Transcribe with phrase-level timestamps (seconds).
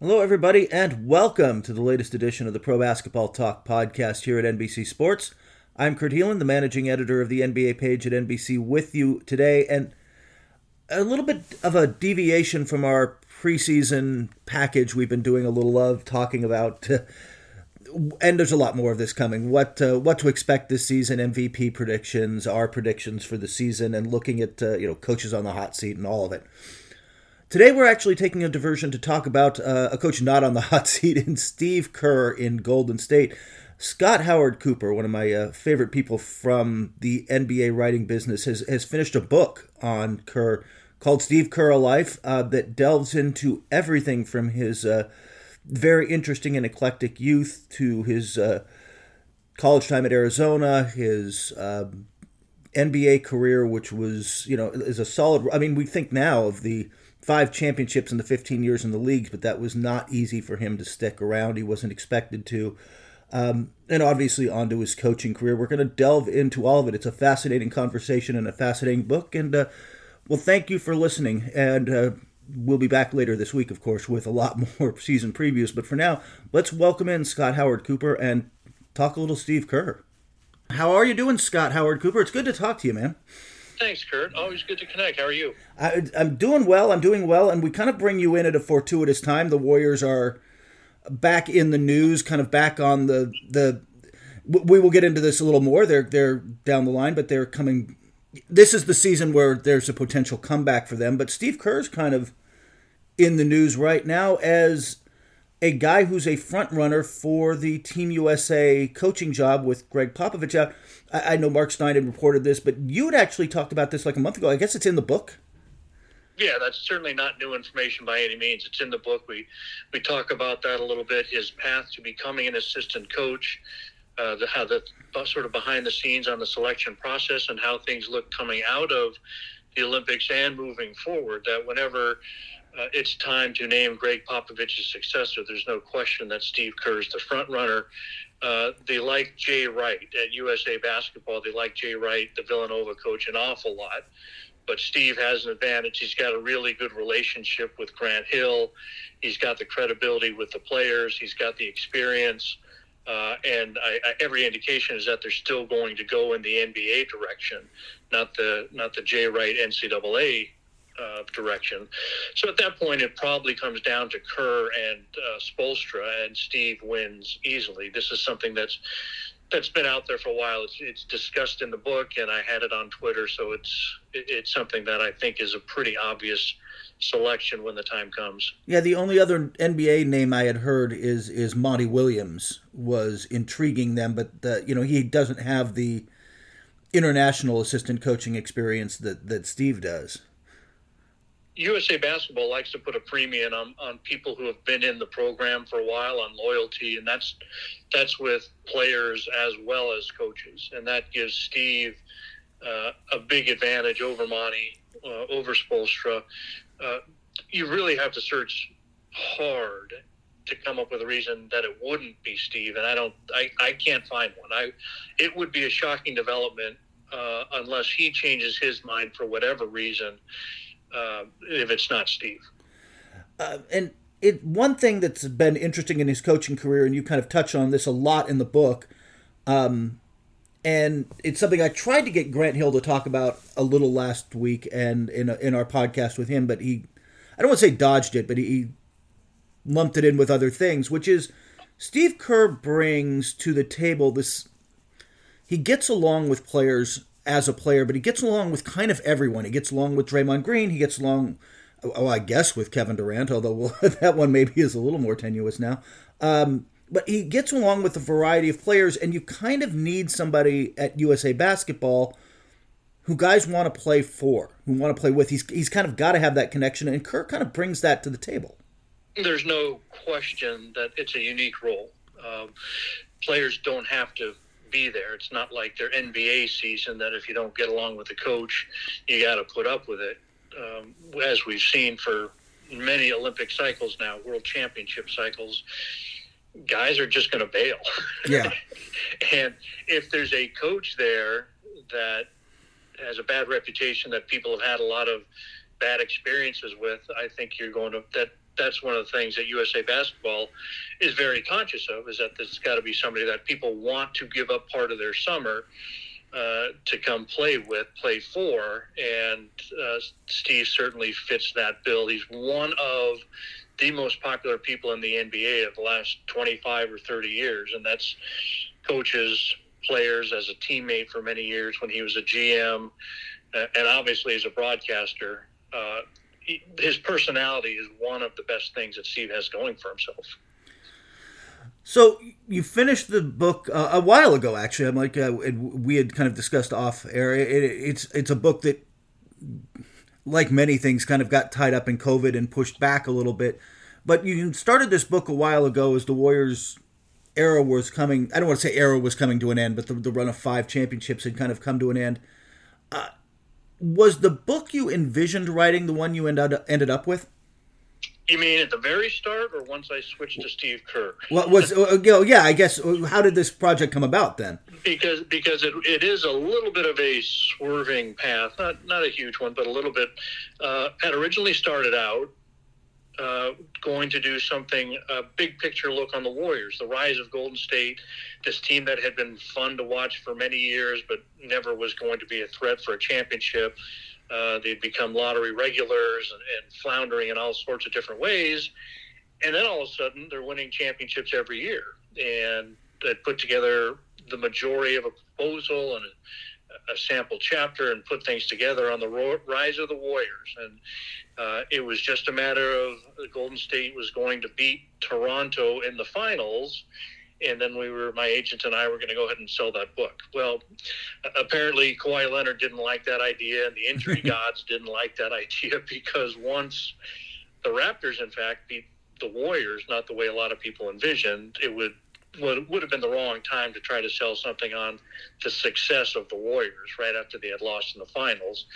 [0.00, 4.38] Hello, everybody, and welcome to the latest edition of the Pro Basketball Talk podcast here
[4.38, 5.34] at NBC Sports.
[5.76, 9.66] I'm Kurt Helin, the managing editor of the NBA page at NBC, with you today.
[9.66, 9.92] And
[10.88, 15.76] a little bit of a deviation from our preseason package we've been doing a little
[15.76, 16.88] of, talking about.
[16.88, 16.98] Uh,
[18.20, 19.50] and there's a lot more of this coming.
[19.50, 21.18] What uh, what to expect this season?
[21.18, 25.42] MVP predictions, our predictions for the season, and looking at uh, you know coaches on
[25.42, 26.46] the hot seat and all of it.
[27.50, 30.60] Today, we're actually taking a diversion to talk about uh, a coach not on the
[30.68, 33.34] hot seat in Steve Kerr in Golden State.
[33.78, 38.60] Scott Howard Cooper, one of my uh, favorite people from the NBA writing business, has,
[38.68, 40.62] has finished a book on Kerr
[41.00, 45.08] called Steve Kerr a Life uh, that delves into everything from his uh,
[45.64, 48.64] very interesting and eclectic youth to his uh,
[49.56, 52.08] college time at Arizona, his um,
[52.74, 55.48] NBA career, which was, you know, is a solid.
[55.50, 56.90] I mean, we think now of the
[57.20, 60.56] five championships in the 15 years in the leagues, but that was not easy for
[60.56, 61.56] him to stick around.
[61.56, 62.76] He wasn't expected to.
[63.30, 65.54] Um, and obviously, onto his coaching career.
[65.54, 66.94] We're going to delve into all of it.
[66.94, 69.34] It's a fascinating conversation and a fascinating book.
[69.34, 69.66] And, uh,
[70.28, 71.50] well, thank you for listening.
[71.54, 72.10] And uh,
[72.54, 75.74] we'll be back later this week, of course, with a lot more season previews.
[75.74, 78.50] But for now, let's welcome in Scott Howard Cooper and
[78.94, 80.04] talk a little Steve Kerr.
[80.70, 82.20] How are you doing, Scott Howard Cooper?
[82.20, 83.16] It's good to talk to you, man.
[83.78, 84.34] Thanks, Kurt.
[84.34, 85.20] Always good to connect.
[85.20, 85.54] How are you?
[85.78, 86.90] I, am doing well.
[86.90, 89.50] I'm doing well, and we kind of bring you in at a fortuitous time.
[89.50, 90.40] The Warriors are
[91.08, 93.82] back in the news, kind of back on the the.
[94.44, 95.86] We will get into this a little more.
[95.86, 97.96] They're they're down the line, but they're coming.
[98.48, 101.16] This is the season where there's a potential comeback for them.
[101.16, 102.32] But Steve Kerr's kind of
[103.16, 104.96] in the news right now as
[105.60, 110.72] a guy who's a front runner for the Team USA coaching job with Gregg Popovich.
[111.12, 114.06] I, I know Mark Stein had reported this, but you had actually talked about this
[114.06, 114.48] like a month ago.
[114.48, 115.38] I guess it's in the book.
[116.36, 118.64] Yeah, that's certainly not new information by any means.
[118.64, 119.26] It's in the book.
[119.28, 119.46] We
[119.92, 121.26] we talk about that a little bit.
[121.26, 123.60] His path to becoming an assistant coach,
[124.18, 124.82] uh, the, how the
[125.24, 128.92] sort of behind the scenes on the selection process, and how things look coming out
[128.92, 129.14] of
[129.74, 131.42] the Olympics and moving forward.
[131.44, 132.20] That whenever
[132.78, 135.42] uh, it's time to name Gregg Popovich's successor.
[135.46, 137.86] There's no question that Steve Kerr is the front runner.
[138.40, 141.40] Uh, they like Jay Wright at USA Basketball.
[141.44, 144.04] They like Jay Wright, the Villanova coach, an awful lot.
[144.66, 145.98] But Steve has an advantage.
[145.98, 148.72] He's got a really good relationship with Grant Hill.
[149.22, 151.18] He's got the credibility with the players.
[151.18, 152.58] He's got the experience.
[153.06, 156.52] Uh, and I, I, every indication is that they're still going to go in the
[156.52, 157.66] NBA direction,
[158.12, 160.50] not the not the Jay Wright NCAA
[161.02, 161.88] uh, direction.
[162.34, 166.78] So at that point, it probably comes down to Kerr and uh, Spoelstra, and Steve
[166.82, 167.90] wins easily.
[167.90, 168.78] This is something that's
[169.50, 170.62] that's been out there for a while.
[170.62, 174.24] It's, it's discussed in the book, and I had it on Twitter, so it's it,
[174.28, 176.54] it's something that I think is a pretty obvious
[177.00, 178.52] selection when the time comes.
[178.66, 183.94] Yeah, the only other NBA name I had heard is is Monty Williams was intriguing
[183.94, 186.04] them, but the, you know he doesn't have the
[186.92, 190.22] international assistant coaching experience that that Steve does.
[191.58, 195.06] USA Basketball likes to put a premium on, on people who have been in the
[195.06, 197.34] program for a while on loyalty, and that's
[197.92, 201.96] that's with players as well as coaches, and that gives Steve
[202.64, 206.22] uh, a big advantage over Monty, uh, over Spoelstra.
[206.82, 206.98] Uh,
[207.50, 208.72] you really have to search
[209.12, 209.92] hard
[210.46, 213.50] to come up with a reason that it wouldn't be Steve, and I don't, I,
[213.60, 214.50] I can't find one.
[214.52, 214.70] I,
[215.18, 216.76] it would be a shocking development
[217.12, 220.18] uh, unless he changes his mind for whatever reason
[220.94, 222.40] uh, if it's not Steve.
[223.38, 227.20] Uh, and it one thing that's been interesting in his coaching career, and you kind
[227.20, 228.88] of touch on this a lot in the book,
[229.46, 230.00] um,
[230.64, 234.34] and it's something I tried to get Grant Hill to talk about a little last
[234.34, 236.84] week and in a, in our podcast with him, but he,
[237.38, 238.68] I don't want to say dodged it, but he
[239.64, 241.32] lumped it in with other things, which is
[241.78, 244.48] Steve Kerr brings to the table this.
[245.46, 249.00] He gets along with players as a player, but he gets along with kind of
[249.00, 249.44] everyone.
[249.44, 250.70] He gets along with Draymond Green.
[250.70, 251.38] He gets along,
[251.84, 255.14] oh, I guess, with Kevin Durant, although well, that one maybe is a little more
[255.14, 255.82] tenuous now.
[256.20, 260.10] Um, but he gets along with a variety of players, and you kind of need
[260.10, 262.16] somebody at USA Basketball
[263.02, 265.30] who guys want to play for, who want to play with.
[265.30, 268.02] He's he's kind of got to have that connection, and Kerr kind of brings that
[268.04, 268.56] to the table.
[269.16, 271.90] There's no question that it's a unique role.
[272.26, 272.50] Um,
[273.22, 274.34] players don't have to
[274.70, 275.14] be there.
[275.14, 278.66] It's not like their NBA season that if you don't get along with the coach,
[279.06, 280.18] you got to put up with it.
[280.58, 280.94] Um,
[281.24, 282.32] as we've seen for
[282.72, 285.62] many Olympic cycles now, world championship cycles,
[286.66, 287.76] guys are just going to bail.
[288.28, 288.50] Yeah.
[289.32, 289.54] and
[289.86, 291.48] if there's a coach there
[291.90, 292.24] that
[293.04, 295.22] has a bad reputation that people have had a lot of
[295.78, 299.46] bad experiences with, I think you're going to that that's one of the things that
[299.46, 300.48] USA Basketball
[301.00, 304.26] is very conscious of is that there's got to be somebody that people want to
[304.26, 305.64] give up part of their summer
[306.34, 309.48] uh, to come play with, play for, and
[309.82, 312.06] uh, Steve certainly fits that bill.
[312.06, 313.16] He's one of
[313.78, 317.84] the most popular people in the NBA of the last 25 or 30 years, and
[317.84, 318.16] that's
[318.86, 322.90] coaches, players, as a teammate for many years when he was a GM,
[323.54, 325.46] uh, and obviously as a broadcaster.
[326.78, 330.26] His personality is one of the best things that Steve has going for himself.
[331.84, 334.88] So you finished the book uh, a while ago, actually.
[334.88, 337.34] I'm like uh, we had kind of discussed off air.
[337.34, 338.86] It, it, it's it's a book that
[340.28, 343.32] like many things, kind of got tied up in COVID and pushed back a little
[343.32, 343.58] bit.
[344.04, 346.78] But you started this book a while ago as the Warriors
[347.36, 348.30] era was coming.
[348.34, 350.28] I don't want to say era was coming to an end, but the, the run
[350.28, 352.20] of five championships had kind of come to an end.
[352.90, 353.08] Uh,
[353.80, 357.28] was the book you envisioned writing the one you end up, ended up with?
[358.28, 361.14] You mean at the very start, or once I switched to Steve Kerr?
[361.30, 361.72] What was?
[361.72, 362.78] Uh, yeah, I guess.
[362.78, 364.58] Uh, how did this project come about then?
[364.84, 369.08] Because because it, it is a little bit of a swerving path, not not a
[369.08, 370.10] huge one, but a little bit.
[370.60, 372.28] Uh, had originally started out
[373.18, 373.50] uh,
[373.82, 377.56] going to do something a big picture look on the Warriors, the rise of Golden
[377.56, 378.00] State,
[378.44, 382.18] this team that had been fun to watch for many years, but never was going
[382.20, 383.76] to be a threat for a championship.
[384.30, 388.70] Uh, they'd become lottery regulars and, and, floundering in all sorts of different ways.
[389.44, 391.84] And then all of a sudden, they're winning championships every year.
[392.20, 393.94] And they put together
[394.30, 396.04] the majority of a proposal and
[396.92, 400.56] a, sample chapter and put things together on the ro- rise of the Warriors.
[400.60, 400.78] And
[401.38, 402.96] uh, it was just a matter of
[403.32, 406.84] Golden State was going to beat Toronto in the finals
[407.46, 409.70] and then we were my agent and I were going to go ahead and sell
[409.72, 410.22] that book.
[410.34, 410.60] Well,
[411.38, 415.80] apparently Kawhi Leonard didn't like that idea, and the injury gods didn't like that idea
[415.88, 416.94] because once
[417.64, 418.86] the Raptors, in fact, beat
[419.20, 421.94] the Warriors, not the way a lot of people envisioned, it would
[422.40, 424.98] would, would have been the wrong time to try to sell something on
[425.42, 428.66] the success of the Warriors right after they had lost in the finals.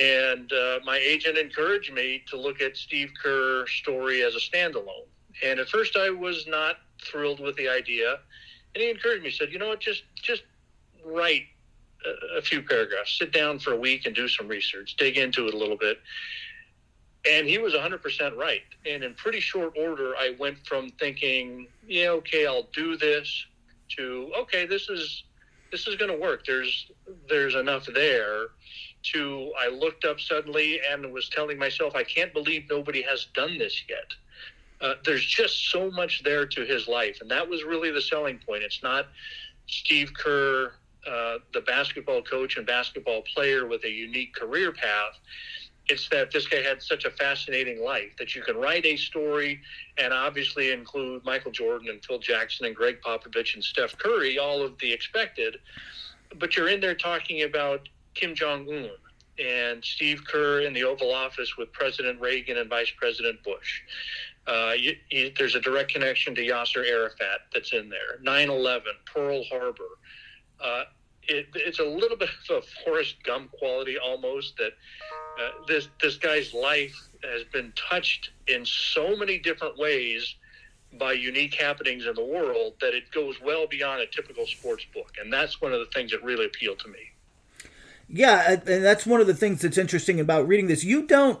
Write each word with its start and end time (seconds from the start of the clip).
And 0.00 0.52
uh, 0.52 0.80
my 0.84 0.98
agent 0.98 1.36
encouraged 1.36 1.92
me 1.92 2.22
to 2.28 2.36
look 2.36 2.60
at 2.60 2.76
Steve 2.76 3.10
Kerr's 3.20 3.70
story 3.70 4.22
as 4.22 4.34
a 4.34 4.38
standalone. 4.38 5.06
And 5.44 5.58
at 5.58 5.68
first, 5.68 5.96
I 5.96 6.10
was 6.10 6.46
not 6.46 6.76
thrilled 7.02 7.40
with 7.40 7.56
the 7.56 7.68
idea, 7.68 8.18
and 8.74 8.82
he 8.82 8.90
encouraged 8.90 9.24
me. 9.24 9.30
Said, 9.30 9.52
"You 9.52 9.58
know 9.58 9.68
what? 9.68 9.80
Just 9.80 10.02
just 10.14 10.42
write 11.04 11.44
a, 12.04 12.38
a 12.38 12.42
few 12.42 12.62
paragraphs. 12.62 13.18
Sit 13.18 13.32
down 13.32 13.58
for 13.58 13.72
a 13.72 13.76
week 13.76 14.06
and 14.06 14.14
do 14.14 14.28
some 14.28 14.48
research. 14.48 14.96
Dig 14.96 15.16
into 15.16 15.46
it 15.48 15.54
a 15.54 15.56
little 15.56 15.76
bit." 15.76 15.98
And 17.28 17.46
he 17.46 17.58
was 17.58 17.74
100% 17.74 18.36
right. 18.36 18.62
And 18.86 19.04
in 19.04 19.14
pretty 19.14 19.40
short 19.40 19.74
order, 19.78 20.14
I 20.16 20.36
went 20.38 20.66
from 20.66 20.90
thinking, 20.90 21.68
"Yeah, 21.86 22.10
okay, 22.10 22.46
I'll 22.46 22.68
do 22.72 22.96
this," 22.96 23.46
to 23.96 24.32
"Okay, 24.38 24.66
this 24.66 24.88
is 24.88 25.24
this 25.70 25.86
is 25.86 25.96
going 25.96 26.10
to 26.10 26.16
work. 26.16 26.46
There's 26.46 26.90
there's 27.28 27.54
enough 27.54 27.86
there." 27.86 28.48
To 29.12 29.52
I 29.58 29.68
looked 29.68 30.04
up 30.04 30.20
suddenly 30.20 30.80
and 30.90 31.12
was 31.12 31.28
telling 31.28 31.58
myself, 31.58 31.94
"I 31.94 32.04
can't 32.04 32.32
believe 32.32 32.68
nobody 32.70 33.02
has 33.02 33.26
done 33.34 33.58
this 33.58 33.84
yet." 33.88 34.12
uh, 34.80 34.94
there's 35.04 35.24
just 35.24 35.70
so 35.70 35.90
much 35.90 36.22
there 36.22 36.46
to 36.46 36.64
his 36.64 36.88
life, 36.88 37.18
and 37.20 37.30
that 37.30 37.48
was 37.48 37.64
really 37.64 37.90
the 37.90 38.00
selling 38.00 38.38
point. 38.38 38.62
It's 38.62 38.82
not 38.82 39.06
Steve 39.66 40.12
Kerr, 40.14 40.72
uh, 41.06 41.38
the 41.52 41.60
basketball 41.60 42.22
coach 42.22 42.56
and 42.56 42.66
basketball 42.66 43.22
player 43.34 43.66
with 43.66 43.84
a 43.84 43.90
unique 43.90 44.34
career 44.34 44.72
path. 44.72 45.18
It's 45.90 46.08
that 46.10 46.30
this 46.30 46.46
guy 46.46 46.62
had 46.62 46.80
such 46.80 47.04
a 47.04 47.10
fascinating 47.10 47.82
life 47.82 48.12
that 48.18 48.36
you 48.36 48.42
can 48.42 48.56
write 48.56 48.86
a 48.86 48.96
story 48.96 49.60
and 49.98 50.12
obviously 50.12 50.70
include 50.70 51.24
Michael 51.24 51.50
Jordan 51.50 51.88
and 51.88 52.04
Phil 52.04 52.20
Jackson 52.20 52.66
and 52.66 52.76
Gregg 52.76 53.00
Popovich 53.00 53.54
and 53.54 53.64
Steph 53.64 53.98
Curry, 53.98 54.38
all 54.38 54.62
of 54.62 54.78
the 54.78 54.92
expected. 54.92 55.56
But 56.38 56.56
you're 56.56 56.68
in 56.68 56.80
there 56.80 56.94
talking 56.94 57.42
about 57.42 57.88
Kim 58.14 58.36
Jong 58.36 58.68
Un 58.68 58.90
and 59.44 59.84
Steve 59.84 60.22
Kerr 60.24 60.60
in 60.60 60.72
the 60.72 60.84
Oval 60.84 61.12
Office 61.12 61.56
with 61.56 61.72
President 61.72 62.20
Reagan 62.20 62.58
and 62.58 62.70
Vice 62.70 62.92
President 62.96 63.42
Bush. 63.42 63.82
Uh, 64.46 64.74
you, 64.78 64.96
you, 65.10 65.32
there's 65.36 65.56
a 65.56 65.60
direct 65.60 65.92
connection 65.92 66.36
to 66.36 66.46
Yasser 66.46 66.88
Arafat 66.88 67.40
that's 67.52 67.72
in 67.72 67.88
there. 67.88 68.18
9/11, 68.22 68.82
Pearl 69.12 69.42
Harbor. 69.44 69.98
Uh, 70.60 70.84
it, 71.30 71.46
it's 71.54 71.78
a 71.78 71.84
little 71.84 72.16
bit 72.16 72.28
of 72.48 72.58
a 72.58 72.62
Forrest 72.84 73.16
Gump 73.24 73.52
quality 73.52 73.96
almost 73.98 74.56
that 74.58 74.72
uh, 75.40 75.64
this 75.66 75.88
this 76.02 76.16
guy's 76.16 76.52
life 76.52 76.94
has 77.22 77.44
been 77.52 77.72
touched 77.76 78.30
in 78.48 78.64
so 78.64 79.16
many 79.16 79.38
different 79.38 79.78
ways 79.78 80.34
by 80.98 81.12
unique 81.12 81.54
happenings 81.54 82.06
in 82.06 82.14
the 82.14 82.24
world 82.24 82.74
that 82.80 82.94
it 82.94 83.10
goes 83.12 83.40
well 83.40 83.66
beyond 83.68 84.00
a 84.00 84.06
typical 84.06 84.46
sports 84.46 84.84
book, 84.92 85.12
and 85.20 85.32
that's 85.32 85.60
one 85.60 85.72
of 85.72 85.78
the 85.78 85.86
things 85.94 86.10
that 86.10 86.22
really 86.24 86.46
appealed 86.46 86.80
to 86.80 86.88
me. 86.88 86.98
Yeah, 88.08 88.60
and 88.66 88.84
that's 88.84 89.06
one 89.06 89.20
of 89.20 89.28
the 89.28 89.34
things 89.34 89.62
that's 89.62 89.78
interesting 89.78 90.18
about 90.18 90.48
reading 90.48 90.66
this. 90.66 90.82
You 90.82 91.06
don't 91.06 91.40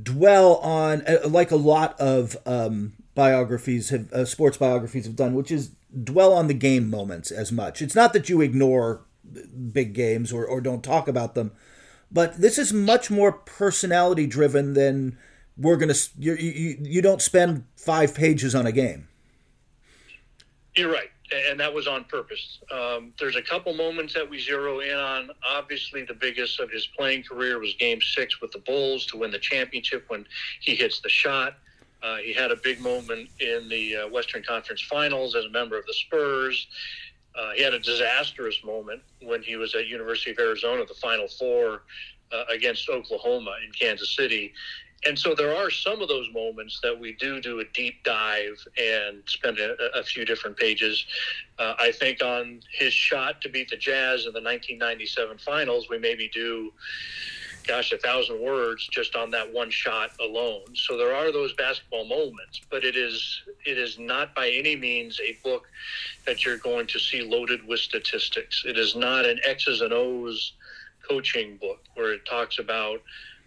Dwell 0.00 0.56
on 0.56 1.02
uh, 1.06 1.28
like 1.28 1.50
a 1.50 1.56
lot 1.56 1.98
of 2.00 2.36
um, 2.46 2.94
biographies 3.14 3.90
have 3.90 4.12
uh, 4.12 4.24
sports 4.24 4.56
biographies 4.56 5.04
have 5.04 5.16
done 5.16 5.34
which 5.34 5.50
is 5.50 5.72
dwell 6.02 6.32
on 6.32 6.46
the 6.46 6.54
game 6.54 6.88
moments 6.88 7.30
as 7.30 7.52
much. 7.52 7.82
It's 7.82 7.94
not 7.94 8.12
that 8.14 8.28
you 8.28 8.40
ignore 8.40 9.02
big 9.72 9.92
games 9.92 10.32
or, 10.32 10.44
or 10.44 10.60
don't 10.60 10.82
talk 10.82 11.08
about 11.08 11.34
them 11.34 11.52
but 12.12 12.40
this 12.40 12.58
is 12.58 12.72
much 12.72 13.10
more 13.10 13.32
personality 13.32 14.26
driven 14.26 14.74
than 14.74 15.16
we're 15.56 15.76
gonna 15.76 15.94
you, 16.18 16.34
you, 16.34 16.76
you 16.82 17.02
don't 17.02 17.22
spend 17.22 17.64
five 17.76 18.14
pages 18.14 18.54
on 18.54 18.66
a 18.66 18.72
game. 18.72 19.08
You're 20.76 20.92
right, 20.92 21.10
and 21.50 21.58
that 21.60 21.72
was 21.72 21.86
on 21.86 22.04
purpose. 22.04 22.58
Um, 22.70 23.12
there's 23.18 23.36
a 23.36 23.42
couple 23.42 23.74
moments 23.74 24.14
that 24.14 24.28
we 24.28 24.40
zero 24.40 24.80
in 24.80 24.96
on. 24.96 25.30
Obviously, 25.48 26.04
the 26.04 26.14
biggest 26.14 26.60
of 26.60 26.70
his 26.70 26.86
playing 26.86 27.24
career 27.24 27.58
was 27.58 27.74
Game 27.74 28.00
Six 28.00 28.40
with 28.40 28.52
the 28.52 28.58
Bulls 28.60 29.06
to 29.06 29.18
win 29.18 29.30
the 29.30 29.38
championship 29.38 30.04
when 30.08 30.26
he 30.60 30.74
hits 30.74 31.00
the 31.00 31.08
shot. 31.08 31.54
Uh, 32.02 32.16
he 32.16 32.32
had 32.32 32.50
a 32.50 32.56
big 32.56 32.80
moment 32.80 33.28
in 33.38 33.68
the 33.68 33.96
uh, 33.96 34.08
Western 34.08 34.42
Conference 34.42 34.82
Finals 34.82 35.36
as 35.36 35.44
a 35.44 35.50
member 35.50 35.78
of 35.78 35.86
the 35.86 35.94
Spurs. 35.94 36.66
Uh, 37.38 37.52
he 37.52 37.62
had 37.62 37.72
a 37.72 37.78
disastrous 37.78 38.56
moment 38.64 39.00
when 39.22 39.42
he 39.42 39.56
was 39.56 39.74
at 39.74 39.86
University 39.86 40.32
of 40.32 40.38
Arizona, 40.38 40.84
the 40.84 40.94
Final 40.94 41.28
Four 41.28 41.82
uh, 42.32 42.44
against 42.52 42.88
Oklahoma 42.88 43.54
in 43.64 43.72
Kansas 43.72 44.14
City. 44.16 44.52
And 45.04 45.18
so 45.18 45.34
there 45.34 45.54
are 45.54 45.70
some 45.70 46.00
of 46.00 46.08
those 46.08 46.28
moments 46.32 46.78
that 46.82 46.98
we 46.98 47.14
do 47.14 47.40
do 47.40 47.60
a 47.60 47.64
deep 47.74 48.04
dive 48.04 48.64
and 48.78 49.22
spend 49.26 49.58
a, 49.58 49.74
a 49.98 50.02
few 50.04 50.24
different 50.24 50.56
pages. 50.56 51.04
Uh, 51.58 51.74
I 51.78 51.90
think 51.90 52.22
on 52.22 52.60
his 52.70 52.92
shot 52.92 53.40
to 53.42 53.48
beat 53.48 53.70
the 53.70 53.76
Jazz 53.76 54.26
in 54.26 54.32
the 54.32 54.40
1997 54.40 55.38
Finals, 55.38 55.88
we 55.90 55.98
maybe 55.98 56.30
do 56.32 56.72
gosh, 57.66 57.92
a 57.92 57.98
thousand 57.98 58.40
words 58.40 58.88
just 58.88 59.14
on 59.14 59.30
that 59.30 59.52
one 59.52 59.70
shot 59.70 60.10
alone. 60.20 60.64
So 60.74 60.96
there 60.96 61.14
are 61.14 61.32
those 61.32 61.52
basketball 61.54 62.04
moments, 62.04 62.60
but 62.70 62.84
it 62.84 62.96
is 62.96 63.42
it 63.64 63.78
is 63.78 63.98
not 63.98 64.34
by 64.34 64.50
any 64.50 64.76
means 64.76 65.20
a 65.20 65.36
book 65.44 65.68
that 66.26 66.44
you're 66.44 66.58
going 66.58 66.86
to 66.88 66.98
see 66.98 67.22
loaded 67.22 67.66
with 67.66 67.80
statistics. 67.80 68.64
It 68.66 68.78
is 68.78 68.96
not 68.96 69.24
an 69.24 69.40
X's 69.44 69.80
and 69.80 69.92
O's 69.92 70.52
coaching 71.08 71.56
book 71.56 71.80
where 71.94 72.12
it 72.12 72.24
talks 72.24 72.58
about 72.58 73.00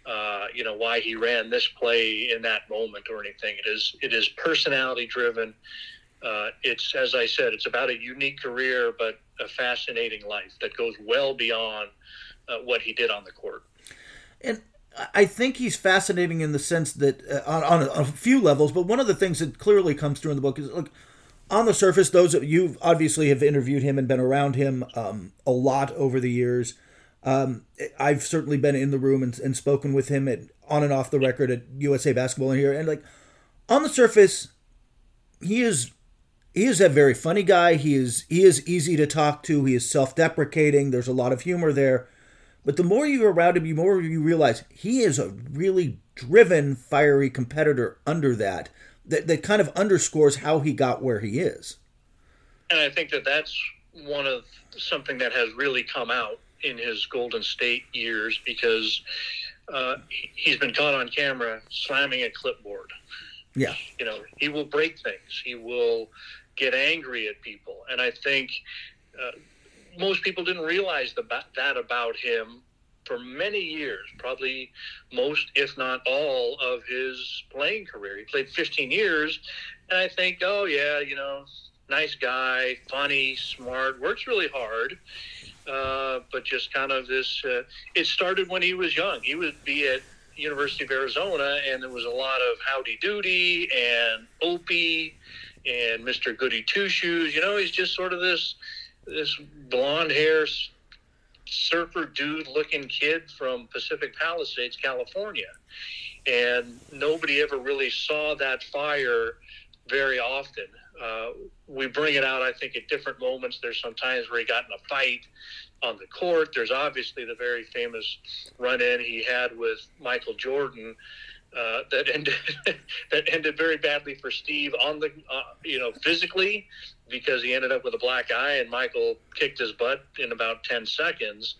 uh, 0.06 0.46
you 0.54 0.64
know 0.64 0.74
why 0.74 1.00
he 1.00 1.14
ran 1.14 1.50
this 1.50 1.66
play 1.66 2.30
in 2.34 2.42
that 2.42 2.68
moment 2.70 3.06
or 3.10 3.20
anything. 3.20 3.56
It 3.64 3.68
is 3.68 3.96
it 4.02 4.12
is 4.12 4.28
personality 4.28 5.06
driven. 5.06 5.54
Uh, 6.22 6.48
it's 6.62 6.94
as 6.94 7.14
I 7.14 7.26
said, 7.26 7.52
it's 7.52 7.66
about 7.66 7.90
a 7.90 7.98
unique 7.98 8.40
career, 8.40 8.92
but 8.98 9.20
a 9.40 9.48
fascinating 9.48 10.26
life 10.26 10.52
that 10.60 10.76
goes 10.76 10.94
well 11.04 11.34
beyond 11.34 11.90
uh, 12.48 12.58
what 12.64 12.80
he 12.80 12.92
did 12.92 13.10
on 13.10 13.24
the 13.24 13.32
court. 13.32 13.64
And 14.40 14.62
I 15.14 15.26
think 15.26 15.56
he's 15.56 15.76
fascinating 15.76 16.40
in 16.40 16.52
the 16.52 16.58
sense 16.58 16.92
that 16.94 17.20
uh, 17.28 17.42
on, 17.46 17.64
on, 17.64 17.82
a, 17.82 17.92
on, 17.92 18.00
a, 18.00 18.04
few 18.04 18.40
levels, 18.40 18.72
but 18.72 18.86
one 18.86 18.98
of 18.98 19.06
the 19.06 19.14
things 19.14 19.40
that 19.40 19.58
clearly 19.58 19.94
comes 19.94 20.20
through 20.20 20.30
in 20.30 20.36
the 20.36 20.42
book 20.42 20.58
is 20.58 20.70
look 20.70 20.90
on 21.50 21.66
the 21.66 21.74
surface. 21.74 22.10
Those 22.10 22.34
of 22.34 22.44
you 22.44 22.76
obviously 22.80 23.28
have 23.28 23.42
interviewed 23.42 23.82
him 23.82 23.98
and 23.98 24.08
been 24.08 24.20
around 24.20 24.56
him 24.56 24.84
um, 24.94 25.32
a 25.46 25.50
lot 25.50 25.92
over 25.92 26.18
the 26.18 26.30
years. 26.30 26.74
Um, 27.26 27.66
I've 27.98 28.22
certainly 28.22 28.56
been 28.56 28.74
in 28.74 28.92
the 28.92 28.98
room 28.98 29.22
and, 29.22 29.38
and 29.40 29.54
spoken 29.54 29.92
with 29.92 30.08
him 30.08 30.28
at, 30.28 30.40
on 30.68 30.82
and 30.82 30.92
off 30.92 31.10
the 31.10 31.20
record 31.20 31.50
at 31.50 31.64
USA 31.76 32.12
Basketball 32.12 32.52
here, 32.52 32.72
and 32.72 32.88
like 32.88 33.02
on 33.68 33.82
the 33.82 33.88
surface, 33.90 34.48
he 35.42 35.60
is 35.60 35.90
he 36.54 36.64
is 36.64 36.80
a 36.80 36.88
very 36.88 37.12
funny 37.12 37.42
guy. 37.42 37.74
He 37.74 37.94
is 37.94 38.24
he 38.28 38.42
is 38.42 38.66
easy 38.66 38.96
to 38.96 39.06
talk 39.06 39.42
to. 39.42 39.64
He 39.64 39.74
is 39.74 39.90
self 39.90 40.14
deprecating. 40.14 40.90
There's 40.90 41.08
a 41.08 41.12
lot 41.12 41.32
of 41.32 41.42
humor 41.42 41.72
there 41.72 42.08
but 42.66 42.76
the 42.76 42.82
more 42.82 43.06
you're 43.06 43.32
around 43.32 43.56
him, 43.56 43.62
the 43.62 43.72
more 43.72 44.00
you 44.00 44.20
realize 44.20 44.64
he 44.68 45.00
is 45.02 45.20
a 45.20 45.28
really 45.28 46.00
driven, 46.16 46.74
fiery 46.74 47.30
competitor 47.30 47.98
under 48.04 48.34
that, 48.34 48.70
that, 49.06 49.28
that 49.28 49.44
kind 49.44 49.60
of 49.60 49.68
underscores 49.68 50.38
how 50.38 50.58
he 50.58 50.72
got 50.72 51.00
where 51.00 51.20
he 51.20 51.38
is. 51.38 51.76
And 52.68 52.80
I 52.80 52.90
think 52.90 53.10
that 53.10 53.24
that's 53.24 53.56
one 54.04 54.26
of 54.26 54.44
something 54.76 55.16
that 55.18 55.32
has 55.32 55.52
really 55.54 55.84
come 55.84 56.10
out 56.10 56.40
in 56.62 56.78
his 56.78 57.06
Golden 57.06 57.42
State 57.42 57.84
years 57.92 58.40
because 58.44 59.02
uh, 59.72 59.96
he's 60.34 60.56
been 60.56 60.74
caught 60.74 60.94
on 60.94 61.08
camera 61.08 61.60
slamming 61.70 62.22
a 62.22 62.30
clipboard. 62.30 62.90
Yeah. 63.54 63.74
You 63.98 64.06
know, 64.06 64.18
he 64.38 64.48
will 64.48 64.64
break 64.64 64.98
things. 64.98 65.42
He 65.44 65.54
will 65.54 66.08
get 66.56 66.74
angry 66.74 67.28
at 67.28 67.40
people. 67.42 67.78
And 67.90 68.00
I 68.00 68.10
think 68.10 68.50
uh, 69.20 69.32
most 69.98 70.22
people 70.22 70.44
didn't 70.44 70.64
realize 70.64 71.14
the, 71.14 71.24
that 71.56 71.76
about 71.76 72.16
him 72.16 72.62
for 73.06 73.18
many 73.18 73.60
years, 73.60 74.06
probably 74.18 74.72
most, 75.12 75.50
if 75.54 75.78
not 75.78 76.00
all, 76.06 76.58
of 76.60 76.82
his 76.84 77.44
playing 77.50 77.86
career. 77.86 78.18
He 78.18 78.24
played 78.24 78.48
15 78.48 78.90
years, 78.90 79.38
and 79.90 79.98
I 79.98 80.08
think, 80.08 80.38
oh, 80.42 80.64
yeah, 80.64 80.98
you 80.98 81.14
know, 81.14 81.44
nice 81.88 82.16
guy, 82.16 82.76
funny, 82.90 83.36
smart, 83.36 84.00
works 84.00 84.26
really 84.26 84.48
hard. 84.48 84.98
Uh, 85.68 86.20
but 86.30 86.44
just 86.44 86.72
kind 86.72 86.92
of 86.92 87.08
this, 87.08 87.42
uh, 87.44 87.62
it 87.94 88.06
started 88.06 88.48
when 88.48 88.62
he 88.62 88.74
was 88.74 88.96
young. 88.96 89.20
He 89.22 89.34
would 89.34 89.56
be 89.64 89.88
at 89.88 90.00
University 90.36 90.84
of 90.84 90.90
Arizona, 90.90 91.58
and 91.68 91.82
there 91.82 91.90
was 91.90 92.04
a 92.04 92.10
lot 92.10 92.40
of 92.40 92.58
howdy 92.64 92.98
doody 93.02 93.68
and 93.74 94.26
Opie 94.42 95.14
and 95.66 96.04
Mr. 96.04 96.36
Goody 96.36 96.62
Two 96.62 96.88
Shoes. 96.88 97.34
You 97.34 97.40
know, 97.40 97.56
he's 97.56 97.70
just 97.70 97.94
sort 97.94 98.12
of 98.12 98.20
this 98.20 98.54
this 99.06 99.36
blonde 99.68 100.10
hair 100.10 100.46
surfer 101.48 102.06
dude 102.06 102.48
looking 102.48 102.88
kid 102.88 103.30
from 103.30 103.68
Pacific 103.72 104.16
Palisades, 104.16 104.76
California. 104.76 105.52
And 106.26 106.80
nobody 106.92 107.40
ever 107.40 107.56
really 107.56 107.90
saw 107.90 108.34
that 108.34 108.62
fire 108.64 109.34
very 109.88 110.18
often. 110.18 110.66
Uh, 111.02 111.30
we 111.66 111.86
bring 111.86 112.14
it 112.14 112.24
out, 112.24 112.42
I 112.42 112.52
think, 112.52 112.76
at 112.76 112.88
different 112.88 113.20
moments. 113.20 113.58
There's 113.60 113.80
some 113.80 113.94
times 113.94 114.30
where 114.30 114.40
he 114.40 114.46
got 114.46 114.64
in 114.64 114.70
a 114.72 114.88
fight 114.88 115.20
on 115.82 115.98
the 115.98 116.06
court. 116.06 116.50
There's 116.54 116.70
obviously 116.70 117.24
the 117.24 117.34
very 117.34 117.64
famous 117.64 118.18
run 118.58 118.80
in 118.80 119.00
he 119.00 119.22
had 119.22 119.56
with 119.56 119.86
Michael 120.00 120.34
Jordan 120.34 120.96
uh, 121.56 121.80
that 121.90 122.08
ended 122.14 122.34
that 123.10 123.24
ended 123.32 123.56
very 123.56 123.76
badly 123.76 124.14
for 124.14 124.30
Steve 124.30 124.74
on 124.82 125.00
the 125.00 125.06
uh, 125.30 125.42
you 125.64 125.78
know 125.78 125.92
physically 126.02 126.66
because 127.08 127.42
he 127.42 127.54
ended 127.54 127.72
up 127.72 127.84
with 127.84 127.94
a 127.94 127.98
black 127.98 128.30
eye 128.32 128.56
and 128.56 128.68
Michael 128.70 129.16
kicked 129.34 129.58
his 129.58 129.72
butt 129.72 130.04
in 130.18 130.32
about 130.32 130.64
10 130.64 130.86
seconds 130.86 131.54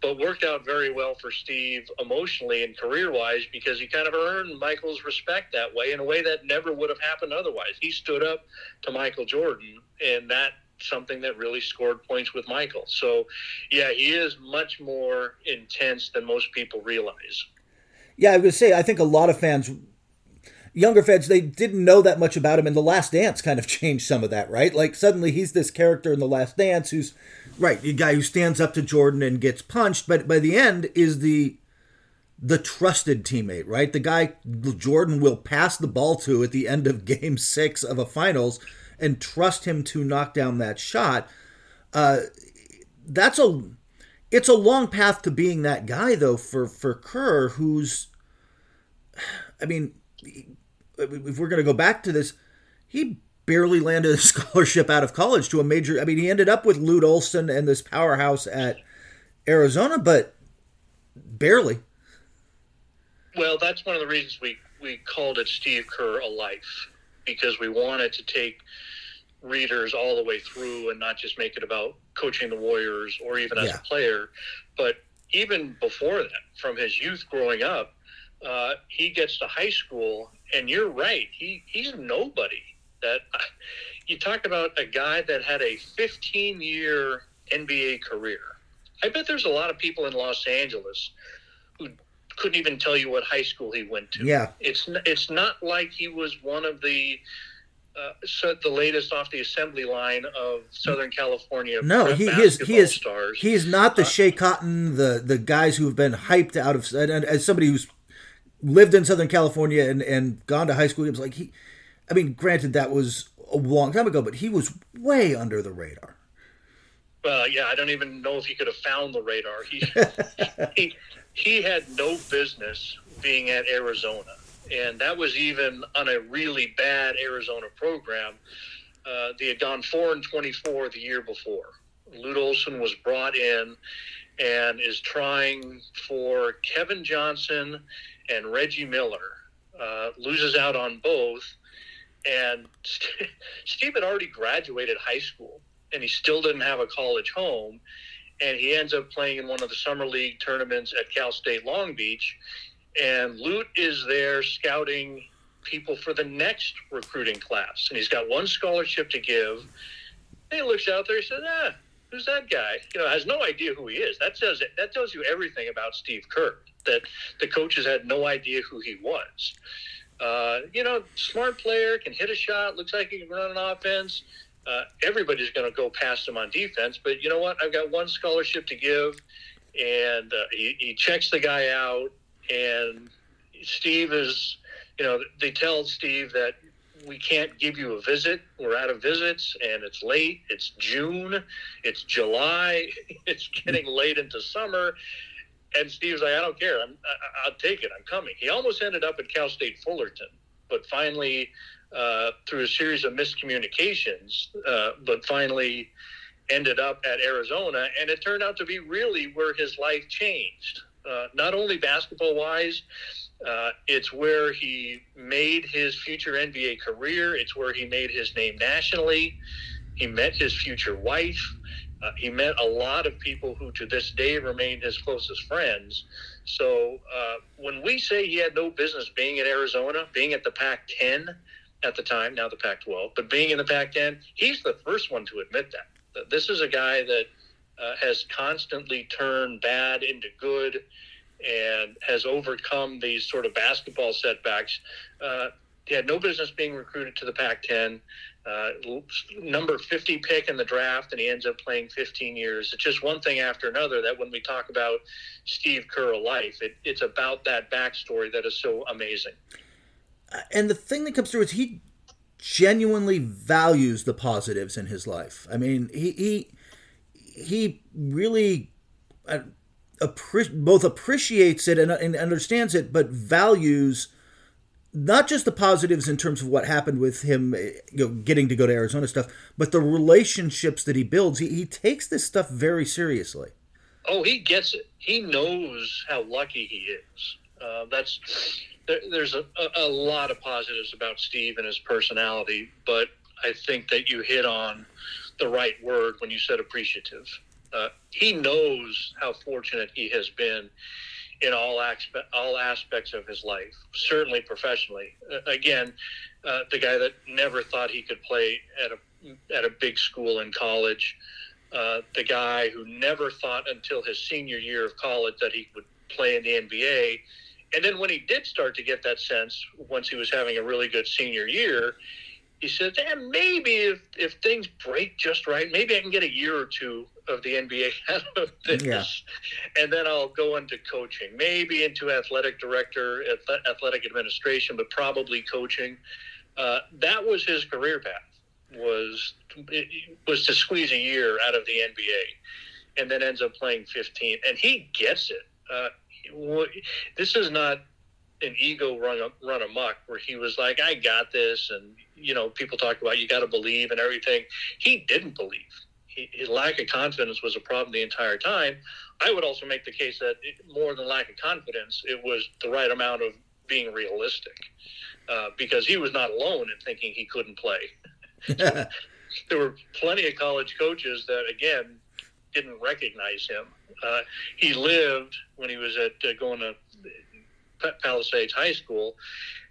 but 0.00 0.18
worked 0.18 0.44
out 0.44 0.64
very 0.64 0.92
well 0.92 1.14
for 1.20 1.30
Steve 1.30 1.88
emotionally 1.98 2.62
and 2.62 2.76
career 2.76 3.10
wise 3.10 3.42
because 3.52 3.80
he 3.80 3.86
kind 3.86 4.06
of 4.06 4.14
earned 4.14 4.58
Michael's 4.58 5.04
respect 5.04 5.52
that 5.52 5.74
way 5.74 5.92
in 5.92 6.00
a 6.00 6.04
way 6.04 6.22
that 6.22 6.44
never 6.44 6.72
would 6.72 6.88
have 6.88 7.00
happened 7.00 7.32
otherwise. 7.32 7.72
He 7.80 7.90
stood 7.90 8.22
up 8.22 8.46
to 8.82 8.92
Michael 8.92 9.24
Jordan, 9.24 9.80
and 10.04 10.30
that 10.30 10.52
something 10.80 11.20
that 11.22 11.36
really 11.36 11.60
scored 11.60 12.04
points 12.04 12.32
with 12.32 12.46
Michael. 12.48 12.84
So, 12.86 13.24
yeah, 13.72 13.90
he 13.90 14.10
is 14.10 14.36
much 14.40 14.80
more 14.80 15.34
intense 15.46 16.10
than 16.14 16.24
most 16.24 16.52
people 16.52 16.80
realize. 16.82 17.44
Yeah, 18.16 18.32
I 18.32 18.36
would 18.36 18.54
say 18.54 18.72
I 18.72 18.82
think 18.82 19.00
a 19.00 19.04
lot 19.04 19.30
of 19.30 19.38
fans 19.38 19.70
younger 20.74 21.02
fans 21.02 21.26
they 21.26 21.40
didn't 21.40 21.84
know 21.84 22.00
that 22.02 22.20
much 22.20 22.36
about 22.36 22.58
him 22.58 22.66
and 22.66 22.76
the 22.76 22.82
last 22.82 23.10
dance 23.10 23.42
kind 23.42 23.58
of 23.58 23.66
changed 23.78 24.06
some 24.06 24.22
of 24.22 24.30
that 24.30 24.48
right 24.50 24.74
like 24.74 24.94
suddenly 24.94 25.32
he's 25.32 25.52
this 25.52 25.70
character 25.70 26.12
in 26.12 26.20
the 26.20 26.28
last 26.28 26.56
dance 26.56 26.90
who's 26.90 27.14
right 27.58 27.80
the 27.82 27.92
guy 27.92 28.14
who 28.14 28.22
stands 28.22 28.60
up 28.60 28.74
to 28.74 28.82
jordan 28.82 29.22
and 29.22 29.40
gets 29.40 29.62
punched 29.62 30.06
but 30.06 30.26
by 30.28 30.38
the 30.38 30.56
end 30.56 30.88
is 30.94 31.20
the 31.20 31.56
the 32.40 32.58
trusted 32.58 33.24
teammate 33.24 33.64
right? 33.66 33.92
The 33.92 33.98
guy 33.98 34.34
jordan 34.76 35.20
will 35.20 35.36
pass 35.36 35.76
the 35.76 35.88
ball 35.88 36.14
to 36.16 36.44
at 36.44 36.52
the 36.52 36.68
end 36.68 36.86
of 36.86 37.04
game 37.04 37.36
six 37.36 37.82
of 37.82 37.98
a 37.98 38.06
finals 38.06 38.60
and 38.98 39.20
trust 39.20 39.64
him 39.64 39.82
to 39.84 40.04
knock 40.04 40.34
down 40.34 40.58
that 40.58 40.78
shot. 40.78 41.28
Uh 41.92 42.20
that's 43.06 43.38
a 43.38 43.62
it's 44.30 44.48
a 44.48 44.54
long 44.54 44.86
path 44.86 45.22
to 45.22 45.30
being 45.30 45.62
that 45.62 45.86
guy 45.86 46.14
though 46.14 46.36
for 46.36 46.68
for 46.68 46.94
kerr 46.94 47.48
who's 47.50 48.08
i 49.60 49.64
mean 49.64 49.94
if 50.98 51.38
we're 51.38 51.48
going 51.48 51.58
to 51.58 51.64
go 51.64 51.72
back 51.72 52.02
to 52.02 52.12
this, 52.12 52.34
he 52.86 53.18
barely 53.48 53.80
landed 53.80 54.12
a 54.12 54.16
scholarship 54.18 54.90
out 54.90 55.02
of 55.02 55.14
college 55.14 55.48
to 55.48 55.58
a 55.58 55.64
major. 55.64 56.00
I 56.00 56.04
mean, 56.04 56.18
he 56.18 56.30
ended 56.30 56.48
up 56.48 56.64
with 56.64 56.76
Lute 56.76 57.02
Olson 57.02 57.48
and 57.48 57.66
this 57.66 57.82
powerhouse 57.82 58.46
at 58.46 58.76
Arizona, 59.48 59.98
but 59.98 60.36
barely. 61.16 61.80
Well, 63.36 63.56
that's 63.58 63.84
one 63.86 63.96
of 63.96 64.00
the 64.00 64.06
reasons 64.06 64.38
we, 64.40 64.56
we 64.80 64.98
called 64.98 65.38
it 65.38 65.48
Steve 65.48 65.86
Kerr 65.86 66.20
a 66.20 66.26
life 66.26 66.88
because 67.24 67.58
we 67.58 67.68
wanted 67.68 68.12
to 68.12 68.24
take 68.24 68.58
readers 69.42 69.94
all 69.94 70.16
the 70.16 70.24
way 70.24 70.40
through 70.40 70.90
and 70.90 71.00
not 71.00 71.16
just 71.16 71.38
make 71.38 71.56
it 71.56 71.62
about 71.62 71.94
coaching 72.14 72.50
the 72.50 72.56
Warriors 72.56 73.18
or 73.24 73.38
even 73.38 73.56
as 73.56 73.68
yeah. 73.68 73.76
a 73.76 73.78
player, 73.78 74.30
but 74.76 74.96
even 75.32 75.76
before 75.80 76.18
that, 76.18 76.30
from 76.60 76.76
his 76.76 77.00
youth 77.00 77.24
growing 77.30 77.62
up, 77.62 77.94
uh, 78.44 78.72
he 78.88 79.10
gets 79.10 79.38
to 79.38 79.46
high 79.46 79.70
school 79.70 80.30
and 80.54 80.68
you're 80.68 80.90
right. 80.90 81.28
He 81.32 81.62
he's 81.66 81.94
nobody. 81.94 82.62
That 83.02 83.20
you 84.06 84.18
talk 84.18 84.46
about 84.46 84.78
a 84.78 84.84
guy 84.84 85.22
that 85.22 85.42
had 85.42 85.62
a 85.62 85.76
15 85.76 86.60
year 86.60 87.22
NBA 87.52 88.02
career. 88.02 88.40
I 89.02 89.08
bet 89.08 89.26
there's 89.26 89.44
a 89.44 89.50
lot 89.50 89.70
of 89.70 89.78
people 89.78 90.06
in 90.06 90.12
Los 90.12 90.46
Angeles 90.46 91.10
who 91.78 91.88
couldn't 92.36 92.58
even 92.58 92.78
tell 92.78 92.96
you 92.96 93.10
what 93.10 93.24
high 93.24 93.42
school 93.42 93.70
he 93.72 93.84
went 93.84 94.10
to. 94.12 94.24
Yeah, 94.24 94.50
it's 94.60 94.88
it's 95.06 95.30
not 95.30 95.62
like 95.62 95.90
he 95.90 96.08
was 96.08 96.42
one 96.42 96.64
of 96.64 96.80
the 96.80 97.18
uh, 97.96 98.12
so 98.24 98.54
the 98.62 98.70
latest 98.70 99.12
off 99.12 99.30
the 99.30 99.40
assembly 99.40 99.84
line 99.84 100.24
of 100.36 100.62
Southern 100.70 101.10
California. 101.10 101.80
No, 101.82 102.14
he, 102.14 102.28
he 102.30 102.42
is 102.42 102.58
he 102.58 102.76
is 102.76 102.94
stars. 102.94 103.38
he 103.40 103.54
is 103.54 103.66
not 103.66 103.96
the 103.96 104.02
uh, 104.02 104.06
Schea 104.06 104.36
Cotton, 104.36 104.96
the 104.96 105.22
the 105.24 105.38
guys 105.38 105.76
who 105.76 105.86
have 105.86 105.96
been 105.96 106.12
hyped 106.12 106.56
out 106.56 106.74
of. 106.74 106.92
And, 106.92 107.10
and 107.10 107.24
as 107.24 107.44
somebody 107.44 107.68
who's 107.68 107.86
lived 108.62 108.94
in 108.94 109.04
Southern 109.04 109.28
California 109.28 109.88
and, 109.88 110.02
and 110.02 110.44
gone 110.46 110.66
to 110.66 110.74
high 110.74 110.86
school. 110.88 111.04
He 111.04 111.10
was 111.10 111.20
like 111.20 111.34
he, 111.34 111.52
I 112.10 112.14
mean, 112.14 112.32
granted 112.32 112.72
that 112.72 112.90
was 112.90 113.28
a 113.52 113.56
long 113.56 113.92
time 113.92 114.06
ago, 114.06 114.22
but 114.22 114.36
he 114.36 114.48
was 114.48 114.72
way 114.98 115.34
under 115.34 115.62
the 115.62 115.72
radar. 115.72 116.16
Well, 117.24 117.48
yeah, 117.48 117.66
I 117.66 117.74
don't 117.74 117.90
even 117.90 118.22
know 118.22 118.36
if 118.36 118.46
he 118.46 118.54
could 118.54 118.66
have 118.66 118.76
found 118.76 119.14
the 119.14 119.22
radar. 119.22 119.62
He 119.64 119.82
he 120.76 120.96
he 121.34 121.62
had 121.62 121.88
no 121.96 122.16
business 122.30 122.96
being 123.20 123.50
at 123.50 123.68
Arizona, 123.68 124.32
and 124.72 124.98
that 125.00 125.16
was 125.16 125.36
even 125.36 125.82
on 125.96 126.08
a 126.08 126.20
really 126.20 126.74
bad 126.76 127.16
Arizona 127.22 127.66
program. 127.76 128.34
Uh, 129.04 129.32
they 129.38 129.48
had 129.48 129.58
gone 129.58 129.82
four 129.82 130.12
and 130.12 130.22
twenty-four 130.22 130.88
the 130.90 131.00
year 131.00 131.22
before. 131.22 131.70
Lute 132.16 132.36
Olson 132.36 132.80
was 132.80 132.94
brought 133.04 133.36
in 133.36 133.76
and 134.38 134.80
is 134.80 135.00
trying 135.00 135.80
for 136.06 136.54
Kevin 136.62 137.04
Johnson 137.04 137.80
and 138.28 138.46
Reggie 138.46 138.84
Miller. 138.84 139.18
Uh, 139.80 140.10
loses 140.18 140.56
out 140.56 140.74
on 140.74 140.98
both. 141.02 141.42
And 142.28 142.66
Steve 143.64 143.94
had 143.94 144.04
already 144.04 144.26
graduated 144.26 144.96
high 144.98 145.18
school 145.18 145.60
and 145.92 146.02
he 146.02 146.08
still 146.08 146.42
didn't 146.42 146.60
have 146.60 146.80
a 146.80 146.86
college 146.86 147.32
home. 147.34 147.80
And 148.40 148.58
he 148.58 148.74
ends 148.74 148.94
up 148.94 149.10
playing 149.10 149.38
in 149.38 149.48
one 149.48 149.62
of 149.62 149.68
the 149.68 149.74
summer 149.74 150.06
league 150.06 150.38
tournaments 150.38 150.94
at 150.98 151.12
Cal 151.12 151.32
State 151.32 151.64
Long 151.64 151.94
Beach. 151.94 152.36
And 153.02 153.38
Lute 153.40 153.68
is 153.74 154.04
there 154.06 154.42
scouting 154.42 155.24
people 155.62 155.96
for 155.96 156.14
the 156.14 156.24
next 156.24 156.74
recruiting 156.90 157.40
class. 157.40 157.88
And 157.90 157.96
he's 157.96 158.08
got 158.08 158.28
one 158.28 158.46
scholarship 158.46 159.10
to 159.10 159.18
give. 159.18 159.66
And 160.50 160.60
he 160.60 160.62
looks 160.62 160.88
out 160.88 161.06
there, 161.08 161.16
he 161.16 161.22
says, 161.22 161.40
ah, 161.46 161.74
who's 162.10 162.26
that 162.26 162.48
guy? 162.48 162.76
You 162.94 163.00
know, 163.00 163.08
has 163.08 163.26
no 163.26 163.42
idea 163.42 163.74
who 163.74 163.86
he 163.88 163.96
is. 163.96 164.18
That 164.18 164.36
says 164.36 164.62
that 164.76 164.92
tells 164.92 165.14
you 165.14 165.24
everything 165.24 165.68
about 165.68 165.94
Steve 165.94 166.24
Kerr. 166.28 166.56
That 166.86 167.02
the 167.40 167.48
coaches 167.48 167.86
had 167.86 168.06
no 168.06 168.26
idea 168.26 168.62
who 168.62 168.80
he 168.80 168.96
was. 169.02 169.54
Uh, 170.20 170.60
you 170.72 170.82
know, 170.82 171.02
smart 171.14 171.58
player, 171.58 171.98
can 171.98 172.12
hit 172.12 172.30
a 172.30 172.34
shot, 172.34 172.76
looks 172.76 172.92
like 172.92 173.08
he 173.08 173.20
can 173.20 173.28
run 173.28 173.50
an 173.50 173.56
offense. 173.56 174.22
Uh, 174.66 174.82
everybody's 175.02 175.50
going 175.50 175.70
to 175.70 175.74
go 175.74 175.90
past 175.90 176.28
him 176.28 176.36
on 176.36 176.50
defense, 176.50 176.98
but 177.02 177.22
you 177.22 177.28
know 177.28 177.38
what? 177.38 177.56
I've 177.62 177.72
got 177.72 177.90
one 177.90 178.08
scholarship 178.08 178.66
to 178.66 178.76
give, 178.76 179.18
and 179.78 180.32
uh, 180.32 180.36
he, 180.50 180.76
he 180.78 180.94
checks 180.94 181.30
the 181.30 181.40
guy 181.40 181.70
out. 181.70 182.10
And 182.50 183.08
Steve 183.62 184.12
is, 184.12 184.58
you 184.98 185.04
know, 185.04 185.20
they 185.40 185.50
tell 185.50 185.84
Steve 185.84 186.32
that 186.32 186.54
we 187.06 187.18
can't 187.18 187.56
give 187.58 187.78
you 187.78 187.92
a 187.94 188.02
visit. 188.02 188.40
We're 188.58 188.76
out 188.76 188.90
of 188.90 189.00
visits, 189.00 189.56
and 189.62 189.82
it's 189.82 190.02
late. 190.02 190.42
It's 190.50 190.70
June. 190.78 191.42
It's 191.84 192.02
July. 192.02 192.88
It's 193.26 193.48
getting 193.48 193.86
late 193.86 194.16
into 194.16 194.40
summer. 194.40 194.94
And 195.76 195.90
Steve's 195.90 196.22
like, 196.22 196.32
I 196.32 196.40
don't 196.40 196.58
care. 196.58 196.80
I'm, 196.80 196.96
I, 197.44 197.48
will 197.48 197.56
take 197.56 197.82
it. 197.82 197.90
I'm 197.96 198.04
coming. 198.04 198.34
He 198.38 198.48
almost 198.48 198.82
ended 198.82 199.04
up 199.04 199.16
at 199.18 199.32
Cal 199.32 199.48
State 199.48 199.78
Fullerton, 199.84 200.28
but 200.70 200.86
finally, 200.86 201.50
uh, 201.94 202.30
through 202.46 202.62
a 202.62 202.68
series 202.68 203.04
of 203.04 203.14
miscommunications, 203.14 204.48
uh, 204.66 204.90
but 205.06 205.24
finally 205.26 205.90
ended 206.50 206.78
up 206.78 207.02
at 207.04 207.20
Arizona. 207.20 207.88
And 208.00 208.10
it 208.10 208.22
turned 208.22 208.42
out 208.42 208.56
to 208.58 208.64
be 208.64 208.78
really 208.78 209.32
where 209.34 209.54
his 209.54 209.78
life 209.78 210.08
changed, 210.08 210.80
uh, 211.08 211.26
not 211.34 211.54
only 211.54 211.78
basketball 211.78 212.34
wise, 212.34 212.82
uh, 213.46 213.70
it's 213.86 214.12
where 214.12 214.52
he 214.52 215.00
made 215.16 215.64
his 215.64 216.00
future 216.02 216.32
NBA 216.32 216.80
career. 216.80 217.36
It's 217.36 217.54
where 217.54 217.72
he 217.72 217.86
made 217.86 218.10
his 218.10 218.34
name 218.34 218.56
nationally. 218.56 219.38
He 219.94 220.06
met 220.06 220.34
his 220.34 220.56
future 220.56 220.96
wife. 220.96 221.40
Uh, 222.02 222.10
he 222.16 222.30
met 222.30 222.54
a 222.60 222.64
lot 222.64 223.06
of 223.06 223.18
people 223.18 223.56
who 223.58 223.72
to 223.72 223.86
this 223.86 224.12
day 224.12 224.38
remain 224.38 224.80
his 224.80 224.98
closest 224.98 225.42
friends. 225.44 226.04
So 226.44 226.98
uh, 227.14 227.34
when 227.56 227.82
we 227.82 227.98
say 227.98 228.26
he 228.26 228.36
had 228.36 228.54
no 228.54 228.70
business 228.70 229.10
being 229.16 229.38
in 229.38 229.46
Arizona, 229.46 230.06
being 230.12 230.32
at 230.32 230.44
the 230.44 230.52
Pac 230.52 230.88
10 231.00 231.28
at 231.82 231.96
the 231.96 232.02
time, 232.02 232.34
now 232.34 232.48
the 232.48 232.56
Pac 232.56 232.82
12, 232.82 233.12
but 233.16 233.28
being 233.28 233.50
in 233.50 233.58
the 233.58 233.64
Pac 233.64 233.92
10, 233.92 234.20
he's 234.34 234.62
the 234.62 234.76
first 234.84 235.10
one 235.10 235.26
to 235.26 235.40
admit 235.40 235.72
that. 235.72 236.30
This 236.30 236.48
is 236.48 236.60
a 236.60 236.68
guy 236.68 237.02
that 237.04 237.24
uh, 237.80 237.94
has 238.00 238.26
constantly 238.34 239.08
turned 239.16 239.60
bad 239.60 240.02
into 240.02 240.28
good 240.40 240.82
and 241.46 241.96
has 242.06 242.24
overcome 242.24 242.98
these 242.98 243.24
sort 243.28 243.46
of 243.46 243.54
basketball 243.54 244.12
setbacks. 244.12 244.80
Uh, 245.20 245.48
he 245.84 245.94
had 245.94 246.06
no 246.06 246.18
business 246.18 246.50
being 246.50 246.74
recruited 246.74 247.16
to 247.16 247.24
the 247.24 247.32
Pac 247.32 247.62
10. 247.62 248.00
Uh, 248.48 248.70
number 249.42 249.76
50 249.78 250.18
pick 250.18 250.48
in 250.48 250.56
the 250.56 250.64
draft, 250.64 251.12
and 251.12 251.20
he 251.20 251.28
ends 251.28 251.44
up 251.44 251.58
playing 251.58 251.88
15 251.88 252.34
years. 252.34 252.72
It's 252.72 252.82
just 252.82 253.02
one 253.02 253.20
thing 253.20 253.40
after 253.40 253.68
another 253.68 254.00
that 254.00 254.18
when 254.18 254.30
we 254.30 254.40
talk 254.40 254.70
about 254.70 255.00
Steve 255.44 255.84
Kerr 255.94 256.16
life, 256.16 256.62
it, 256.62 256.76
it's 256.84 257.02
about 257.02 257.44
that 257.44 257.70
backstory 257.70 258.32
that 258.32 258.46
is 258.46 258.58
so 258.58 258.84
amazing. 258.88 259.32
Uh, 260.32 260.40
and 260.52 260.70
the 260.70 260.74
thing 260.74 261.04
that 261.04 261.14
comes 261.14 261.30
through 261.30 261.42
is 261.42 261.50
he 261.50 261.82
genuinely 262.38 263.18
values 263.18 264.04
the 264.04 264.14
positives 264.14 264.76
in 264.76 264.86
his 264.86 265.06
life. 265.06 265.46
I 265.52 265.56
mean, 265.56 265.90
he 265.92 266.12
he 266.12 266.50
he 267.12 267.82
really 267.94 268.70
uh, 269.26 269.40
appre- 270.00 270.64
both 270.64 270.84
appreciates 270.84 271.68
it 271.68 271.78
and, 271.78 271.90
and 271.90 272.16
understands 272.16 272.74
it, 272.74 272.92
but 272.92 273.10
values 273.10 274.08
not 275.04 275.28
just 275.28 275.44
the 275.44 275.52
positives 275.52 276.08
in 276.08 276.16
terms 276.16 276.42
of 276.42 276.48
what 276.48 276.64
happened 276.64 276.98
with 276.98 277.22
him 277.22 277.54
you 277.54 277.80
know, 277.92 278.08
getting 278.08 278.48
to 278.48 278.56
go 278.56 278.66
to 278.66 278.72
Arizona 278.72 279.06
stuff, 279.06 279.26
but 279.56 279.72
the 279.72 279.80
relationships 279.80 280.84
that 280.84 280.96
he 280.96 281.04
builds. 281.04 281.38
He, 281.38 281.48
he 281.48 281.66
takes 281.66 282.08
this 282.08 282.24
stuff 282.24 282.48
very 282.48 282.84
seriously. 282.84 283.50
Oh, 284.06 284.22
he 284.22 284.38
gets 284.38 284.74
it. 284.74 284.88
He 284.98 285.20
knows 285.20 286.04
how 286.08 286.22
lucky 286.22 286.66
he 286.66 286.76
is. 286.76 287.36
Uh, 287.62 287.84
that's 287.90 288.20
there, 288.86 289.00
there's 289.10 289.34
a, 289.34 289.44
a, 289.76 289.88
lot 289.88 290.30
of 290.30 290.40
positives 290.40 290.94
about 290.94 291.18
Steve 291.18 291.58
and 291.58 291.66
his 291.66 291.78
personality, 291.78 292.70
but 292.86 293.08
I 293.44 293.52
think 293.66 293.88
that 293.90 294.08
you 294.08 294.22
hit 294.22 294.46
on 294.46 294.86
the 295.38 295.48
right 295.48 295.74
word 295.82 296.14
when 296.18 296.30
you 296.30 296.38
said 296.38 296.60
appreciative. 296.60 297.26
Uh, 297.72 297.88
he 298.10 298.32
knows 298.32 299.14
how 299.20 299.34
fortunate 299.44 299.90
he 299.94 300.08
has 300.10 300.30
been 300.30 300.70
in 301.40 301.52
all 301.52 301.76
aspe- 301.78 302.24
all 302.32 302.58
aspects 302.58 303.14
of 303.14 303.26
his 303.26 303.44
life, 303.44 303.74
certainly 303.94 304.40
professionally. 304.40 305.10
Again, 305.46 305.92
uh, 306.44 306.60
the 306.70 306.78
guy 306.78 306.98
that 306.98 307.12
never 307.28 307.62
thought 307.62 307.90
he 307.90 308.02
could 308.02 308.22
play 308.22 308.58
at 308.84 308.92
a 308.92 308.98
at 309.56 309.64
a 309.64 309.70
big 309.80 309.98
school 309.98 310.40
in 310.40 310.52
college, 310.52 311.16
uh, 311.72 312.00
the 312.14 312.24
guy 312.24 312.68
who 312.70 312.86
never 312.86 313.30
thought 313.30 313.68
until 313.68 314.02
his 314.02 314.28
senior 314.28 314.58
year 314.58 314.84
of 314.86 314.96
college 314.96 315.34
that 315.40 315.52
he 315.52 315.68
would 315.74 315.84
play 316.08 316.36
in 316.36 316.42
the 316.42 316.50
NBA, 316.50 317.18
And 317.74 317.84
then 317.84 317.98
when 317.98 318.08
he 318.08 318.20
did 318.20 318.46
start 318.46 318.74
to 318.76 318.82
get 318.82 319.02
that 319.02 319.20
sense, 319.20 319.62
once 319.76 320.08
he 320.08 320.16
was 320.16 320.30
having 320.32 320.56
a 320.56 320.62
really 320.62 320.88
good 320.88 321.06
senior 321.06 321.46
year, 321.46 321.96
he 322.60 322.68
said, 322.68 322.94
eh, 322.98 323.14
maybe 323.14 323.72
if, 323.72 324.00
if 324.16 324.34
things 324.42 324.66
break 324.84 325.18
just 325.18 325.46
right, 325.46 325.70
maybe 325.70 325.96
I 325.96 326.00
can 326.00 326.10
get 326.10 326.22
a 326.22 326.32
year 326.32 326.56
or 326.58 326.64
two 326.66 327.06
of 327.28 327.42
the 327.42 327.54
NBA 327.54 327.90
out 328.08 328.22
of 328.36 328.50
this. 328.66 328.82
Yeah. 328.82 329.82
And 329.82 329.92
then 329.92 330.06
I'll 330.06 330.28
go 330.28 330.56
into 330.56 330.76
coaching, 330.90 331.28
maybe 331.36 331.84
into 331.84 332.10
athletic 332.10 332.58
director, 332.58 333.24
athletic 333.68 334.06
administration, 334.06 334.76
but 334.76 334.90
probably 334.90 335.42
coaching. 335.42 335.96
Uh, 336.56 336.80
that 337.00 337.24
was 337.24 337.44
his 337.44 337.64
career 337.64 338.00
path 338.00 338.12
was 338.74 339.34
was 340.26 340.46
to 340.46 340.52
squeeze 340.52 340.92
a 340.92 340.98
year 340.98 341.38
out 341.46 341.54
of 341.54 341.64
the 341.66 341.72
NBA, 341.72 343.00
and 343.00 343.10
then 343.10 343.22
ends 343.22 343.40
up 343.42 343.54
playing 343.54 343.86
15. 343.86 344.38
And 344.46 344.58
he 344.58 344.90
gets 344.92 345.30
it. 345.30 345.46
Uh, 345.72 345.88
this 347.16 347.36
is 347.36 347.50
not 347.50 347.78
an 348.42 348.54
ego 348.58 348.98
run 348.98 349.18
run 349.42 349.62
amok 349.62 349.96
where 350.06 350.18
he 350.18 350.36
was 350.36 350.58
like, 350.58 350.80
"I 350.80 350.94
got 350.94 351.32
this," 351.32 351.70
and 351.70 351.94
you 352.14 352.34
know, 352.34 352.50
people 352.50 352.76
talk 352.76 353.00
about 353.00 353.18
you 353.18 353.28
got 353.28 353.40
to 353.40 353.46
believe 353.46 353.90
and 353.90 354.00
everything. 354.00 354.44
He 354.78 354.98
didn't 355.08 355.36
believe. 355.36 355.62
His 356.32 356.48
lack 356.48 356.80
of 356.80 356.86
confidence 356.88 357.42
was 357.42 357.56
a 357.56 357.60
problem 357.60 357.92
the 357.92 358.02
entire 358.02 358.38
time. 358.38 358.76
I 359.20 359.32
would 359.32 359.44
also 359.44 359.66
make 359.66 359.84
the 359.84 359.92
case 359.92 360.18
that 360.18 360.36
it, 360.42 360.56
more 360.72 360.94
than 360.94 361.06
lack 361.06 361.28
of 361.30 361.36
confidence, 361.36 362.02
it 362.04 362.22
was 362.24 362.48
the 362.62 362.70
right 362.70 362.90
amount 362.90 363.22
of 363.22 363.32
being 363.66 363.92
realistic, 363.92 364.58
uh, 365.28 365.50
because 365.56 365.86
he 365.86 365.96
was 365.96 366.12
not 366.12 366.30
alone 366.30 366.62
in 366.62 366.84
thinking 366.84 367.12
he 367.14 367.26
couldn't 367.26 367.58
play. 367.58 367.80
there 368.56 369.58
were 369.58 369.76
plenty 369.92 370.26
of 370.26 370.34
college 370.36 370.76
coaches 370.78 371.24
that 371.26 371.44
again 371.50 371.98
didn't 372.54 372.80
recognize 372.80 373.46
him. 373.48 373.66
Uh, 374.02 374.20
he 374.56 374.72
lived 374.72 375.36
when 375.56 375.68
he 375.68 375.76
was 375.76 375.96
at 375.96 376.12
uh, 376.24 376.32
going 376.38 376.60
to 376.60 376.74
Palisades 378.02 378.52
High 378.52 378.72
School. 378.72 379.14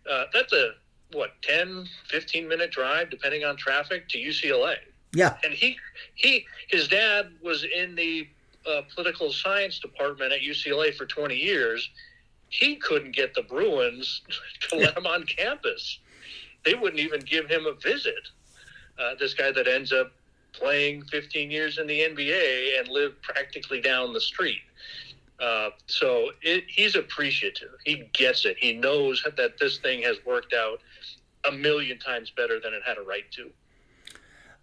Uh, 0.10 0.26
that's 0.34 0.54
a 0.54 0.72
what 1.14 1.42
10, 1.42 1.88
15 2.10 2.48
minute 2.48 2.72
drive, 2.72 3.10
depending 3.10 3.44
on 3.44 3.56
traffic, 3.56 4.08
to 4.10 4.18
UCLA. 4.18 4.76
Yeah. 5.14 5.38
And 5.44 5.54
he 5.54 5.78
he 6.16 6.46
his 6.68 6.88
dad 6.88 7.32
was 7.42 7.64
in 7.64 7.96
the 7.96 8.28
uh, 8.70 8.82
political 8.94 9.32
science 9.32 9.80
department 9.80 10.34
at 10.34 10.42
UCLA 10.42 10.94
for 10.94 11.06
20 11.06 11.36
years. 11.36 11.90
He 12.50 12.76
couldn't 12.76 13.16
get 13.16 13.34
the 13.34 13.44
Bruins 13.44 14.22
to 14.70 14.78
let 14.78 14.98
him 14.98 15.06
on 15.06 15.24
campus. 15.24 16.00
They 16.66 16.74
wouldn't 16.74 17.00
even 17.00 17.22
give 17.22 17.50
him 17.50 17.66
a 17.66 17.74
visit 17.74 18.30
uh, 19.00 19.16
this 19.20 19.34
guy 19.34 19.52
that 19.52 19.68
ends 19.68 19.94
up 19.94 20.12
playing 20.54 21.04
15 21.04 21.52
years 21.52 21.78
in 21.78 21.88
the 21.88 22.00
NBA 22.00 22.80
and 22.80 22.88
lived 22.88 23.22
practically 23.22 23.80
down 23.80 24.14
the 24.14 24.22
street. 24.22 24.62
Uh, 25.40 25.70
so 25.86 26.32
it, 26.42 26.64
he's 26.68 26.96
appreciative. 26.96 27.70
He 27.86 28.10
gets 28.14 28.46
it. 28.46 28.58
He 28.60 28.74
knows 28.74 29.24
that 29.38 29.60
this 29.60 29.78
thing 29.78 30.02
has 30.02 30.18
worked 30.26 30.54
out 30.54 30.80
a 31.48 31.52
million 31.52 32.00
times 32.00 32.32
better 32.32 32.60
than 32.60 32.74
it 32.74 32.82
had 32.86 32.98
a 32.98 33.02
right 33.02 33.30
to. 33.34 33.52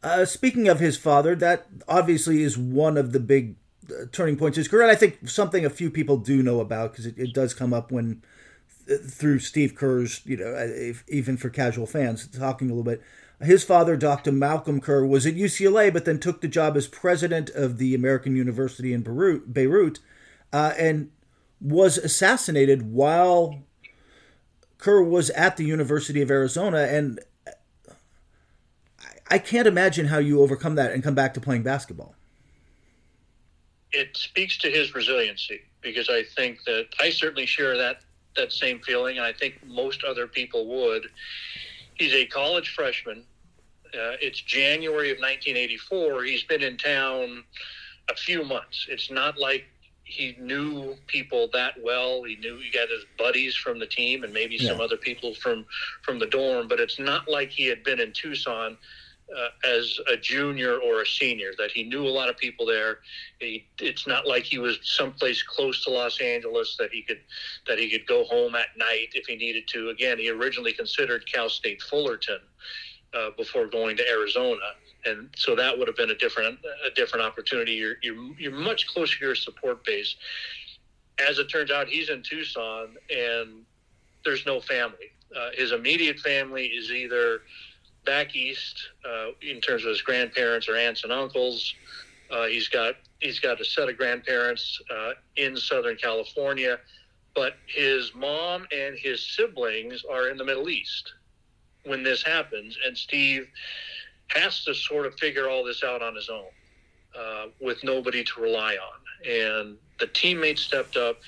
Uh, 0.05 0.27
speaking 0.27 0.69
of 0.69 0.81
his 0.81 0.99
father, 0.99 1.35
that 1.35 1.67
obviously 1.88 2.43
is 2.43 2.59
one 2.59 2.99
of 2.99 3.12
the 3.12 3.21
big 3.21 3.57
uh, 3.88 4.05
turning 4.12 4.37
points 4.37 4.59
in 4.59 4.61
his 4.61 4.69
career. 4.69 4.83
And 4.83 4.93
I 4.93 4.97
think 4.97 5.27
something 5.31 5.64
a 5.64 5.71
few 5.71 5.90
people 5.90 6.19
do 6.19 6.43
know 6.43 6.61
about 6.61 6.93
because 6.93 7.07
it, 7.07 7.19
it 7.19 7.33
does 7.33 7.55
come 7.55 7.73
up 7.73 7.90
when 7.90 8.23
uh, 8.88 8.97
through 9.09 9.38
Steve 9.38 9.75
Kerr's, 9.75 10.21
you 10.27 10.37
know, 10.37 10.55
uh, 10.55 10.67
if, 10.69 11.05
even 11.09 11.38
for 11.38 11.49
casual 11.49 11.87
fans, 11.87 12.27
talking 12.27 12.69
a 12.69 12.75
little 12.75 12.85
bit. 12.85 13.03
His 13.40 13.64
father, 13.64 13.97
Dr. 13.97 14.31
Malcolm 14.31 14.79
Kerr, 14.79 15.07
was 15.07 15.27
at 15.27 15.37
UCLA, 15.37 15.90
but 15.90 16.05
then 16.05 16.21
took 16.21 16.43
the 16.43 16.49
job 16.49 16.77
as 16.77 16.87
president 16.87 17.49
of 17.51 17.79
the 17.79 17.95
American 17.95 18.37
University 18.37 18.93
in 18.93 19.01
Beirut, 19.01 19.55
Beirut 19.55 20.01
uh, 20.53 20.75
and 20.79 21.11
was 21.62 21.97
assassinated 21.97 22.93
while 22.93 23.61
Kerr 24.77 25.03
was 25.03 25.31
at 25.31 25.57
the 25.57 25.64
University 25.64 26.21
of 26.21 26.31
Arizona. 26.31 26.81
And 26.81 27.21
I 29.31 29.39
can't 29.39 29.67
imagine 29.67 30.07
how 30.07 30.19
you 30.19 30.41
overcome 30.41 30.75
that 30.75 30.93
and 30.93 31.03
come 31.03 31.15
back 31.15 31.35
to 31.35 31.41
playing 31.41 31.63
basketball. 31.63 32.15
It 33.93 34.17
speaks 34.17 34.59
to 34.59 34.71
his 34.71 34.95
resiliency 34.95 35.63
because 35.81 36.09
I 36.11 36.25
think 36.37 36.65
that 36.65 36.87
I 37.01 37.11
certainly 37.11 37.47
share 37.47 37.77
that 37.79 38.01
that 38.37 38.53
same 38.53 38.81
feeling, 38.81 39.19
and 39.19 39.27
I 39.27 39.33
think 39.33 39.65
most 39.65 40.03
other 40.03 40.27
people 40.27 40.67
would. 40.67 41.07
He's 41.95 42.13
a 42.13 42.27
college 42.27 42.75
freshman. 42.75 43.25
Uh, 43.87 44.19
it's 44.21 44.41
January 44.41 45.11
of 45.11 45.19
1984. 45.19 46.25
He's 46.25 46.43
been 46.43 46.63
in 46.63 46.77
town 46.77 47.45
a 48.11 48.17
few 48.17 48.45
months. 48.45 48.87
It's 48.91 49.09
not 49.09 49.39
like 49.39 49.67
he 50.03 50.37
knew 50.41 50.97
people 51.07 51.49
that 51.53 51.75
well. 51.83 52.25
He 52.25 52.37
knew 52.37 52.59
he 52.59 52.71
got 52.71 52.89
his 52.89 53.05
buddies 53.17 53.55
from 53.55 53.79
the 53.79 53.87
team 53.87 54.25
and 54.25 54.33
maybe 54.33 54.59
some 54.59 54.81
other 54.81 54.97
people 54.97 55.35
from 55.35 55.65
from 56.03 56.19
the 56.19 56.27
dorm, 56.27 56.69
but 56.69 56.81
it's 56.81 56.99
not 56.99 57.29
like 57.29 57.51
he 57.51 57.67
had 57.67 57.83
been 57.85 58.01
in 58.01 58.13
Tucson 58.13 58.77
uh, 59.37 59.69
as 59.69 59.99
a 60.11 60.17
junior 60.17 60.79
or 60.79 61.03
a 61.03 61.07
senior. 61.07 61.53
That 61.59 61.71
he 61.71 61.85
knew 61.85 62.07
a 62.07 62.11
lot 62.11 62.29
of 62.29 62.37
people 62.37 62.67
there. 62.67 62.99
He, 63.39 63.67
it's 63.81 64.07
not 64.07 64.27
like 64.27 64.45
he 64.45 64.59
was 64.59 64.79
someplace 64.83 65.43
close 65.43 65.85
to 65.85 65.91
Los 65.91 66.21
Angeles 66.21 66.77
that 66.79 66.91
he 66.93 67.03
could 67.03 67.21
that 67.67 67.79
he 67.79 67.91
could 67.91 68.07
go 68.07 68.25
home 68.25 68.55
at 68.55 68.69
night 68.77 69.09
if 69.15 69.27
he 69.27 69.37
needed 69.37 69.67
to. 69.69 69.91
Again, 69.91 70.19
he 70.19 70.31
originally 70.31 70.73
considered 70.73 71.31
Cal 71.31 71.49
State 71.49 71.83
Fullerton 71.83 72.41
uh, 73.15 73.31
before 73.37 73.67
going 73.67 73.97
to 73.97 74.09
Arizona, 74.09 74.61
and 75.05 75.31
so 75.37 75.55
that 75.55 75.77
would 75.77 75.89
have 75.89 75.97
been 75.97 76.11
a 76.11 76.19
different 76.19 76.59
a 76.87 76.91
different 76.95 77.25
opportunity. 77.25 77.73
You're 77.73 77.97
you're 78.03 78.39
you're 78.39 78.53
much 78.53 78.87
closer 78.89 79.19
to 79.19 79.25
your 79.25 79.35
support 79.35 79.85
base. 79.85 80.17
As 81.29 81.39
it 81.39 81.45
turns 81.45 81.71
out, 81.71 81.87
he's 81.87 82.11
in 82.11 82.23
Tucson, 82.23 82.97
and 83.09 83.65
there's 84.25 84.45
no 84.47 84.61
family. 84.61 85.13
Uh, 85.35 85.51
his 85.55 85.73
immediate 85.73 86.19
family 86.21 86.67
is 86.67 86.91
either 86.91 87.43
back 88.05 88.35
east 88.35 88.77
uh, 89.09 89.29
in 89.43 89.61
terms 89.61 89.85
of 89.85 89.90
his 89.90 90.03
grandparents 90.03 90.69
or 90.69 90.77
aunts 90.77 91.05
and 91.05 91.12
uncles. 91.12 91.75
Uh, 92.31 92.47
he's 92.47 92.69
got 92.69 92.95
he's 93.21 93.38
got 93.38 93.61
a 93.61 93.64
set 93.64 93.88
of 93.88 93.97
grandparents 93.97 94.81
uh, 94.90 95.12
in 95.37 95.57
Southern 95.57 95.97
California, 95.97 96.79
but 97.35 97.55
his 97.67 98.12
mom 98.14 98.67
and 98.73 98.97
his 98.99 99.25
siblings 99.37 100.05
are 100.11 100.29
in 100.29 100.37
the 100.37 100.45
Middle 100.45 100.69
East 100.69 101.12
when 101.85 102.03
this 102.03 102.23
happens, 102.23 102.79
and 102.87 102.97
Steve 102.97 103.47
has 104.29 104.64
to 104.64 104.75
sort 104.75 105.07
of 105.07 105.14
figure 105.19 105.49
all 105.49 105.64
this 105.64 105.85
out 105.85 106.03
on 106.03 106.14
his 106.14 106.29
own 106.29 106.47
uh, 107.19 107.47
with 107.61 107.83
nobody 107.85 108.25
to 108.25 108.40
rely 108.40 108.77
on. 108.77 109.31
And 109.31 109.77
the 110.01 110.07
teammates 110.09 110.62
stepped 110.62 110.97
up, 110.97 111.19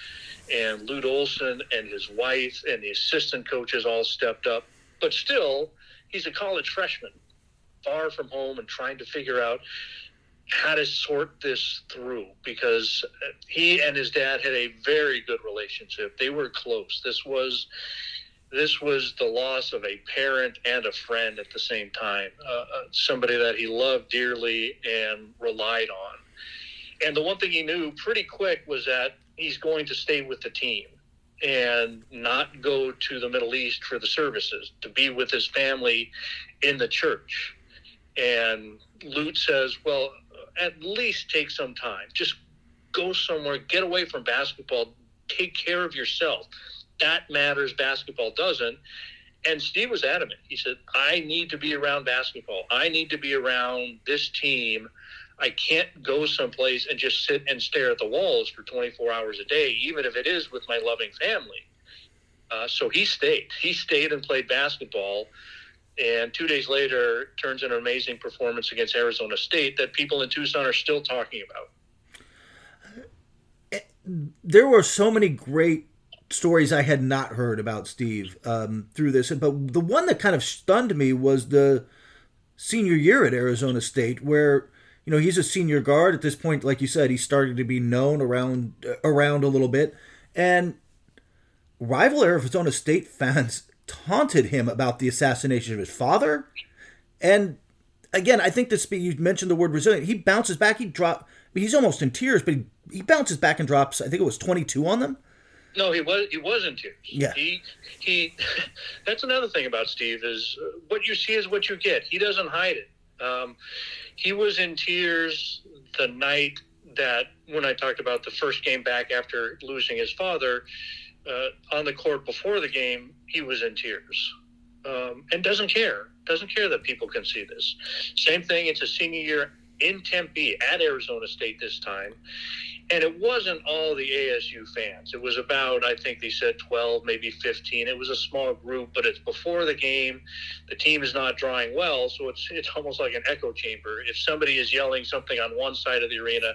and 0.52 0.88
Lute 0.88 1.04
Olson 1.04 1.62
and 1.72 1.88
his 1.88 2.10
wife 2.10 2.62
and 2.68 2.82
the 2.82 2.90
assistant 2.90 3.48
coaches 3.48 3.84
all 3.84 4.04
stepped 4.04 4.46
up. 4.46 4.64
But 5.00 5.12
still, 5.12 5.70
he's 6.16 6.26
a 6.26 6.32
college 6.32 6.70
freshman, 6.70 7.12
far 7.84 8.10
from 8.10 8.28
home, 8.28 8.58
and 8.58 8.66
trying 8.66 8.96
to 8.96 9.04
figure 9.04 9.42
out 9.42 9.60
how 10.50 10.74
to 10.74 10.86
sort 10.86 11.40
this 11.42 11.82
through 11.92 12.26
because 12.42 13.04
he 13.48 13.82
and 13.82 13.94
his 13.94 14.10
dad 14.10 14.40
had 14.40 14.54
a 14.54 14.72
very 14.84 15.20
good 15.20 15.40
relationship. 15.44 16.16
They 16.18 16.30
were 16.30 16.48
close. 16.48 17.02
This 17.04 17.24
was 17.26 17.66
this 18.52 18.80
was 18.80 19.14
the 19.18 19.26
loss 19.26 19.72
of 19.72 19.84
a 19.84 20.00
parent 20.14 20.58
and 20.64 20.86
a 20.86 20.92
friend 20.92 21.38
at 21.38 21.50
the 21.52 21.58
same 21.58 21.90
time. 21.90 22.30
Uh, 22.48 22.52
uh, 22.52 22.64
somebody 22.92 23.36
that 23.36 23.56
he 23.56 23.66
loved 23.66 24.08
dearly 24.08 24.78
and 24.88 25.34
relied 25.40 25.90
on. 25.90 26.14
And 27.04 27.14
the 27.14 27.22
one 27.22 27.36
thing 27.38 27.50
he 27.50 27.62
knew 27.62 27.92
pretty 27.96 28.22
quick 28.22 28.62
was 28.66 28.86
that 28.86 29.18
he's 29.34 29.58
going 29.58 29.84
to 29.86 29.94
stay 29.94 30.22
with 30.22 30.40
the 30.40 30.50
team 30.50 30.86
and 31.42 32.02
not 32.10 32.62
go 32.62 32.92
to 32.92 33.20
the 33.20 33.28
Middle 33.28 33.54
East 33.54 33.84
for 33.84 33.98
the 33.98 34.06
services, 34.06 34.72
to 34.80 34.88
be 34.88 35.10
with 35.10 35.30
his 35.30 35.46
family 35.46 36.10
in 36.62 36.78
the 36.78 36.88
church. 36.88 37.54
And 38.16 38.78
Lute 39.02 39.36
says, 39.36 39.76
well, 39.84 40.10
at 40.58 40.80
least 40.82 41.30
take 41.30 41.50
some 41.50 41.74
time. 41.74 42.06
Just 42.14 42.34
go 42.92 43.12
somewhere, 43.12 43.58
get 43.58 43.82
away 43.82 44.06
from 44.06 44.24
basketball, 44.24 44.94
take 45.28 45.54
care 45.54 45.84
of 45.84 45.94
yourself. 45.94 46.46
That 47.00 47.28
matters, 47.28 47.74
basketball 47.74 48.30
doesn't. 48.30 48.78
And 49.48 49.60
Steve 49.60 49.90
was 49.90 50.02
adamant. 50.02 50.40
He 50.48 50.56
said, 50.56 50.76
I 50.94 51.20
need 51.20 51.50
to 51.50 51.58
be 51.58 51.74
around 51.74 52.04
basketball. 52.04 52.62
I 52.70 52.88
need 52.88 53.10
to 53.10 53.18
be 53.18 53.34
around 53.34 54.00
this 54.06 54.30
team. 54.30 54.88
I 55.38 55.50
can't 55.50 56.02
go 56.02 56.24
someplace 56.24 56.86
and 56.88 56.98
just 56.98 57.26
sit 57.26 57.42
and 57.48 57.60
stare 57.60 57.90
at 57.90 57.98
the 57.98 58.06
walls 58.06 58.48
for 58.48 58.62
24 58.62 59.12
hours 59.12 59.38
a 59.38 59.44
day, 59.44 59.70
even 59.82 60.04
if 60.04 60.16
it 60.16 60.26
is 60.26 60.50
with 60.50 60.62
my 60.68 60.80
loving 60.82 61.10
family. 61.20 61.66
Uh, 62.50 62.66
so 62.66 62.88
he 62.88 63.04
stayed. 63.04 63.48
He 63.60 63.72
stayed 63.72 64.12
and 64.12 64.22
played 64.22 64.48
basketball. 64.48 65.26
And 66.02 66.32
two 66.32 66.46
days 66.46 66.68
later, 66.68 67.30
turns 67.42 67.62
in 67.62 67.72
an 67.72 67.78
amazing 67.78 68.18
performance 68.18 68.72
against 68.72 68.94
Arizona 68.94 69.36
State 69.36 69.76
that 69.78 69.92
people 69.92 70.22
in 70.22 70.28
Tucson 70.28 70.64
are 70.64 70.72
still 70.72 71.02
talking 71.02 71.42
about. 71.50 71.70
There 74.44 74.68
were 74.68 74.82
so 74.82 75.10
many 75.10 75.28
great 75.28 75.88
stories 76.30 76.72
I 76.72 76.82
had 76.82 77.02
not 77.02 77.30
heard 77.32 77.58
about 77.58 77.88
Steve 77.88 78.38
um, 78.44 78.88
through 78.94 79.12
this, 79.12 79.30
but 79.30 79.72
the 79.72 79.80
one 79.80 80.06
that 80.06 80.18
kind 80.18 80.34
of 80.34 80.44
stunned 80.44 80.94
me 80.96 81.12
was 81.12 81.48
the 81.48 81.86
senior 82.56 82.94
year 82.94 83.24
at 83.24 83.34
Arizona 83.34 83.80
State, 83.80 84.22
where 84.22 84.68
you 85.06 85.12
know 85.12 85.18
he's 85.18 85.38
a 85.38 85.42
senior 85.42 85.80
guard 85.80 86.14
at 86.14 86.20
this 86.20 86.34
point. 86.34 86.64
Like 86.64 86.80
you 86.80 86.88
said, 86.88 87.10
he's 87.10 87.22
starting 87.22 87.56
to 87.56 87.64
be 87.64 87.80
known 87.80 88.20
around 88.20 88.74
around 89.04 89.44
a 89.44 89.48
little 89.48 89.68
bit, 89.68 89.94
and 90.34 90.74
rival 91.80 92.24
Arizona 92.24 92.72
State 92.72 93.06
fans 93.06 93.70
taunted 93.86 94.46
him 94.46 94.68
about 94.68 94.98
the 94.98 95.08
assassination 95.08 95.72
of 95.72 95.78
his 95.78 95.90
father. 95.90 96.48
And 97.20 97.58
again, 98.12 98.40
I 98.40 98.50
think 98.50 98.68
this 98.68 98.90
you 98.90 99.14
mentioned 99.16 99.50
the 99.50 99.56
word 99.56 99.72
resilient. 99.72 100.06
He 100.06 100.14
bounces 100.14 100.56
back. 100.56 100.78
He 100.78 100.86
drop. 100.86 101.28
He's 101.54 101.74
almost 101.74 102.02
in 102.02 102.10
tears, 102.10 102.42
but 102.42 102.54
he, 102.54 102.66
he 102.90 103.02
bounces 103.02 103.36
back 103.36 103.60
and 103.60 103.66
drops. 103.66 104.00
I 104.00 104.08
think 104.08 104.20
it 104.20 104.26
was 104.26 104.36
22 104.36 104.86
on 104.86 105.00
them. 105.00 105.16
No, 105.76 105.92
he 105.92 106.00
was 106.00 106.26
he 106.30 106.38
was 106.38 106.64
in 106.66 106.74
tears. 106.74 106.96
Yeah. 107.04 107.32
He 107.34 107.62
he. 108.00 108.34
That's 109.06 109.22
another 109.22 109.48
thing 109.48 109.66
about 109.66 109.86
Steve 109.86 110.24
is 110.24 110.58
uh, 110.60 110.78
what 110.88 111.06
you 111.06 111.14
see 111.14 111.34
is 111.34 111.46
what 111.48 111.68
you 111.68 111.76
get. 111.76 112.02
He 112.02 112.18
doesn't 112.18 112.48
hide 112.48 112.76
it. 112.76 112.90
Um, 113.20 113.56
he 114.16 114.32
was 114.32 114.58
in 114.58 114.76
tears 114.76 115.62
the 115.98 116.08
night 116.08 116.60
that 116.96 117.26
when 117.48 117.64
I 117.64 117.72
talked 117.72 118.00
about 118.00 118.24
the 118.24 118.30
first 118.30 118.64
game 118.64 118.82
back 118.82 119.10
after 119.10 119.58
losing 119.62 119.96
his 119.96 120.12
father 120.12 120.64
uh, 121.28 121.76
on 121.76 121.84
the 121.84 121.92
court 121.92 122.24
before 122.24 122.60
the 122.60 122.68
game, 122.68 123.14
he 123.26 123.42
was 123.42 123.62
in 123.62 123.74
tears 123.74 124.34
um, 124.86 125.24
and 125.32 125.42
doesn't 125.42 125.68
care. 125.68 126.08
Doesn't 126.24 126.54
care 126.54 126.68
that 126.68 126.82
people 126.82 127.08
can 127.08 127.24
see 127.24 127.44
this. 127.44 127.76
Same 128.16 128.42
thing. 128.42 128.66
It's 128.66 128.82
a 128.82 128.86
senior 128.86 129.20
year 129.20 129.52
in 129.80 130.02
Tempe 130.02 130.56
at 130.72 130.80
Arizona 130.80 131.26
State 131.28 131.60
this 131.60 131.78
time. 131.78 132.14
And 132.88 133.02
it 133.02 133.20
wasn't 133.20 133.62
all 133.66 133.96
the 133.96 134.08
ASU 134.08 134.64
fans. 134.74 135.12
It 135.12 135.20
was 135.20 135.38
about, 135.38 135.84
I 135.84 135.96
think 135.96 136.20
they 136.20 136.30
said 136.30 136.56
12, 136.58 137.04
maybe 137.04 137.32
15. 137.32 137.88
It 137.88 137.98
was 137.98 138.10
a 138.10 138.14
small 138.16 138.54
group, 138.54 138.90
but 138.94 139.04
it's 139.04 139.18
before 139.18 139.64
the 139.64 139.74
game. 139.74 140.20
The 140.68 140.76
team 140.76 141.02
is 141.02 141.12
not 141.12 141.36
drawing 141.36 141.74
well, 141.74 142.08
so 142.08 142.28
it's 142.28 142.46
it's 142.50 142.68
almost 142.76 143.00
like 143.00 143.14
an 143.14 143.24
echo 143.28 143.52
chamber. 143.52 144.02
If 144.08 144.16
somebody 144.16 144.58
is 144.58 144.72
yelling 144.72 145.04
something 145.04 145.38
on 145.40 145.50
one 145.56 145.74
side 145.74 146.04
of 146.04 146.10
the 146.10 146.18
arena, 146.18 146.52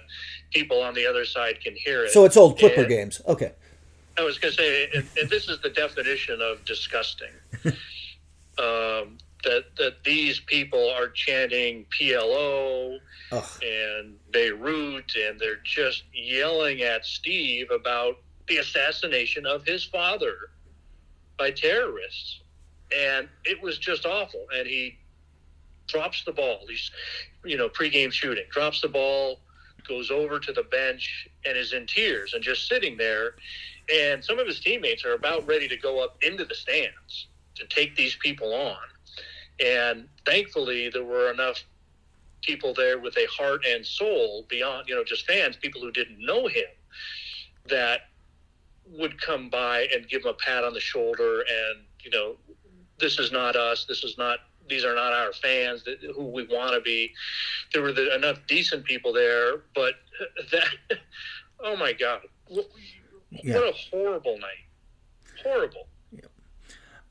people 0.52 0.80
on 0.80 0.94
the 0.94 1.06
other 1.06 1.26
side 1.26 1.60
can 1.62 1.74
hear 1.76 2.04
it. 2.04 2.12
So 2.12 2.24
it's 2.24 2.36
old 2.36 2.58
Clipper 2.58 2.80
And- 2.80 2.88
games. 2.88 3.20
Okay. 3.28 3.52
I 4.18 4.22
was 4.22 4.38
going 4.38 4.52
to 4.52 4.58
say, 4.58 4.88
and, 4.94 5.06
and 5.18 5.30
this 5.30 5.48
is 5.48 5.60
the 5.60 5.70
definition 5.70 6.40
of 6.42 6.62
disgusting. 6.66 7.30
um, 8.58 9.16
that 9.44 9.64
that 9.76 10.04
these 10.04 10.40
people 10.40 10.90
are 10.90 11.08
chanting 11.08 11.86
PLO 11.98 12.98
Ugh. 13.32 13.44
and 13.62 14.16
Beirut, 14.30 15.12
and 15.16 15.38
they're 15.38 15.60
just 15.64 16.04
yelling 16.12 16.82
at 16.82 17.04
Steve 17.04 17.70
about 17.70 18.18
the 18.48 18.58
assassination 18.58 19.46
of 19.46 19.64
his 19.64 19.84
father 19.84 20.50
by 21.38 21.50
terrorists, 21.50 22.40
and 22.96 23.28
it 23.44 23.60
was 23.62 23.78
just 23.78 24.06
awful. 24.06 24.46
And 24.54 24.66
he 24.66 24.98
drops 25.86 26.24
the 26.24 26.32
ball. 26.32 26.60
He's, 26.68 26.90
you 27.44 27.56
know, 27.56 27.68
pregame 27.68 28.12
shooting, 28.12 28.44
drops 28.50 28.80
the 28.80 28.88
ball, 28.88 29.40
goes 29.86 30.10
over 30.10 30.38
to 30.38 30.52
the 30.52 30.62
bench, 30.64 31.28
and 31.44 31.56
is 31.56 31.72
in 31.72 31.86
tears 31.86 32.34
and 32.34 32.42
just 32.42 32.68
sitting 32.68 32.96
there. 32.96 33.34
And 33.92 34.24
some 34.24 34.38
of 34.38 34.46
his 34.46 34.60
teammates 34.60 35.04
are 35.04 35.14
about 35.14 35.46
ready 35.46 35.68
to 35.68 35.76
go 35.76 36.02
up 36.02 36.16
into 36.22 36.44
the 36.44 36.54
stands 36.54 37.28
to 37.56 37.66
take 37.66 37.96
these 37.96 38.16
people 38.16 38.54
on. 38.54 38.76
And 39.64 40.08
thankfully, 40.26 40.88
there 40.90 41.04
were 41.04 41.30
enough 41.30 41.62
people 42.42 42.74
there 42.74 42.98
with 42.98 43.16
a 43.16 43.26
heart 43.26 43.64
and 43.68 43.86
soul 43.86 44.44
beyond, 44.48 44.88
you 44.88 44.94
know, 44.96 45.04
just 45.04 45.26
fans, 45.26 45.56
people 45.56 45.80
who 45.80 45.92
didn't 45.92 46.18
know 46.18 46.48
him, 46.48 46.64
that 47.68 48.00
would 48.86 49.20
come 49.20 49.48
by 49.48 49.86
and 49.94 50.08
give 50.08 50.22
him 50.22 50.28
a 50.30 50.34
pat 50.34 50.64
on 50.64 50.74
the 50.74 50.80
shoulder 50.80 51.40
and, 51.40 51.84
you 52.02 52.10
know, 52.10 52.34
this 52.98 53.18
is 53.18 53.30
not 53.32 53.56
us. 53.56 53.84
This 53.84 54.02
is 54.04 54.18
not, 54.18 54.40
these 54.68 54.84
are 54.84 54.94
not 54.94 55.12
our 55.12 55.32
fans 55.32 55.84
that, 55.84 55.98
who 56.14 56.26
we 56.26 56.44
want 56.46 56.74
to 56.74 56.80
be. 56.80 57.12
There 57.72 57.82
were 57.82 57.92
the, 57.92 58.14
enough 58.14 58.38
decent 58.48 58.84
people 58.84 59.12
there, 59.12 59.58
but 59.74 59.94
that, 60.52 60.98
oh 61.60 61.76
my 61.76 61.92
God. 61.92 62.22
What, 62.48 62.68
Yeah. 63.30 63.54
what 63.54 63.68
a 63.68 63.72
horrible 63.90 64.38
night. 64.38 64.66
Horrible. 65.42 65.86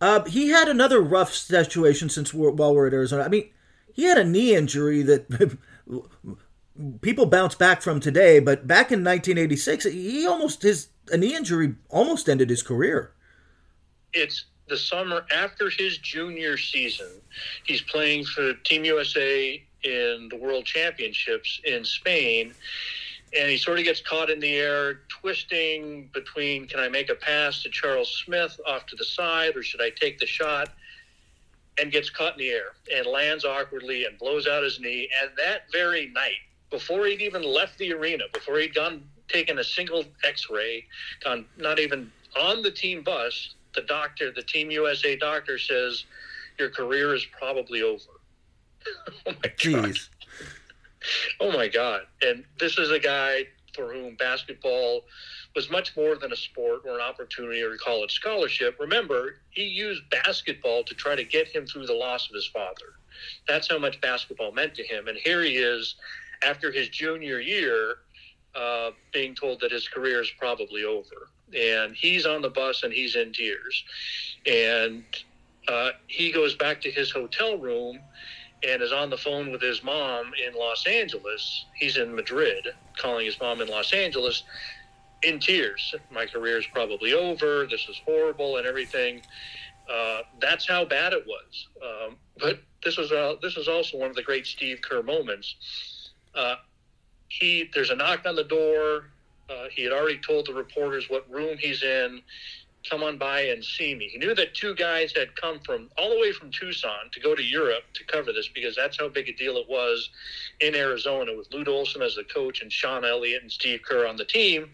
Uh, 0.01 0.23
he 0.25 0.49
had 0.49 0.67
another 0.67 0.99
rough 0.99 1.33
situation 1.33 2.09
since 2.09 2.33
we're, 2.33 2.49
while 2.49 2.73
we're 2.73 2.87
at 2.87 2.93
Arizona. 2.93 3.23
I 3.23 3.27
mean, 3.27 3.49
he 3.93 4.03
had 4.03 4.17
a 4.17 4.23
knee 4.23 4.55
injury 4.55 5.03
that 5.03 5.59
people 7.01 7.27
bounce 7.27 7.53
back 7.53 7.83
from 7.83 7.99
today, 7.99 8.39
but 8.39 8.65
back 8.65 8.91
in 8.91 9.03
1986, 9.03 9.85
he 9.85 10.25
almost 10.25 10.63
his 10.63 10.87
a 11.11 11.17
knee 11.17 11.35
injury 11.35 11.75
almost 11.89 12.29
ended 12.29 12.49
his 12.49 12.63
career. 12.63 13.11
it's 14.13 14.45
the 14.69 14.77
summer 14.77 15.25
after 15.35 15.69
his 15.69 15.97
junior 15.97 16.57
season. 16.57 17.09
He's 17.65 17.81
playing 17.81 18.25
for 18.25 18.53
Team 18.63 18.85
USA 18.85 19.61
in 19.83 20.29
the 20.29 20.37
World 20.37 20.65
Championships 20.65 21.59
in 21.65 21.83
Spain. 21.83 22.53
And 23.37 23.49
he 23.49 23.57
sort 23.57 23.79
of 23.79 23.85
gets 23.85 24.01
caught 24.01 24.29
in 24.29 24.39
the 24.39 24.55
air, 24.55 25.01
twisting 25.09 26.09
between 26.13 26.67
can 26.67 26.79
I 26.79 26.89
make 26.89 27.09
a 27.09 27.15
pass 27.15 27.63
to 27.63 27.69
Charles 27.69 28.21
Smith 28.25 28.59
off 28.67 28.85
to 28.87 28.95
the 28.95 29.05
side 29.05 29.55
or 29.55 29.63
should 29.63 29.81
I 29.81 29.89
take 29.89 30.19
the 30.19 30.25
shot? 30.25 30.69
And 31.79 31.91
gets 31.91 32.09
caught 32.09 32.33
in 32.33 32.39
the 32.39 32.49
air 32.49 32.73
and 32.93 33.07
lands 33.07 33.45
awkwardly 33.45 34.05
and 34.05 34.17
blows 34.19 34.45
out 34.47 34.63
his 34.63 34.79
knee. 34.79 35.09
And 35.21 35.31
that 35.37 35.71
very 35.71 36.09
night, 36.09 36.35
before 36.69 37.05
he'd 37.05 37.21
even 37.21 37.41
left 37.41 37.77
the 37.77 37.93
arena, 37.93 38.25
before 38.33 38.59
he'd 38.59 38.75
gone 38.75 39.03
taken 39.29 39.59
a 39.59 39.63
single 39.63 40.03
x-ray, 40.25 40.85
gone 41.23 41.45
not 41.57 41.79
even 41.79 42.11
on 42.37 42.61
the 42.61 42.71
team 42.71 43.03
bus, 43.03 43.55
the 43.73 43.81
doctor, 43.81 44.31
the 44.31 44.43
Team 44.43 44.71
USA 44.71 45.15
doctor 45.15 45.57
says, 45.57 46.05
Your 46.59 46.69
career 46.69 47.13
is 47.13 47.25
probably 47.25 47.81
over. 47.83 48.03
oh 49.25 49.33
my 49.43 49.51
God. 49.63 49.97
Oh 51.39 51.51
my 51.51 51.67
God. 51.67 52.01
And 52.21 52.43
this 52.59 52.77
is 52.77 52.91
a 52.91 52.99
guy 52.99 53.45
for 53.75 53.93
whom 53.93 54.15
basketball 54.15 55.01
was 55.55 55.69
much 55.69 55.95
more 55.95 56.15
than 56.15 56.31
a 56.31 56.35
sport 56.35 56.81
or 56.85 56.95
an 56.95 57.01
opportunity 57.01 57.61
or 57.61 57.73
a 57.73 57.77
college 57.77 58.13
scholarship. 58.13 58.77
Remember, 58.79 59.35
he 59.49 59.63
used 59.63 60.01
basketball 60.09 60.83
to 60.83 60.93
try 60.93 61.15
to 61.15 61.23
get 61.23 61.47
him 61.47 61.65
through 61.65 61.87
the 61.87 61.93
loss 61.93 62.29
of 62.29 62.35
his 62.35 62.47
father. 62.47 62.95
That's 63.47 63.69
how 63.69 63.77
much 63.77 63.99
basketball 64.01 64.51
meant 64.51 64.75
to 64.75 64.83
him. 64.83 65.07
And 65.07 65.17
here 65.17 65.43
he 65.43 65.55
is 65.55 65.95
after 66.43 66.71
his 66.71 66.89
junior 66.89 67.39
year 67.39 67.95
uh, 68.55 68.91
being 69.13 69.35
told 69.35 69.61
that 69.61 69.71
his 69.71 69.87
career 69.87 70.21
is 70.21 70.31
probably 70.39 70.83
over. 70.83 71.29
And 71.57 71.95
he's 71.95 72.25
on 72.25 72.41
the 72.41 72.49
bus 72.49 72.83
and 72.83 72.93
he's 72.93 73.15
in 73.15 73.33
tears. 73.33 73.83
And 74.45 75.03
uh, 75.67 75.91
he 76.07 76.31
goes 76.31 76.55
back 76.55 76.81
to 76.81 76.91
his 76.91 77.11
hotel 77.11 77.57
room 77.57 77.99
and 78.67 78.81
is 78.81 78.91
on 78.91 79.09
the 79.09 79.17
phone 79.17 79.51
with 79.51 79.61
his 79.61 79.83
mom 79.83 80.31
in 80.47 80.53
Los 80.53 80.85
Angeles. 80.85 81.65
He's 81.73 81.97
in 81.97 82.13
Madrid, 82.15 82.67
calling 82.97 83.25
his 83.25 83.39
mom 83.39 83.61
in 83.61 83.67
Los 83.67 83.93
Angeles 83.93 84.43
in 85.23 85.39
tears. 85.39 85.95
My 86.11 86.25
career 86.25 86.57
is 86.57 86.65
probably 86.67 87.13
over. 87.13 87.67
This 87.67 87.87
is 87.89 87.99
horrible 88.05 88.57
and 88.57 88.65
everything. 88.65 89.21
Uh, 89.91 90.21
that's 90.39 90.67
how 90.67 90.85
bad 90.85 91.13
it 91.13 91.25
was. 91.25 91.67
Um, 91.83 92.17
but 92.39 92.59
this 92.83 92.97
was 92.97 93.11
uh, 93.11 93.35
this 93.41 93.55
was 93.55 93.67
also 93.67 93.97
one 93.97 94.09
of 94.09 94.15
the 94.15 94.23
great 94.23 94.45
Steve 94.45 94.81
Kerr 94.81 95.03
moments. 95.03 95.55
Uh, 96.33 96.55
he 97.27 97.69
there's 97.73 97.89
a 97.89 97.95
knock 97.95 98.25
on 98.25 98.35
the 98.35 98.43
door. 98.43 99.05
Uh, 99.49 99.67
he 99.69 99.83
had 99.83 99.91
already 99.91 100.19
told 100.19 100.47
the 100.47 100.53
reporters 100.53 101.09
what 101.09 101.29
room 101.29 101.57
he's 101.57 101.83
in. 101.83 102.21
Come 102.89 103.03
on 103.03 103.17
by 103.17 103.41
and 103.41 103.63
see 103.63 103.93
me. 103.93 104.07
He 104.07 104.17
knew 104.17 104.33
that 104.33 104.55
two 104.55 104.73
guys 104.75 105.13
had 105.15 105.35
come 105.35 105.59
from 105.59 105.89
all 105.97 106.09
the 106.09 106.19
way 106.19 106.31
from 106.31 106.51
Tucson 106.51 107.11
to 107.11 107.19
go 107.19 107.35
to 107.35 107.43
Europe 107.43 107.83
to 107.93 108.03
cover 108.05 108.33
this 108.33 108.49
because 108.53 108.75
that's 108.75 108.97
how 108.99 109.07
big 109.07 109.29
a 109.29 109.33
deal 109.33 109.57
it 109.57 109.67
was 109.69 110.09
in 110.61 110.75
Arizona 110.75 111.31
with 111.35 111.47
Lute 111.53 111.67
Olson 111.67 112.01
as 112.01 112.15
the 112.15 112.23
coach 112.23 112.61
and 112.61 112.71
Sean 112.71 113.05
Elliott 113.05 113.43
and 113.43 113.51
Steve 113.51 113.81
Kerr 113.87 114.07
on 114.07 114.15
the 114.15 114.25
team. 114.25 114.71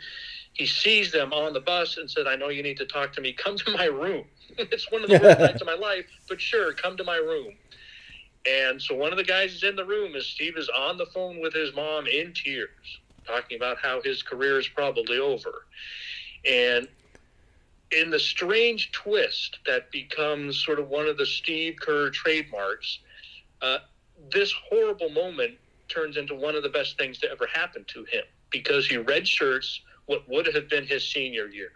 He 0.54 0.66
sees 0.66 1.12
them 1.12 1.34
on 1.34 1.54
the 1.54 1.60
bus 1.60 1.98
and 1.98 2.10
said, 2.10 2.28
I 2.28 2.36
know 2.36 2.50
you 2.50 2.64
need 2.64 2.78
to 2.78 2.86
talk 2.86 3.14
to 3.14 3.22
me. 3.22 3.34
Come 3.34 3.58
to 3.58 3.72
my 3.72 3.86
room. 3.86 4.26
it's 4.58 4.92
one 4.92 5.04
of 5.04 5.10
the 5.10 5.20
worst 5.20 5.40
nights 5.40 5.62
of 5.62 5.68
my 5.68 5.76
life, 5.76 6.06
but 6.30 6.40
sure, 6.42 6.74
come 6.74 6.98
to 6.98 7.04
my 7.04 7.18
room. 7.18 7.54
And 8.48 8.82
so 8.82 8.96
one 8.96 9.12
of 9.12 9.18
the 9.18 9.24
guys 9.24 9.54
is 9.54 9.64
in 9.64 9.76
the 9.76 9.86
room 9.86 10.16
as 10.16 10.26
Steve 10.26 10.58
is 10.58 10.70
on 10.70 10.98
the 10.98 11.06
phone 11.14 11.42
with 11.42 11.54
his 11.54 11.76
mom 11.76 12.08
in 12.08 12.34
tears, 12.34 12.70
talking 13.28 13.58
about 13.58 13.78
how 13.82 14.02
his 14.02 14.24
career 14.24 14.58
is 14.58 14.68
probably 14.70 15.20
over. 15.20 15.66
And 16.50 16.88
in 17.92 18.10
the 18.10 18.20
strange 18.20 18.92
twist 18.92 19.60
that 19.66 19.92
becomes 19.92 20.64
sort 20.64 20.80
of 20.80 20.90
one 20.90 21.08
of 21.08 21.18
the 21.18 21.26
Steve 21.26 21.76
Kerr 21.82 22.10
trademarks, 22.10 23.00
uh, 23.62 23.80
this 24.32 24.54
horrible 24.70 25.10
moment 25.10 25.54
turns 25.88 26.18
into 26.18 26.36
one 26.36 26.56
of 26.56 26.64
the 26.64 26.70
best 26.70 26.98
things 26.98 27.18
to 27.20 27.32
ever 27.32 27.48
happen 27.48 27.86
to 27.88 28.04
him 28.06 28.24
because 28.52 28.88
he 28.88 28.98
redshirts 28.98 29.80
what 30.06 30.28
would 30.28 30.48
have 30.54 30.70
been 30.70 30.86
his 30.86 31.10
senior 31.10 31.48
year, 31.48 31.72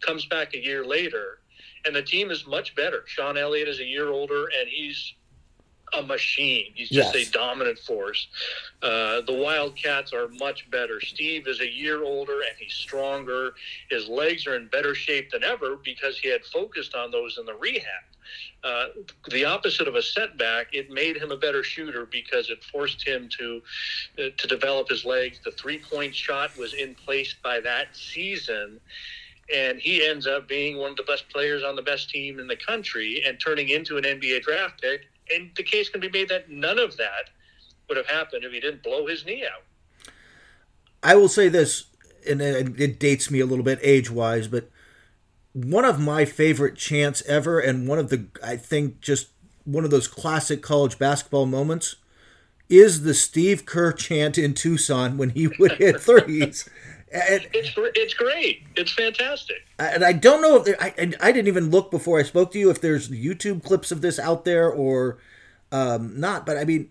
comes 0.00 0.26
back 0.26 0.54
a 0.54 0.62
year 0.62 0.84
later, 0.84 1.38
and 1.86 1.96
the 1.96 2.02
team 2.02 2.30
is 2.30 2.46
much 2.46 2.74
better. 2.76 3.02
Sean 3.06 3.36
Elliott 3.36 3.68
is 3.68 3.80
a 3.80 3.84
year 3.84 4.10
older, 4.10 4.44
and 4.58 4.68
he's 4.68 5.14
a 5.92 6.02
machine. 6.02 6.72
He's 6.74 6.88
just 6.88 7.14
Yes. 7.14 7.28
a 7.28 7.30
dominant 7.32 7.78
force. 7.78 8.26
Uh, 8.82 9.20
the 9.22 9.32
Wildcats 9.32 10.12
are 10.12 10.28
much 10.28 10.70
better. 10.70 11.00
Steve 11.00 11.46
is 11.46 11.60
a 11.60 11.68
year 11.68 12.02
older 12.02 12.40
and 12.40 12.56
he's 12.58 12.74
stronger. 12.74 13.54
His 13.90 14.08
legs 14.08 14.46
are 14.46 14.56
in 14.56 14.66
better 14.68 14.94
shape 14.94 15.30
than 15.30 15.44
ever 15.44 15.76
because 15.76 16.18
he 16.18 16.28
had 16.28 16.44
focused 16.46 16.94
on 16.94 17.10
those 17.10 17.38
in 17.38 17.46
the 17.46 17.54
rehab. 17.54 18.02
Uh, 18.64 18.86
the 19.30 19.44
opposite 19.44 19.88
of 19.88 19.94
a 19.96 20.02
setback, 20.02 20.68
it 20.72 20.90
made 20.90 21.16
him 21.16 21.30
a 21.32 21.36
better 21.36 21.62
shooter 21.62 22.06
because 22.06 22.48
it 22.48 22.62
forced 22.64 23.06
him 23.06 23.28
to 23.38 23.60
uh, 24.18 24.22
to 24.36 24.46
develop 24.46 24.88
his 24.88 25.04
legs. 25.04 25.40
The 25.44 25.50
three 25.50 25.78
point 25.78 26.14
shot 26.14 26.56
was 26.56 26.72
in 26.72 26.94
place 26.94 27.34
by 27.42 27.60
that 27.60 27.94
season, 27.96 28.80
and 29.54 29.80
he 29.80 30.06
ends 30.06 30.26
up 30.26 30.48
being 30.48 30.78
one 30.78 30.92
of 30.92 30.96
the 30.96 31.02
best 31.02 31.28
players 31.28 31.62
on 31.64 31.74
the 31.76 31.82
best 31.82 32.08
team 32.08 32.38
in 32.38 32.46
the 32.46 32.56
country 32.56 33.22
and 33.26 33.38
turning 33.40 33.68
into 33.70 33.98
an 33.98 34.04
NBA 34.04 34.42
draft 34.42 34.80
pick. 34.80 35.08
And 35.30 35.50
the 35.56 35.62
case 35.62 35.88
can 35.88 36.00
be 36.00 36.08
made 36.08 36.28
that 36.28 36.50
none 36.50 36.78
of 36.78 36.96
that 36.96 37.30
would 37.88 37.96
have 37.96 38.06
happened 38.06 38.44
if 38.44 38.52
he 38.52 38.60
didn't 38.60 38.82
blow 38.82 39.06
his 39.06 39.24
knee 39.24 39.44
out. 39.44 39.62
I 41.02 41.16
will 41.16 41.28
say 41.28 41.48
this, 41.48 41.86
and 42.28 42.40
it 42.40 42.98
dates 42.98 43.30
me 43.30 43.40
a 43.40 43.46
little 43.46 43.64
bit 43.64 43.78
age 43.82 44.10
wise, 44.10 44.48
but 44.48 44.70
one 45.52 45.84
of 45.84 46.00
my 46.00 46.24
favorite 46.24 46.76
chants 46.76 47.22
ever, 47.26 47.60
and 47.60 47.86
one 47.86 47.98
of 47.98 48.08
the, 48.08 48.26
I 48.42 48.56
think, 48.56 49.00
just 49.00 49.28
one 49.64 49.84
of 49.84 49.90
those 49.90 50.08
classic 50.08 50.62
college 50.62 50.98
basketball 50.98 51.46
moments 51.46 51.96
is 52.68 53.02
the 53.02 53.14
Steve 53.14 53.66
Kerr 53.66 53.92
chant 53.92 54.38
in 54.38 54.54
Tucson 54.54 55.18
when 55.18 55.30
he 55.30 55.48
would 55.58 55.72
hit 55.72 56.00
threes. 56.00 56.68
And, 57.12 57.46
it's 57.52 57.72
it's 57.76 58.14
great. 58.14 58.62
It's 58.76 58.92
fantastic. 58.92 59.56
And 59.78 60.04
I 60.04 60.12
don't 60.12 60.40
know 60.40 60.56
if 60.56 60.64
there, 60.64 60.76
I 60.80 60.94
I 61.20 61.32
didn't 61.32 61.48
even 61.48 61.70
look 61.70 61.90
before 61.90 62.18
I 62.18 62.22
spoke 62.22 62.52
to 62.52 62.58
you 62.58 62.70
if 62.70 62.80
there's 62.80 63.10
YouTube 63.10 63.62
clips 63.62 63.92
of 63.92 64.00
this 64.00 64.18
out 64.18 64.44
there 64.44 64.70
or 64.70 65.18
um, 65.70 66.18
not. 66.18 66.46
But 66.46 66.56
I 66.56 66.64
mean, 66.64 66.90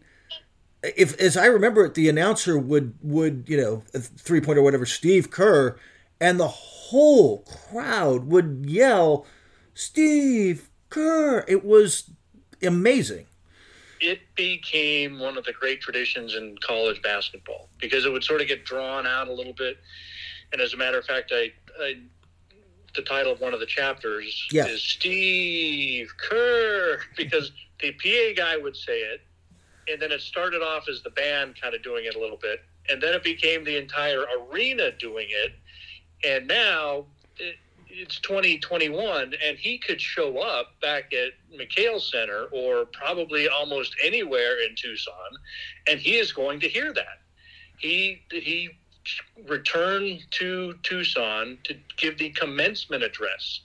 if 0.83 1.19
as 1.19 1.37
I 1.37 1.45
remember 1.45 1.85
it, 1.85 1.95
the 1.95 2.07
announcer 2.07 2.57
would 2.57 2.93
would 3.01 3.45
you 3.47 3.57
know 3.57 3.83
three 3.91 4.41
point 4.41 4.59
or 4.59 4.61
whatever 4.61 4.85
Steve 4.85 5.31
Kerr, 5.31 5.77
and 6.19 6.39
the 6.39 6.47
whole 6.47 7.39
crowd 7.39 8.25
would 8.25 8.65
yell 8.67 9.25
Steve 9.73 10.69
Kerr. 10.89 11.45
It 11.47 11.65
was 11.65 12.11
amazing 12.61 13.25
it 14.01 14.19
became 14.35 15.19
one 15.19 15.37
of 15.37 15.45
the 15.45 15.53
great 15.53 15.79
traditions 15.79 16.35
in 16.35 16.57
college 16.65 17.01
basketball 17.03 17.69
because 17.79 18.03
it 18.03 18.11
would 18.11 18.23
sort 18.23 18.41
of 18.41 18.47
get 18.47 18.65
drawn 18.65 19.05
out 19.05 19.27
a 19.27 19.33
little 19.33 19.53
bit. 19.53 19.77
And 20.51 20.61
as 20.61 20.73
a 20.73 20.77
matter 20.77 20.99
of 20.99 21.05
fact, 21.05 21.31
I, 21.33 21.51
I 21.79 21.95
the 22.95 23.01
title 23.03 23.31
of 23.31 23.39
one 23.39 23.53
of 23.53 23.59
the 23.59 23.65
chapters 23.65 24.47
yeah. 24.51 24.67
is 24.67 24.81
Steve 24.83 26.11
Kerr 26.17 26.99
because 27.17 27.51
the 27.79 27.91
PA 27.93 28.35
guy 28.35 28.57
would 28.57 28.75
say 28.75 28.99
it, 28.99 29.21
and 29.87 30.01
then 30.01 30.11
it 30.11 30.21
started 30.21 30.61
off 30.61 30.89
as 30.89 31.01
the 31.01 31.09
band 31.11 31.59
kind 31.59 31.73
of 31.73 31.81
doing 31.83 32.05
it 32.05 32.15
a 32.15 32.19
little 32.19 32.37
bit, 32.37 32.59
and 32.89 33.01
then 33.01 33.13
it 33.13 33.23
became 33.23 33.63
the 33.63 33.77
entire 33.77 34.25
arena 34.39 34.91
doing 34.91 35.27
it, 35.29 35.53
and 36.23 36.47
now 36.47 37.05
it, 37.37 37.55
it's 37.93 38.19
2021 38.19 39.33
and 39.45 39.57
he 39.57 39.77
could 39.77 39.99
show 39.99 40.37
up 40.39 40.79
back 40.81 41.13
at 41.13 41.33
McKale 41.53 41.99
Center 42.01 42.45
or 42.51 42.85
probably 42.85 43.49
almost 43.49 43.95
anywhere 44.03 44.63
in 44.65 44.75
Tucson 44.75 45.13
and 45.87 45.99
he 45.99 46.17
is 46.17 46.31
going 46.31 46.59
to 46.61 46.69
hear 46.69 46.93
that. 46.93 47.19
He 47.77 48.21
he 48.31 48.69
returned 49.47 50.21
to 50.31 50.73
Tucson 50.83 51.57
to 51.63 51.75
give 51.97 52.17
the 52.17 52.29
commencement 52.31 53.03
address 53.03 53.61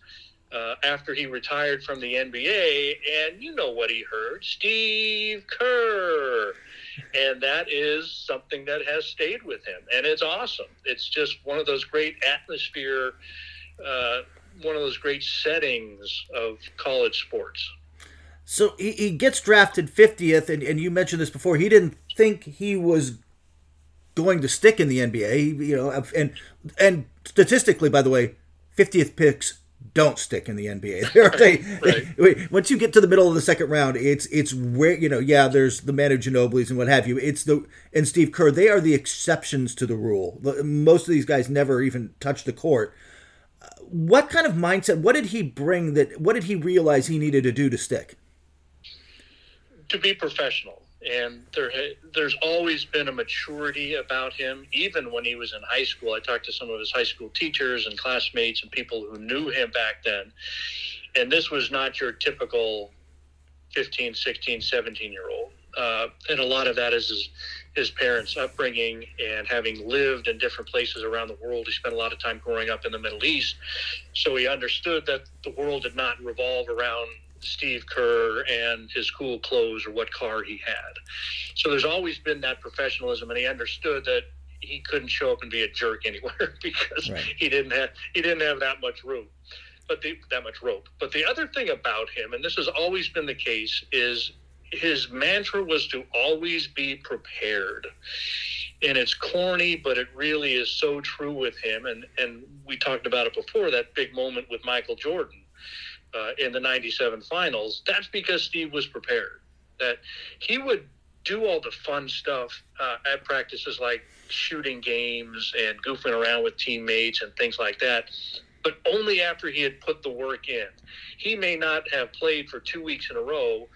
uh, 0.53 0.75
after 0.85 1.13
he 1.13 1.27
retired 1.27 1.83
from 1.83 2.01
the 2.01 2.15
NBA 2.15 2.95
and 3.31 3.43
you 3.43 3.55
know 3.55 3.71
what 3.71 3.91
he 3.91 4.05
heard 4.11 4.45
Steve 4.45 5.45
Kerr 5.47 6.53
and 7.15 7.43
that 7.43 7.71
is 7.71 8.11
something 8.11 8.65
that 8.65 8.87
has 8.87 9.05
stayed 9.05 9.43
with 9.43 9.65
him 9.67 9.81
and 9.95 10.07
it's 10.07 10.23
awesome. 10.23 10.67
It's 10.85 11.09
just 11.09 11.39
one 11.45 11.59
of 11.59 11.67
those 11.67 11.85
great 11.85 12.17
atmosphere 12.25 13.15
uh, 13.85 14.21
one 14.63 14.75
of 14.75 14.83
those 14.83 14.97
great 14.97 15.23
settings 15.23 16.25
of 16.35 16.59
college 16.77 17.21
sports. 17.23 17.71
So 18.45 18.75
he, 18.79 18.93
he 18.93 19.11
gets 19.11 19.41
drafted 19.41 19.95
50th, 19.95 20.49
and, 20.49 20.63
and 20.63 20.81
you 20.81 20.91
mentioned 20.91 21.21
this 21.21 21.31
before. 21.31 21.57
He 21.57 21.69
didn't 21.69 21.97
think 22.17 22.45
he 22.45 22.77
was 22.77 23.19
going 24.17 24.41
to 24.41 24.49
stick 24.49 24.81
in 24.81 24.89
the 24.89 24.99
NBA. 24.99 25.59
You 25.65 25.77
know, 25.77 26.05
and 26.17 26.33
and 26.79 27.07
statistically, 27.25 27.89
by 27.89 28.03
the 28.03 28.11
way, 28.11 28.35
50th 28.77 29.15
picks 29.15 29.61
don't 29.95 30.19
stick 30.19 30.49
in 30.49 30.57
the 30.57 30.67
NBA. 30.67 31.13
they, 31.39 32.19
right. 32.19 32.51
once 32.51 32.71
you 32.71 32.77
get 32.77 32.93
to 32.95 33.01
the 33.01 33.07
middle 33.07 33.29
of 33.29 33.35
the 33.35 33.41
second 33.41 33.71
round, 33.71 33.97
it's 33.97 34.27
it's 34.27 34.53
where 34.53 34.99
you 34.99 35.09
know, 35.09 35.21
yeah, 35.21 35.47
there's 35.47 35.83
the 35.83 35.93
Manu 35.93 36.19
Ginobili's 36.19 36.71
and 36.71 36.79
what 36.79 36.89
have 36.89 37.07
you. 37.07 37.17
It's 37.19 37.45
the 37.45 37.65
and 37.93 38.09
Steve 38.09 38.33
Kerr. 38.33 38.51
They 38.51 38.69
are 38.69 38.81
the 38.81 38.95
exceptions 38.95 39.77
to 39.77 39.87
the 39.87 39.95
rule. 39.95 40.41
Most 40.65 41.07
of 41.07 41.15
these 41.15 41.25
guys 41.25 41.49
never 41.49 41.81
even 41.81 42.15
touch 42.19 42.43
the 42.43 42.53
court 42.53 42.93
uh, 43.63 43.69
what 43.81 44.31
kind 44.31 44.47
of 44.47 44.55
mindset? 44.55 44.99
What 44.99 45.15
did 45.15 45.27
he 45.27 45.43
bring? 45.43 45.95
That 45.95 46.21
what 46.21 46.35
did 46.35 46.45
he 46.45 46.55
realize 46.55 47.07
he 47.07 47.19
needed 47.19 47.45
to 47.45 47.53
do 47.53 47.71
to 47.71 47.79
stick? 47.79 48.17
To 49.89 49.99
be 49.99 50.15
professional, 50.15 50.83
and 51.11 51.47
there 51.55 51.71
there's 52.15 52.37
always 52.43 52.85
been 52.85 53.09
a 53.09 53.13
maturity 53.13 53.95
about 53.95 54.33
him. 54.33 54.67
Even 54.73 55.13
when 55.13 55.25
he 55.25 55.35
was 55.35 55.53
in 55.53 55.61
high 55.69 55.85
school, 55.85 56.13
I 56.15 56.21
talked 56.21 56.47
to 56.47 56.53
some 56.53 56.71
of 56.71 56.79
his 56.79 56.91
high 56.91 57.05
school 57.05 57.31
teachers 57.31 57.87
and 57.87 57.99
classmates 57.99 58.63
and 58.63 58.71
people 58.71 59.07
who 59.11 59.19
knew 59.19 59.49
him 59.49 59.71
back 59.71 60.03
then, 60.05 60.33
and 61.17 61.31
this 61.31 61.51
was 61.51 61.71
not 61.71 62.01
your 62.01 62.13
typical 62.13 62.91
15, 63.75 64.15
16, 64.15 64.61
17 64.61 65.13
year 65.13 65.29
old. 65.31 65.53
Uh, 65.77 66.07
and 66.31 66.41
a 66.41 66.45
lot 66.45 66.67
of 66.67 66.75
that 66.77 66.95
is 66.95 67.09
his, 67.11 67.29
his 67.75 67.91
parents' 67.91 68.35
upbringing 68.35 69.05
and 69.23 69.47
having 69.47 69.87
lived 69.87 70.27
in 70.27 70.39
different 70.39 70.71
places 70.71 71.03
around 71.03 71.29
the 71.29 71.37
world. 71.45 71.67
He 71.67 71.73
spent 71.73 71.95
a 71.95 71.99
lot 71.99 72.15
of 72.15 72.19
time 72.19 72.41
growing 72.43 72.71
up 72.71 72.87
in 72.87 72.93
the 72.93 72.99
Middle 72.99 73.23
East, 73.25 73.57
so 74.15 74.37
he 74.37 74.49
understood 74.49 75.05
that 75.07 75.25
the 75.45 75.51
world 75.51 75.83
did 75.83 75.95
not 75.95 76.19
revolve 76.23 76.71
around 76.71 77.09
Steve 77.47 77.85
Kerr 77.87 78.45
and 78.51 78.91
his 78.91 79.11
cool 79.11 79.39
clothes 79.41 79.87
or 79.87 79.93
what 79.93 80.11
car 80.13 80.43
he 80.43 80.61
had. 80.65 80.95
So 81.55 81.71
there's 81.71 81.85
always 81.85 82.19
been 82.19 82.41
that 82.43 82.61
professionalism, 82.61 83.31
and 83.31 83.39
he 83.39 83.47
understood 83.47 84.05
that 84.05 84.23
he 84.61 84.81
couldn't 84.81 85.09
show 85.09 85.33
up 85.33 85.43
and 85.43 85.51
be 85.51 85.63
a 85.63 85.71
jerk 85.71 86.03
anywhere 86.07 86.55
because 86.63 87.11
right. 87.11 87.21
he 87.37 87.49
didn't 87.49 87.73
have 87.73 87.91
he 88.15 88.23
didn't 88.23 88.41
have 88.41 88.61
that 88.61 88.81
much 88.81 89.05
room 89.05 89.29
but 89.89 90.03
the, 90.03 90.19
that 90.31 90.43
much 90.43 90.63
rope. 90.63 90.89
But 90.99 91.13
the 91.13 91.25
other 91.25 91.47
thing 91.47 91.71
about 91.71 92.11
him, 92.11 92.33
and 92.33 92.45
this 92.45 92.57
has 92.57 92.69
always 92.69 93.09
been 93.09 93.27
the 93.27 93.35
case, 93.35 93.85
is 93.93 94.33
his 94.73 95.11
mantra 95.11 95.63
was 95.63 95.87
to 95.89 96.05
always 96.15 96.67
be 96.67 96.97
prepared. 96.97 97.87
And 98.83 98.99
it's 98.99 99.15
corny, 99.15 99.77
but 99.77 99.97
it 99.97 100.09
really 100.15 100.55
is 100.55 100.71
so 100.71 101.01
true 101.01 101.33
with 101.33 101.57
him. 101.59 101.87
And 101.87 102.05
and 102.19 102.43
we 102.67 102.77
talked 102.77 103.07
about 103.07 103.27
it 103.27 103.35
before 103.35 103.71
that 103.71 103.95
big 103.95 104.15
moment 104.15 104.49
with 104.51 104.65
Michael 104.65 104.97
Jordan 104.97 105.46
uh, 106.17 106.31
in 106.39 106.53
the 106.53 106.61
'97 106.61 107.21
finals. 107.23 107.83
That's 107.87 108.09
because 108.09 108.43
Steve 108.43 108.73
was 108.73 108.87
prepared. 108.87 109.41
That 109.79 109.99
he 110.39 110.59
would 110.59 110.89
do 111.25 111.45
all 111.45 111.61
the 111.61 111.71
fun 111.71 112.09
stuff 112.09 112.63
uh, 112.81 112.97
at 113.13 113.25
practices 113.25 113.79
like 113.81 114.03
shooting 114.29 114.81
games 114.81 115.53
and 115.59 115.83
goofing 115.83 116.13
around 116.13 116.45
with 116.45 116.57
teammates 116.57 117.23
and 117.23 117.35
things 117.37 117.59
like 117.59 117.79
that 117.81 118.11
but 118.67 118.79
only 118.93 119.23
after 119.23 119.49
he 119.49 119.63
had 119.63 119.81
put 119.81 120.03
the 120.03 120.11
work 120.11 120.49
in. 120.49 120.67
He 121.19 121.37
may 121.37 121.55
not 121.55 121.89
have 121.93 122.13
played 122.13 122.49
for 122.49 122.59
two 122.59 122.83
weeks 122.83 123.11
in 123.13 123.17
a 123.17 123.21
row, 123.21 123.69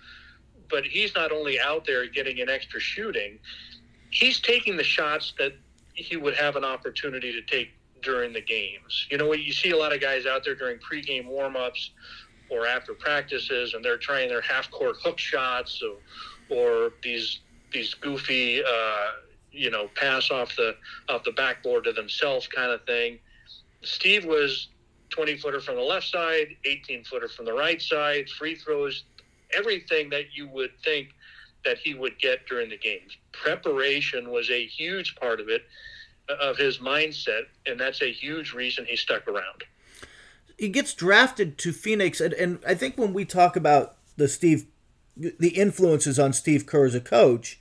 but 0.69 0.85
he's 0.85 1.15
not 1.15 1.31
only 1.31 1.61
out 1.61 1.85
there 1.87 2.09
getting 2.09 2.41
an 2.41 2.49
extra 2.49 2.81
shooting, 2.81 3.39
he's 4.11 4.41
taking 4.41 4.77
the 4.77 4.83
shots 4.83 5.33
that 5.39 5.53
he 5.95 6.17
would 6.17 6.35
have 6.35 6.57
an 6.57 6.65
opportunity 6.65 7.31
to 7.31 7.41
take 7.43 7.71
during 8.03 8.33
the 8.33 8.41
games. 8.41 9.07
You 9.13 9.19
know, 9.19 9.33
you 9.33 9.53
see 9.53 9.71
a 9.71 9.77
lot 9.77 9.93
of 9.93 10.01
guys 10.01 10.27
out 10.27 10.45
there 10.45 10.57
during 10.57 10.79
pregame 10.79 11.29
warmups 11.29 11.91
or 12.51 12.67
after 12.67 12.95
practices, 12.95 13.75
and 13.75 13.85
they're 13.85 13.97
trying 13.97 14.29
their 14.29 14.41
half-court 14.41 14.97
hook 15.03 15.19
shots 15.19 15.83
or, 15.83 16.57
or 16.57 16.93
these 17.03 17.41
these 17.73 17.95
goofy, 17.95 18.63
uh, 18.65 19.07
you 19.53 19.71
know, 19.71 19.89
pass 19.95 20.31
off 20.31 20.55
the 20.57 20.75
off 21.09 21.25
the 21.25 21.33
backboard 21.33 21.85
to 21.85 21.93
themselves 21.93 22.47
kind 22.47 22.73
of 22.73 22.85
thing. 22.85 23.19
Steve 23.83 24.25
was 24.25 24.69
20 25.11 25.37
footer 25.39 25.61
from 25.61 25.77
the 25.77 25.83
left 25.83 26.07
side, 26.07 26.57
18 26.65 27.05
footer 27.05 27.29
from 27.29 27.45
the 27.45 27.53
right 27.53 27.81
side, 27.81 28.29
free 28.31 28.55
throws, 28.55 29.05
everything 29.57 30.11
that 30.11 30.27
you 30.35 30.49
would 30.49 30.71
think 30.85 31.09
that 31.65 31.79
he 31.79 31.95
would 31.95 32.19
get 32.19 32.47
during 32.47 32.71
the 32.71 32.79
games. 32.79 33.17
Preparation 33.33 34.31
was 34.31 34.51
a 34.51 34.67
huge 34.67 35.17
part 35.17 35.41
of 35.41 35.49
it, 35.49 35.63
of 36.41 36.57
his 36.57 36.79
mindset, 36.79 37.43
and 37.67 37.79
that's 37.79 38.03
a 38.03 38.13
huge 38.13 38.53
reason 38.53 38.85
he 38.87 38.97
stuck 38.97 39.27
around. 39.29 39.65
He 40.61 40.69
gets 40.69 40.93
drafted 40.93 41.57
to 41.57 41.73
Phoenix, 41.73 42.21
and, 42.21 42.35
and 42.35 42.59
I 42.67 42.75
think 42.75 42.99
when 42.99 43.15
we 43.15 43.25
talk 43.25 43.57
about 43.57 43.97
the 44.19 44.29
Steve, 44.29 44.67
the 45.17 45.57
influences 45.57 46.19
on 46.19 46.35
Steve 46.35 46.67
Kerr 46.67 46.85
as 46.85 46.95
a 46.95 47.01
coach, 47.01 47.59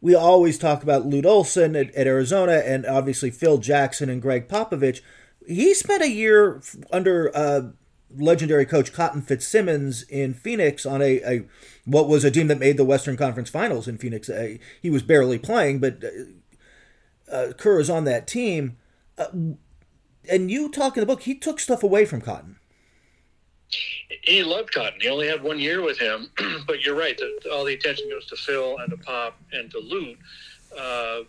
we 0.00 0.14
always 0.14 0.56
talk 0.56 0.84
about 0.84 1.04
Lute 1.04 1.26
Olson 1.26 1.74
at, 1.74 1.92
at 1.96 2.06
Arizona, 2.06 2.62
and 2.64 2.86
obviously 2.86 3.32
Phil 3.32 3.58
Jackson 3.58 4.08
and 4.08 4.22
Gregg 4.22 4.46
Popovich. 4.46 5.00
He 5.44 5.74
spent 5.74 6.04
a 6.04 6.08
year 6.08 6.62
under 6.92 7.36
uh, 7.36 7.62
legendary 8.16 8.64
coach 8.64 8.92
Cotton 8.92 9.22
Fitzsimmons 9.22 10.04
in 10.04 10.32
Phoenix 10.32 10.86
on 10.86 11.02
a, 11.02 11.20
a 11.22 11.46
what 11.84 12.06
was 12.06 12.22
a 12.22 12.30
team 12.30 12.46
that 12.46 12.60
made 12.60 12.76
the 12.76 12.84
Western 12.84 13.16
Conference 13.16 13.50
Finals 13.50 13.88
in 13.88 13.98
Phoenix. 13.98 14.28
Uh, 14.28 14.58
he 14.80 14.88
was 14.88 15.02
barely 15.02 15.40
playing, 15.40 15.80
but 15.80 16.04
uh, 16.04 17.34
uh 17.34 17.52
Kerr 17.54 17.80
is 17.80 17.90
on 17.90 18.04
that 18.04 18.28
team. 18.28 18.76
Uh, 19.18 19.56
and 20.28 20.50
you 20.50 20.70
talk 20.70 20.96
in 20.96 21.00
the 21.00 21.06
book, 21.06 21.22
he 21.22 21.34
took 21.34 21.60
stuff 21.60 21.82
away 21.82 22.04
from 22.04 22.20
Cotton. 22.20 22.56
He 24.22 24.42
loved 24.42 24.72
Cotton. 24.72 25.00
He 25.00 25.08
only 25.08 25.26
had 25.26 25.42
one 25.42 25.58
year 25.58 25.82
with 25.82 25.98
him, 25.98 26.30
but 26.66 26.84
you're 26.84 26.96
right. 26.96 27.16
The, 27.16 27.50
all 27.52 27.64
the 27.64 27.74
attention 27.74 28.08
goes 28.08 28.26
to 28.26 28.36
Phil 28.36 28.78
and 28.78 28.90
to 28.90 28.96
Pop 28.96 29.38
and 29.52 29.70
to 29.70 29.78
Lute. 29.78 30.18
Uh, 30.78 31.20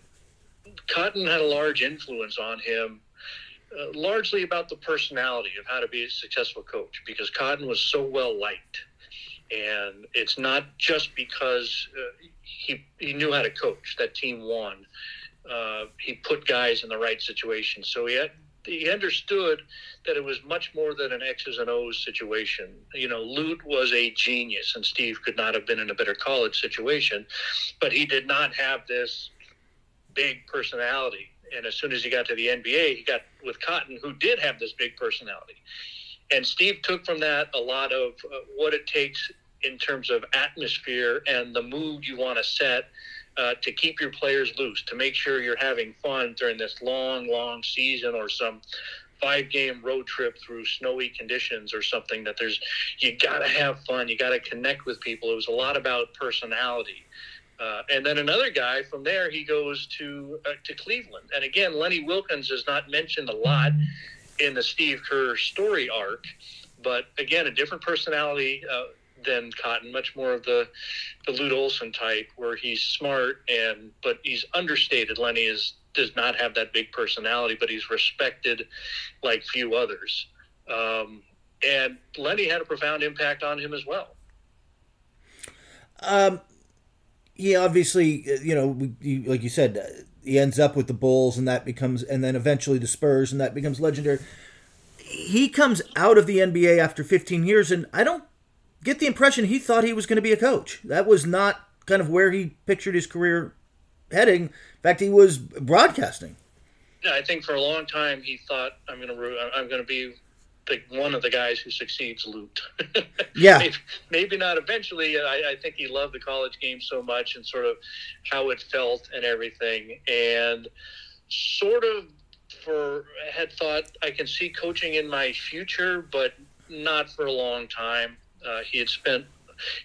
Cotton 0.87 1.25
had 1.25 1.41
a 1.41 1.45
large 1.45 1.81
influence 1.81 2.37
on 2.37 2.59
him 2.59 3.01
uh, 3.77 3.91
largely 3.93 4.43
about 4.43 4.69
the 4.69 4.75
personality 4.77 5.51
of 5.59 5.65
how 5.65 5.79
to 5.79 5.87
be 5.87 6.03
a 6.03 6.09
successful 6.09 6.63
coach 6.63 7.01
because 7.05 7.29
Cotton 7.29 7.67
was 7.67 7.81
so 7.81 8.03
well 8.03 8.39
liked. 8.39 8.85
And 9.51 10.05
it's 10.13 10.37
not 10.37 10.65
just 10.77 11.15
because 11.15 11.87
uh, 11.97 12.27
he, 12.41 12.85
he 12.99 13.13
knew 13.13 13.31
how 13.31 13.41
to 13.41 13.49
coach, 13.49 13.95
that 13.97 14.13
team 14.13 14.41
won. 14.41 14.85
Uh, 15.49 15.85
he 15.99 16.13
put 16.13 16.45
guys 16.45 16.83
in 16.83 16.89
the 16.89 16.97
right 16.97 17.21
situation. 17.21 17.83
So 17.83 18.05
he 18.05 18.15
had, 18.15 18.31
he 18.67 18.89
understood 18.89 19.61
that 20.05 20.17
it 20.17 20.23
was 20.23 20.37
much 20.45 20.73
more 20.75 20.93
than 20.93 21.11
an 21.11 21.21
X's 21.21 21.57
and 21.57 21.69
O's 21.69 22.03
situation. 22.03 22.73
You 22.93 23.07
know, 23.07 23.21
Lute 23.21 23.65
was 23.65 23.91
a 23.93 24.11
genius, 24.11 24.75
and 24.75 24.85
Steve 24.85 25.19
could 25.23 25.37
not 25.37 25.53
have 25.53 25.65
been 25.65 25.79
in 25.79 25.89
a 25.89 25.95
better 25.95 26.15
college 26.15 26.61
situation, 26.61 27.25
but 27.79 27.91
he 27.91 28.05
did 28.05 28.27
not 28.27 28.53
have 28.55 28.81
this 28.87 29.31
big 30.13 30.45
personality. 30.47 31.29
And 31.55 31.65
as 31.65 31.75
soon 31.75 31.93
as 31.93 32.03
he 32.03 32.09
got 32.09 32.25
to 32.27 32.35
the 32.35 32.47
NBA, 32.47 32.97
he 32.97 33.03
got 33.07 33.21
with 33.45 33.59
Cotton, 33.61 33.99
who 34.01 34.13
did 34.13 34.39
have 34.39 34.59
this 34.59 34.73
big 34.73 34.97
personality. 34.97 35.55
And 36.31 36.45
Steve 36.45 36.81
took 36.83 37.05
from 37.05 37.19
that 37.21 37.47
a 37.55 37.59
lot 37.59 37.93
of 37.93 38.13
uh, 38.25 38.39
what 38.57 38.73
it 38.73 38.85
takes 38.85 39.31
in 39.63 39.77
terms 39.77 40.09
of 40.09 40.23
atmosphere 40.33 41.21
and 41.27 41.55
the 41.55 41.61
mood 41.61 42.05
you 42.05 42.17
want 42.17 42.37
to 42.37 42.43
set 42.43 42.85
uh, 43.37 43.53
to 43.61 43.71
keep 43.71 43.99
your 43.99 44.11
players 44.11 44.51
loose, 44.57 44.83
to 44.83 44.95
make 44.95 45.15
sure 45.15 45.41
you're 45.41 45.57
having 45.57 45.93
fun 46.03 46.35
during 46.37 46.57
this 46.57 46.75
long, 46.81 47.27
long 47.27 47.61
season 47.63 48.15
or 48.15 48.29
some 48.29 48.61
five 49.21 49.49
game 49.49 49.81
road 49.83 50.05
trip 50.07 50.35
through 50.45 50.65
snowy 50.65 51.09
conditions 51.17 51.73
or 51.73 51.81
something 51.81 52.23
that 52.23 52.35
there's 52.39 52.59
you 52.99 53.17
got 53.17 53.39
to 53.39 53.47
have 53.47 53.79
fun. 53.85 54.07
You 54.07 54.17
got 54.17 54.29
to 54.29 54.39
connect 54.39 54.85
with 54.85 54.99
people. 55.01 55.31
It 55.31 55.35
was 55.35 55.47
a 55.47 55.51
lot 55.51 55.75
about 55.75 56.07
personality. 56.19 57.05
Uh, 57.59 57.81
and 57.89 58.05
then 58.05 58.19
another 58.19 58.51
guy 58.51 58.83
from 58.83 59.03
there 59.03 59.31
he 59.31 59.43
goes 59.43 59.87
to 59.97 60.39
uh, 60.45 60.51
to 60.63 60.75
cleveland. 60.75 61.29
And 61.35 61.43
again 61.43 61.73
lenny 61.73 62.03
wilkens 62.03 62.51
is 62.51 62.63
not 62.67 62.89
mentioned 62.89 63.29
a 63.29 63.35
lot 63.35 63.71
in 64.39 64.53
the 64.53 64.61
steve 64.61 65.01
kerr 65.09 65.35
story 65.35 65.89
arc 65.89 66.23
but 66.83 67.05
again 67.17 67.47
a 67.47 67.51
different 67.51 67.81
personality 67.81 68.61
uh, 68.71 68.83
than 69.25 69.51
Cotton, 69.61 69.91
much 69.91 70.15
more 70.15 70.33
of 70.33 70.43
the 70.43 70.67
the 71.25 71.33
Lute 71.33 71.51
Olson 71.51 71.91
type, 71.91 72.29
where 72.35 72.55
he's 72.55 72.81
smart 72.81 73.43
and 73.49 73.91
but 74.03 74.19
he's 74.23 74.45
understated. 74.53 75.17
Lenny 75.17 75.41
is 75.41 75.73
does 75.93 76.15
not 76.15 76.35
have 76.35 76.53
that 76.55 76.73
big 76.73 76.91
personality, 76.91 77.57
but 77.59 77.69
he's 77.69 77.89
respected 77.89 78.67
like 79.23 79.43
few 79.43 79.75
others. 79.75 80.27
Um, 80.71 81.23
and 81.67 81.97
Lenny 82.17 82.47
had 82.47 82.61
a 82.61 82.65
profound 82.65 83.03
impact 83.03 83.43
on 83.43 83.59
him 83.59 83.73
as 83.73 83.85
well. 83.85 84.15
Um, 86.01 86.41
yeah, 87.35 87.59
obviously, 87.59 88.25
you 88.41 88.53
know, 88.53 88.77
like 89.29 89.43
you 89.43 89.49
said, 89.49 90.05
he 90.23 90.37
ends 90.37 90.59
up 90.59 90.75
with 90.75 90.87
the 90.87 90.93
Bulls, 90.93 91.37
and 91.37 91.47
that 91.47 91.65
becomes, 91.65 92.03
and 92.03 92.23
then 92.23 92.35
eventually 92.35 92.77
the 92.77 92.87
Spurs, 92.87 93.31
and 93.31 93.39
that 93.41 93.55
becomes 93.55 93.79
legendary. 93.79 94.19
He 94.97 95.47
comes 95.47 95.81
out 95.95 96.17
of 96.17 96.27
the 96.27 96.39
NBA 96.39 96.79
after 96.79 97.03
15 97.03 97.45
years, 97.45 97.71
and 97.71 97.85
I 97.93 98.03
don't 98.03 98.23
get 98.83 98.99
the 98.99 99.07
impression 99.07 99.45
he 99.45 99.59
thought 99.59 99.83
he 99.83 99.93
was 99.93 100.05
going 100.05 100.17
to 100.17 100.21
be 100.21 100.31
a 100.31 100.37
coach. 100.37 100.79
That 100.83 101.05
was 101.05 101.25
not 101.25 101.67
kind 101.85 102.01
of 102.01 102.09
where 102.09 102.31
he 102.31 102.57
pictured 102.65 102.95
his 102.95 103.07
career 103.07 103.53
heading. 104.11 104.43
In 104.43 104.51
fact, 104.83 104.99
he 104.99 105.09
was 105.09 105.37
broadcasting. 105.37 106.35
Yeah, 107.03 107.13
I 107.13 107.21
think 107.21 107.43
for 107.43 107.55
a 107.55 107.61
long 107.61 107.85
time 107.85 108.21
he 108.21 108.37
thought 108.37 108.73
I'm 108.89 108.97
going 108.97 109.09
to 109.09 109.49
I'm 109.55 109.67
going 109.67 109.81
to 109.81 109.87
be 109.87 110.13
the, 110.67 110.81
one 110.97 111.15
of 111.15 111.21
the 111.21 111.29
guys 111.29 111.59
who 111.59 111.69
succeeds 111.69 112.25
Lute. 112.27 112.61
yeah, 113.35 113.57
maybe, 113.57 113.75
maybe, 114.09 114.37
not 114.37 114.57
eventually. 114.57 115.17
Uh, 115.17 115.21
I, 115.21 115.51
I 115.51 115.55
think 115.61 115.75
he 115.75 115.87
loved 115.87 116.13
the 116.13 116.19
college 116.19 116.59
game 116.59 116.81
so 116.81 117.01
much 117.01 117.35
and 117.35 117.45
sort 117.45 117.65
of 117.65 117.77
how 118.29 118.49
it 118.49 118.63
felt 118.71 119.09
and 119.13 119.23
everything, 119.23 119.99
and 120.07 120.67
sort 121.29 121.83
of 121.83 122.05
for 122.63 123.05
had 123.31 123.51
thought 123.53 123.83
I 124.03 124.11
can 124.11 124.27
see 124.27 124.49
coaching 124.49 124.95
in 124.95 125.07
my 125.07 125.31
future, 125.31 126.05
but 126.11 126.33
not 126.69 127.09
for 127.09 127.25
a 127.25 127.31
long 127.31 127.67
time. 127.67 128.17
Uh, 128.45 128.59
he 128.69 128.79
had 128.79 128.89
spent, 128.89 129.25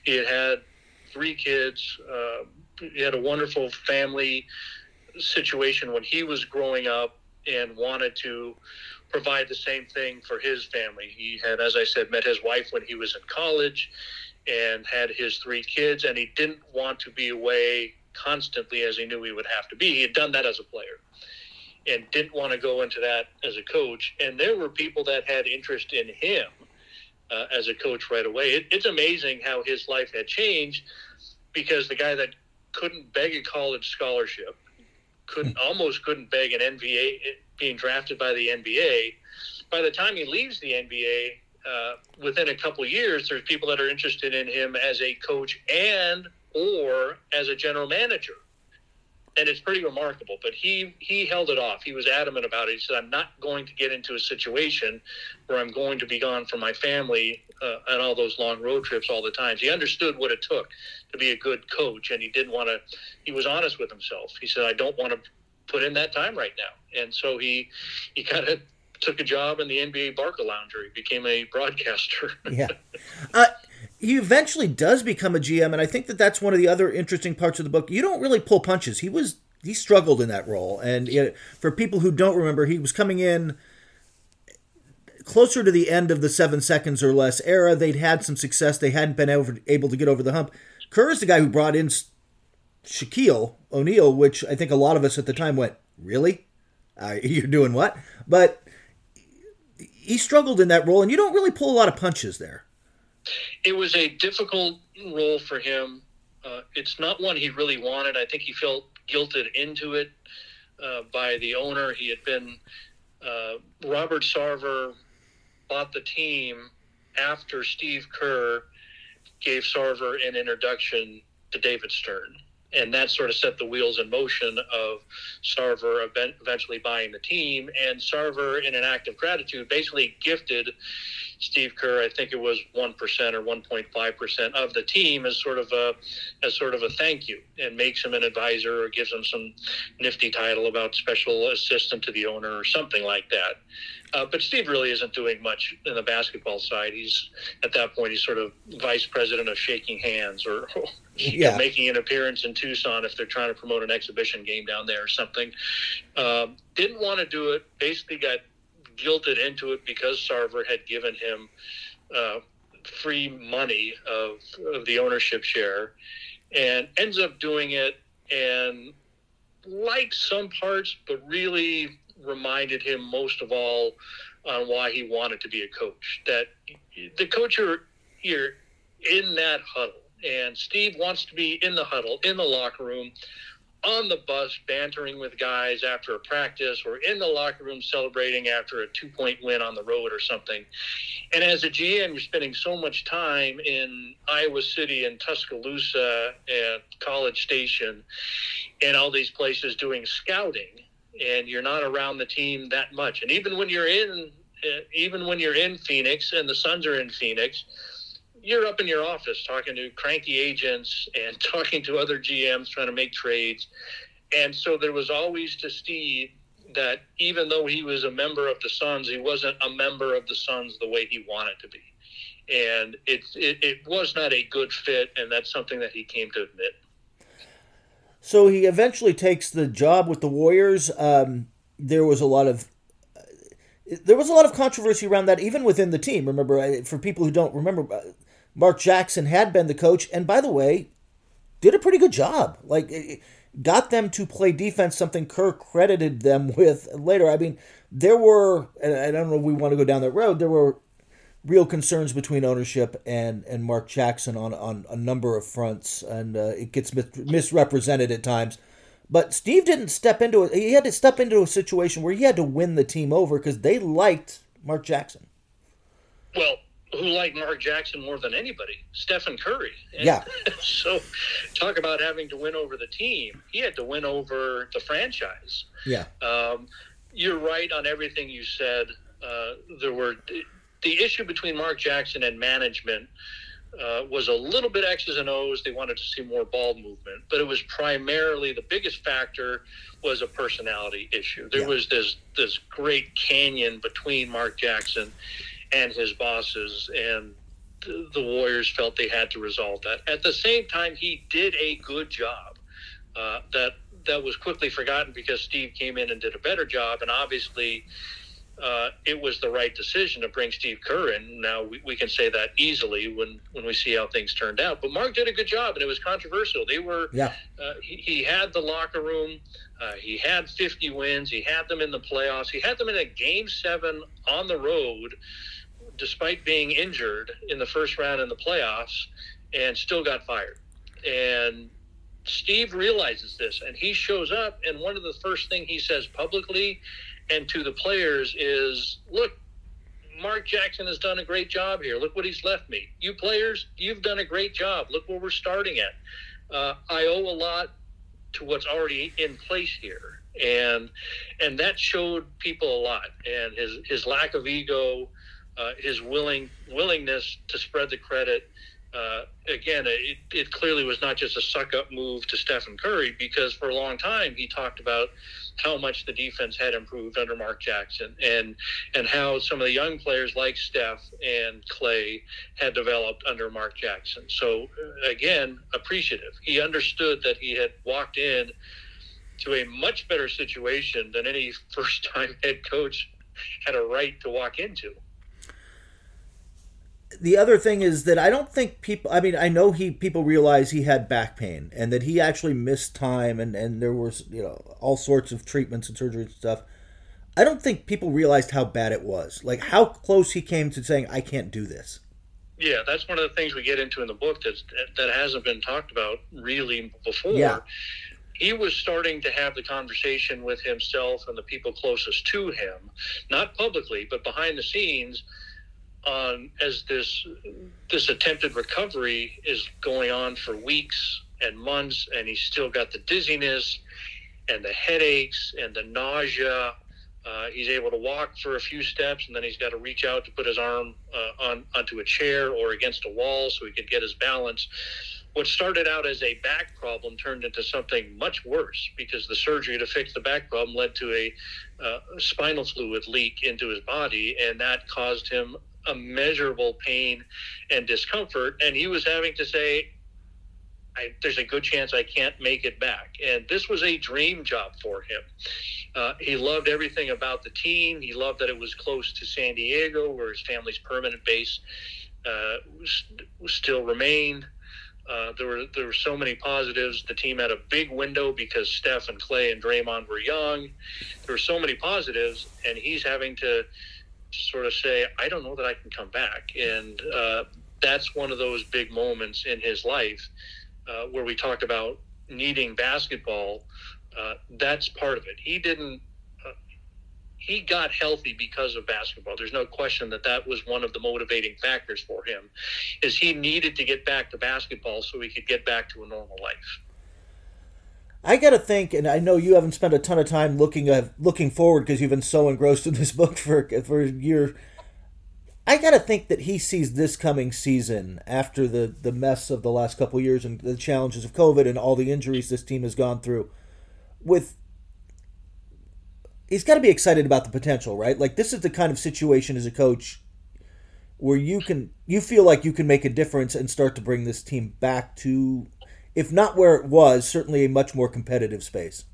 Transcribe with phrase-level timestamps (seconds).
[0.05, 0.59] he had had
[1.13, 1.99] three kids.
[2.11, 2.45] Uh,
[2.95, 4.47] he had a wonderful family
[5.19, 8.55] situation when he was growing up and wanted to
[9.11, 11.09] provide the same thing for his family.
[11.15, 13.91] He had, as I said, met his wife when he was in college
[14.47, 19.07] and had his three kids, and he didn't want to be away constantly as he
[19.07, 19.95] knew he would have to be.
[19.95, 21.01] He had done that as a player
[21.87, 24.15] and didn't want to go into that as a coach.
[24.21, 26.47] And there were people that had interest in him
[27.33, 28.53] uh, as a coach right away.
[28.53, 30.85] It, it's amazing how his life had changed
[31.53, 32.31] because the guy that
[32.73, 34.57] couldn't beg a college scholarship,
[35.27, 35.69] couldn't hmm.
[35.69, 37.19] almost couldn't beg an NBA
[37.59, 39.15] being drafted by the NBA.
[39.71, 41.29] By the time he leaves the NBA,
[41.65, 45.61] uh, within a couple years, there's people that are interested in him as a coach
[45.73, 48.35] and or as a general manager
[49.37, 50.37] and it's pretty remarkable.
[50.43, 51.83] But he he held it off.
[51.83, 52.75] He was adamant about it.
[52.75, 55.01] He said, "I'm not going to get into a situation
[55.47, 58.85] where I'm going to be gone from my family uh, on all those long road
[58.85, 60.69] trips all the time." He understood what it took
[61.13, 62.79] to be a good coach, and he didn't want to.
[63.25, 64.33] He was honest with himself.
[64.41, 65.19] He said, "I don't want to
[65.67, 67.71] put in that time right now," and so he
[68.15, 68.61] he kind of
[69.01, 70.85] took a job in the NBA Barcalounger.
[70.85, 72.33] He became a broadcaster.
[72.51, 72.69] yeah.
[73.35, 73.47] Uh,
[74.03, 76.91] he eventually does become a GM, and I think that that's one of the other
[76.91, 77.89] interesting parts of the book.
[77.89, 78.99] You don't really pull punches.
[78.99, 82.81] He was he struggled in that role, and it, for people who don't remember, he
[82.81, 83.57] was coming in
[85.25, 87.77] closer to the end of the seven seconds or less era.
[87.77, 88.77] They'd had some success.
[88.77, 90.51] They hadn't been able, able to get over the hump.
[90.91, 91.89] Kerr is the guy who brought in
[92.85, 96.49] Shaquille O'Neal, which I think a lot of us at the time went, "Really?
[97.01, 97.97] Uh, you're doing what?"
[98.27, 98.65] But
[99.79, 102.65] he struggled in that role, and you don't really pull a lot of punches there.
[103.65, 106.03] It was a difficult role for him.
[106.45, 108.17] Uh, it's not one he really wanted.
[108.17, 110.11] I think he felt guilted into it
[110.83, 111.93] uh, by the owner.
[111.93, 112.57] He had been
[113.25, 113.55] uh,
[113.87, 114.95] Robert Sarver
[115.69, 116.71] bought the team
[117.21, 118.65] after Steve Kerr
[119.41, 121.21] gave Sarver an introduction
[121.51, 122.37] to David Stern.
[122.75, 125.01] And that sort of set the wheels in motion of
[125.45, 126.09] Sarver
[126.41, 127.69] eventually buying the team.
[127.87, 130.71] And Sarver, in an act of gratitude, basically gifted
[131.43, 134.83] Steve Kerr, I think it was one percent or one point five percent of the
[134.83, 135.95] team as sort of a
[136.45, 139.53] as sort of a thank you, and makes him an advisor or gives him some
[140.01, 143.57] nifty title about special assistant to the owner or something like that.
[144.15, 146.93] Uh, but Steve really isn't doing much in the basketball side.
[146.93, 147.31] He's
[147.65, 150.69] at that point he's sort of vice president of shaking hands or
[151.17, 151.57] yeah.
[151.57, 155.03] making an appearance in Tucson if they're trying to promote an exhibition game down there
[155.05, 155.51] or something.
[156.17, 157.65] Um, didn't want to do it.
[157.79, 158.39] Basically got
[158.97, 161.49] guilted into it because Sarver had given him
[162.15, 162.41] uh,
[163.03, 164.39] free money of,
[164.75, 165.93] of the ownership share
[166.55, 168.01] and ends up doing it
[168.31, 168.93] and
[169.67, 173.93] likes some parts, but really reminded him most of all
[174.45, 176.23] on why he wanted to be a coach.
[176.27, 176.47] That
[177.17, 177.85] the coach you're,
[178.23, 178.51] you're
[179.11, 183.13] in that huddle, and Steve wants to be in the huddle, in the locker room,
[183.85, 188.49] on the bus, bantering with guys after a practice, or in the locker room celebrating
[188.49, 190.65] after a two point win on the road or something.
[191.35, 196.83] And as a GM, you're spending so much time in Iowa City and Tuscaloosa and
[197.01, 198.05] College Station
[198.83, 200.83] and all these places doing scouting
[201.21, 203.23] and you're not around the team that much.
[203.23, 204.31] And even when you're in,
[204.65, 207.65] uh, even when you're in Phoenix and the Suns are in Phoenix,
[208.43, 212.87] you're up in your office talking to cranky agents and talking to other GMs trying
[212.87, 213.69] to make trades.
[214.37, 216.31] And so there was always to Steve
[216.75, 220.27] that even though he was a member of the Suns, he wasn't a member of
[220.27, 221.81] the Suns the way he wanted to be.
[222.49, 226.31] And it, it, it was not a good fit, and that's something that he came
[226.33, 226.73] to admit.
[228.21, 230.91] So he eventually takes the job with the Warriors.
[230.97, 232.69] Um, there was a lot of
[234.05, 236.27] there was a lot of controversy around that, even within the team.
[236.27, 238.01] Remember, for people who don't remember, uh,
[238.55, 240.91] Mark Jackson had been the coach, and by the way,
[241.61, 242.59] did a pretty good job.
[242.63, 243.23] Like,
[243.61, 247.31] got them to play defense, something Kerr credited them with later.
[247.31, 247.59] I mean,
[247.91, 250.79] there were, I don't know if we want to go down that road, there were
[251.45, 256.37] real concerns between ownership and, and Mark Jackson on, on a number of fronts, and
[256.37, 258.59] uh, it gets mis- misrepresented at times.
[259.11, 260.55] But Steve didn't step into it.
[260.55, 263.39] He had to step into a situation where he had to win the team over
[263.39, 265.27] because they liked Mark Jackson.
[266.35, 266.57] Well,
[266.93, 268.85] who liked Mark Jackson more than anybody?
[268.93, 269.73] Stephen Curry.
[269.97, 270.25] And yeah.
[270.61, 271.01] so,
[271.55, 273.43] talk about having to win over the team.
[273.51, 275.65] He had to win over the franchise.
[275.87, 276.05] Yeah.
[276.21, 276.69] Um,
[277.13, 278.87] you're right on everything you said.
[279.23, 280.15] Uh, there were
[280.83, 283.09] the issue between Mark Jackson and management
[283.81, 285.63] uh, was a little bit X's and O's.
[285.63, 289.63] They wanted to see more ball movement, but it was primarily the biggest factor
[290.03, 291.49] was a personality issue.
[291.51, 291.69] There yeah.
[291.69, 295.13] was this this great canyon between Mark Jackson
[295.73, 297.35] and his bosses, and
[297.85, 300.01] the, Warriors felt they had to resolve that.
[300.07, 302.59] At the same time, he did a good job.
[303.15, 303.73] Uh, that
[304.07, 307.85] that was quickly forgotten because Steve came in and did a better job, and obviously
[308.61, 311.41] uh, it was the right decision to bring Steve Kerr in.
[311.41, 314.81] Now we, we can say that easily when, when we see how things turned out.
[314.81, 316.65] But Mark did a good job, and it was controversial.
[316.67, 317.33] They were, yeah.
[317.63, 319.41] Uh, he, he, had the locker room.
[319.81, 321.31] Uh, he had 50 wins.
[321.31, 322.51] He had them in the playoffs.
[322.51, 325.15] He had them in a game seven on the road,
[325.99, 329.07] despite being injured in the first round in the playoffs,
[329.55, 330.59] and still got fired.
[331.07, 331.69] And
[332.25, 334.61] Steve realizes this, and he shows up.
[334.67, 336.81] And one of the first thing he says publicly
[337.31, 339.33] and to the players is look,
[340.21, 341.97] Mark Jackson has done a great job here.
[341.97, 342.89] Look what he's left me.
[343.01, 344.87] You players, you've done a great job.
[344.91, 346.55] Look where we're starting at.
[346.55, 347.71] Uh, I owe a lot
[348.35, 350.91] to what's already in place here, and
[351.41, 353.09] and that showed people a lot.
[353.27, 355.09] And his his lack of ego,
[355.59, 358.45] uh, his willing willingness to spread the credit,
[358.95, 363.17] uh, again, it, it clearly was not just a suck up move to Stephen Curry
[363.19, 365.09] because for a long time he talked about
[365.65, 368.55] how much the defense had improved under Mark Jackson and
[368.95, 372.21] and how some of the young players like Steph and Klay
[372.59, 374.25] had developed under Mark Jackson.
[374.29, 376.33] So uh, again, appreciative.
[376.43, 378.51] He understood that he had walked in
[379.39, 383.09] to a much better situation than any first time head coach
[383.65, 384.93] had a right to walk into
[387.23, 389.11] the other thing is that I don't think people.
[389.13, 392.53] I mean, I know he people realize he had back pain and that he actually
[392.53, 396.33] missed time and and there was you know all sorts of treatments and surgery and
[396.33, 396.63] stuff.
[397.37, 399.43] I don't think people realized how bad it was.
[399.45, 402.01] Like how close he came to saying, "I can't do this."
[402.59, 404.61] Yeah, that's one of the things we get into in the book that
[404.97, 407.33] that hasn't been talked about really before.
[407.33, 407.59] Yeah.
[408.35, 412.91] He was starting to have the conversation with himself and the people closest to him,
[413.31, 415.23] not publicly, but behind the scenes
[416.07, 417.25] on as this
[417.91, 422.99] this attempted recovery is going on for weeks and months, and he's still got the
[423.07, 423.81] dizziness
[424.49, 426.73] and the headaches and the nausea.
[427.25, 430.05] Uh, he's able to walk for a few steps, and then he's got to reach
[430.05, 433.65] out to put his arm uh, on onto a chair or against a wall so
[433.67, 434.67] he could get his balance.
[435.35, 439.79] What started out as a back problem turned into something much worse because the surgery
[439.79, 441.33] to fix the back problem led to a
[441.83, 447.25] uh, spinal fluid leak into his body, and that caused him immeasurable pain
[447.71, 448.61] and discomfort.
[448.65, 449.89] And he was having to say,
[451.23, 453.15] there's a good chance I can't make it back.
[453.27, 455.23] And this was a dream job for him.
[455.95, 458.01] Uh, he loved everything about the team.
[458.01, 461.61] He loved that it was close to San Diego, where his family's permanent base
[462.27, 462.57] uh,
[463.47, 464.45] still remained.
[465.11, 467.05] Uh, there were there were so many positives.
[467.09, 470.69] The team had a big window because Steph and Klay and Draymond were young.
[471.27, 473.65] There were so many positives, and he's having to
[474.33, 477.45] sort of say, "I don't know that I can come back." And uh,
[477.81, 480.29] that's one of those big moments in his life
[480.89, 483.65] uh, where we talked about needing basketball.
[484.19, 485.37] Uh, that's part of it.
[485.43, 486.03] He didn't
[487.47, 489.35] he got healthy because of basketball.
[489.37, 492.51] There's no question that that was one of the motivating factors for him.
[493.03, 496.07] Is he needed to get back to basketball so he could get back to a
[496.09, 496.81] normal life.
[498.25, 500.89] I got to think, and I know you haven't spent a ton of time looking
[500.89, 504.55] uh, looking forward because you've been so engrossed in this book for for a year.
[505.67, 509.63] I got to think that he sees this coming season after the the mess of
[509.63, 512.83] the last couple years and the challenges of COVID and all the injuries this team
[512.83, 513.51] has gone through,
[514.21, 514.57] with
[516.49, 518.19] he's got to be excited about the potential, right?
[518.19, 520.23] Like this is the kind of situation as a coach
[521.17, 524.25] where you can you feel like you can make a difference and start to bring
[524.25, 525.67] this team back to
[526.15, 529.05] if not where it was, certainly a much more competitive space.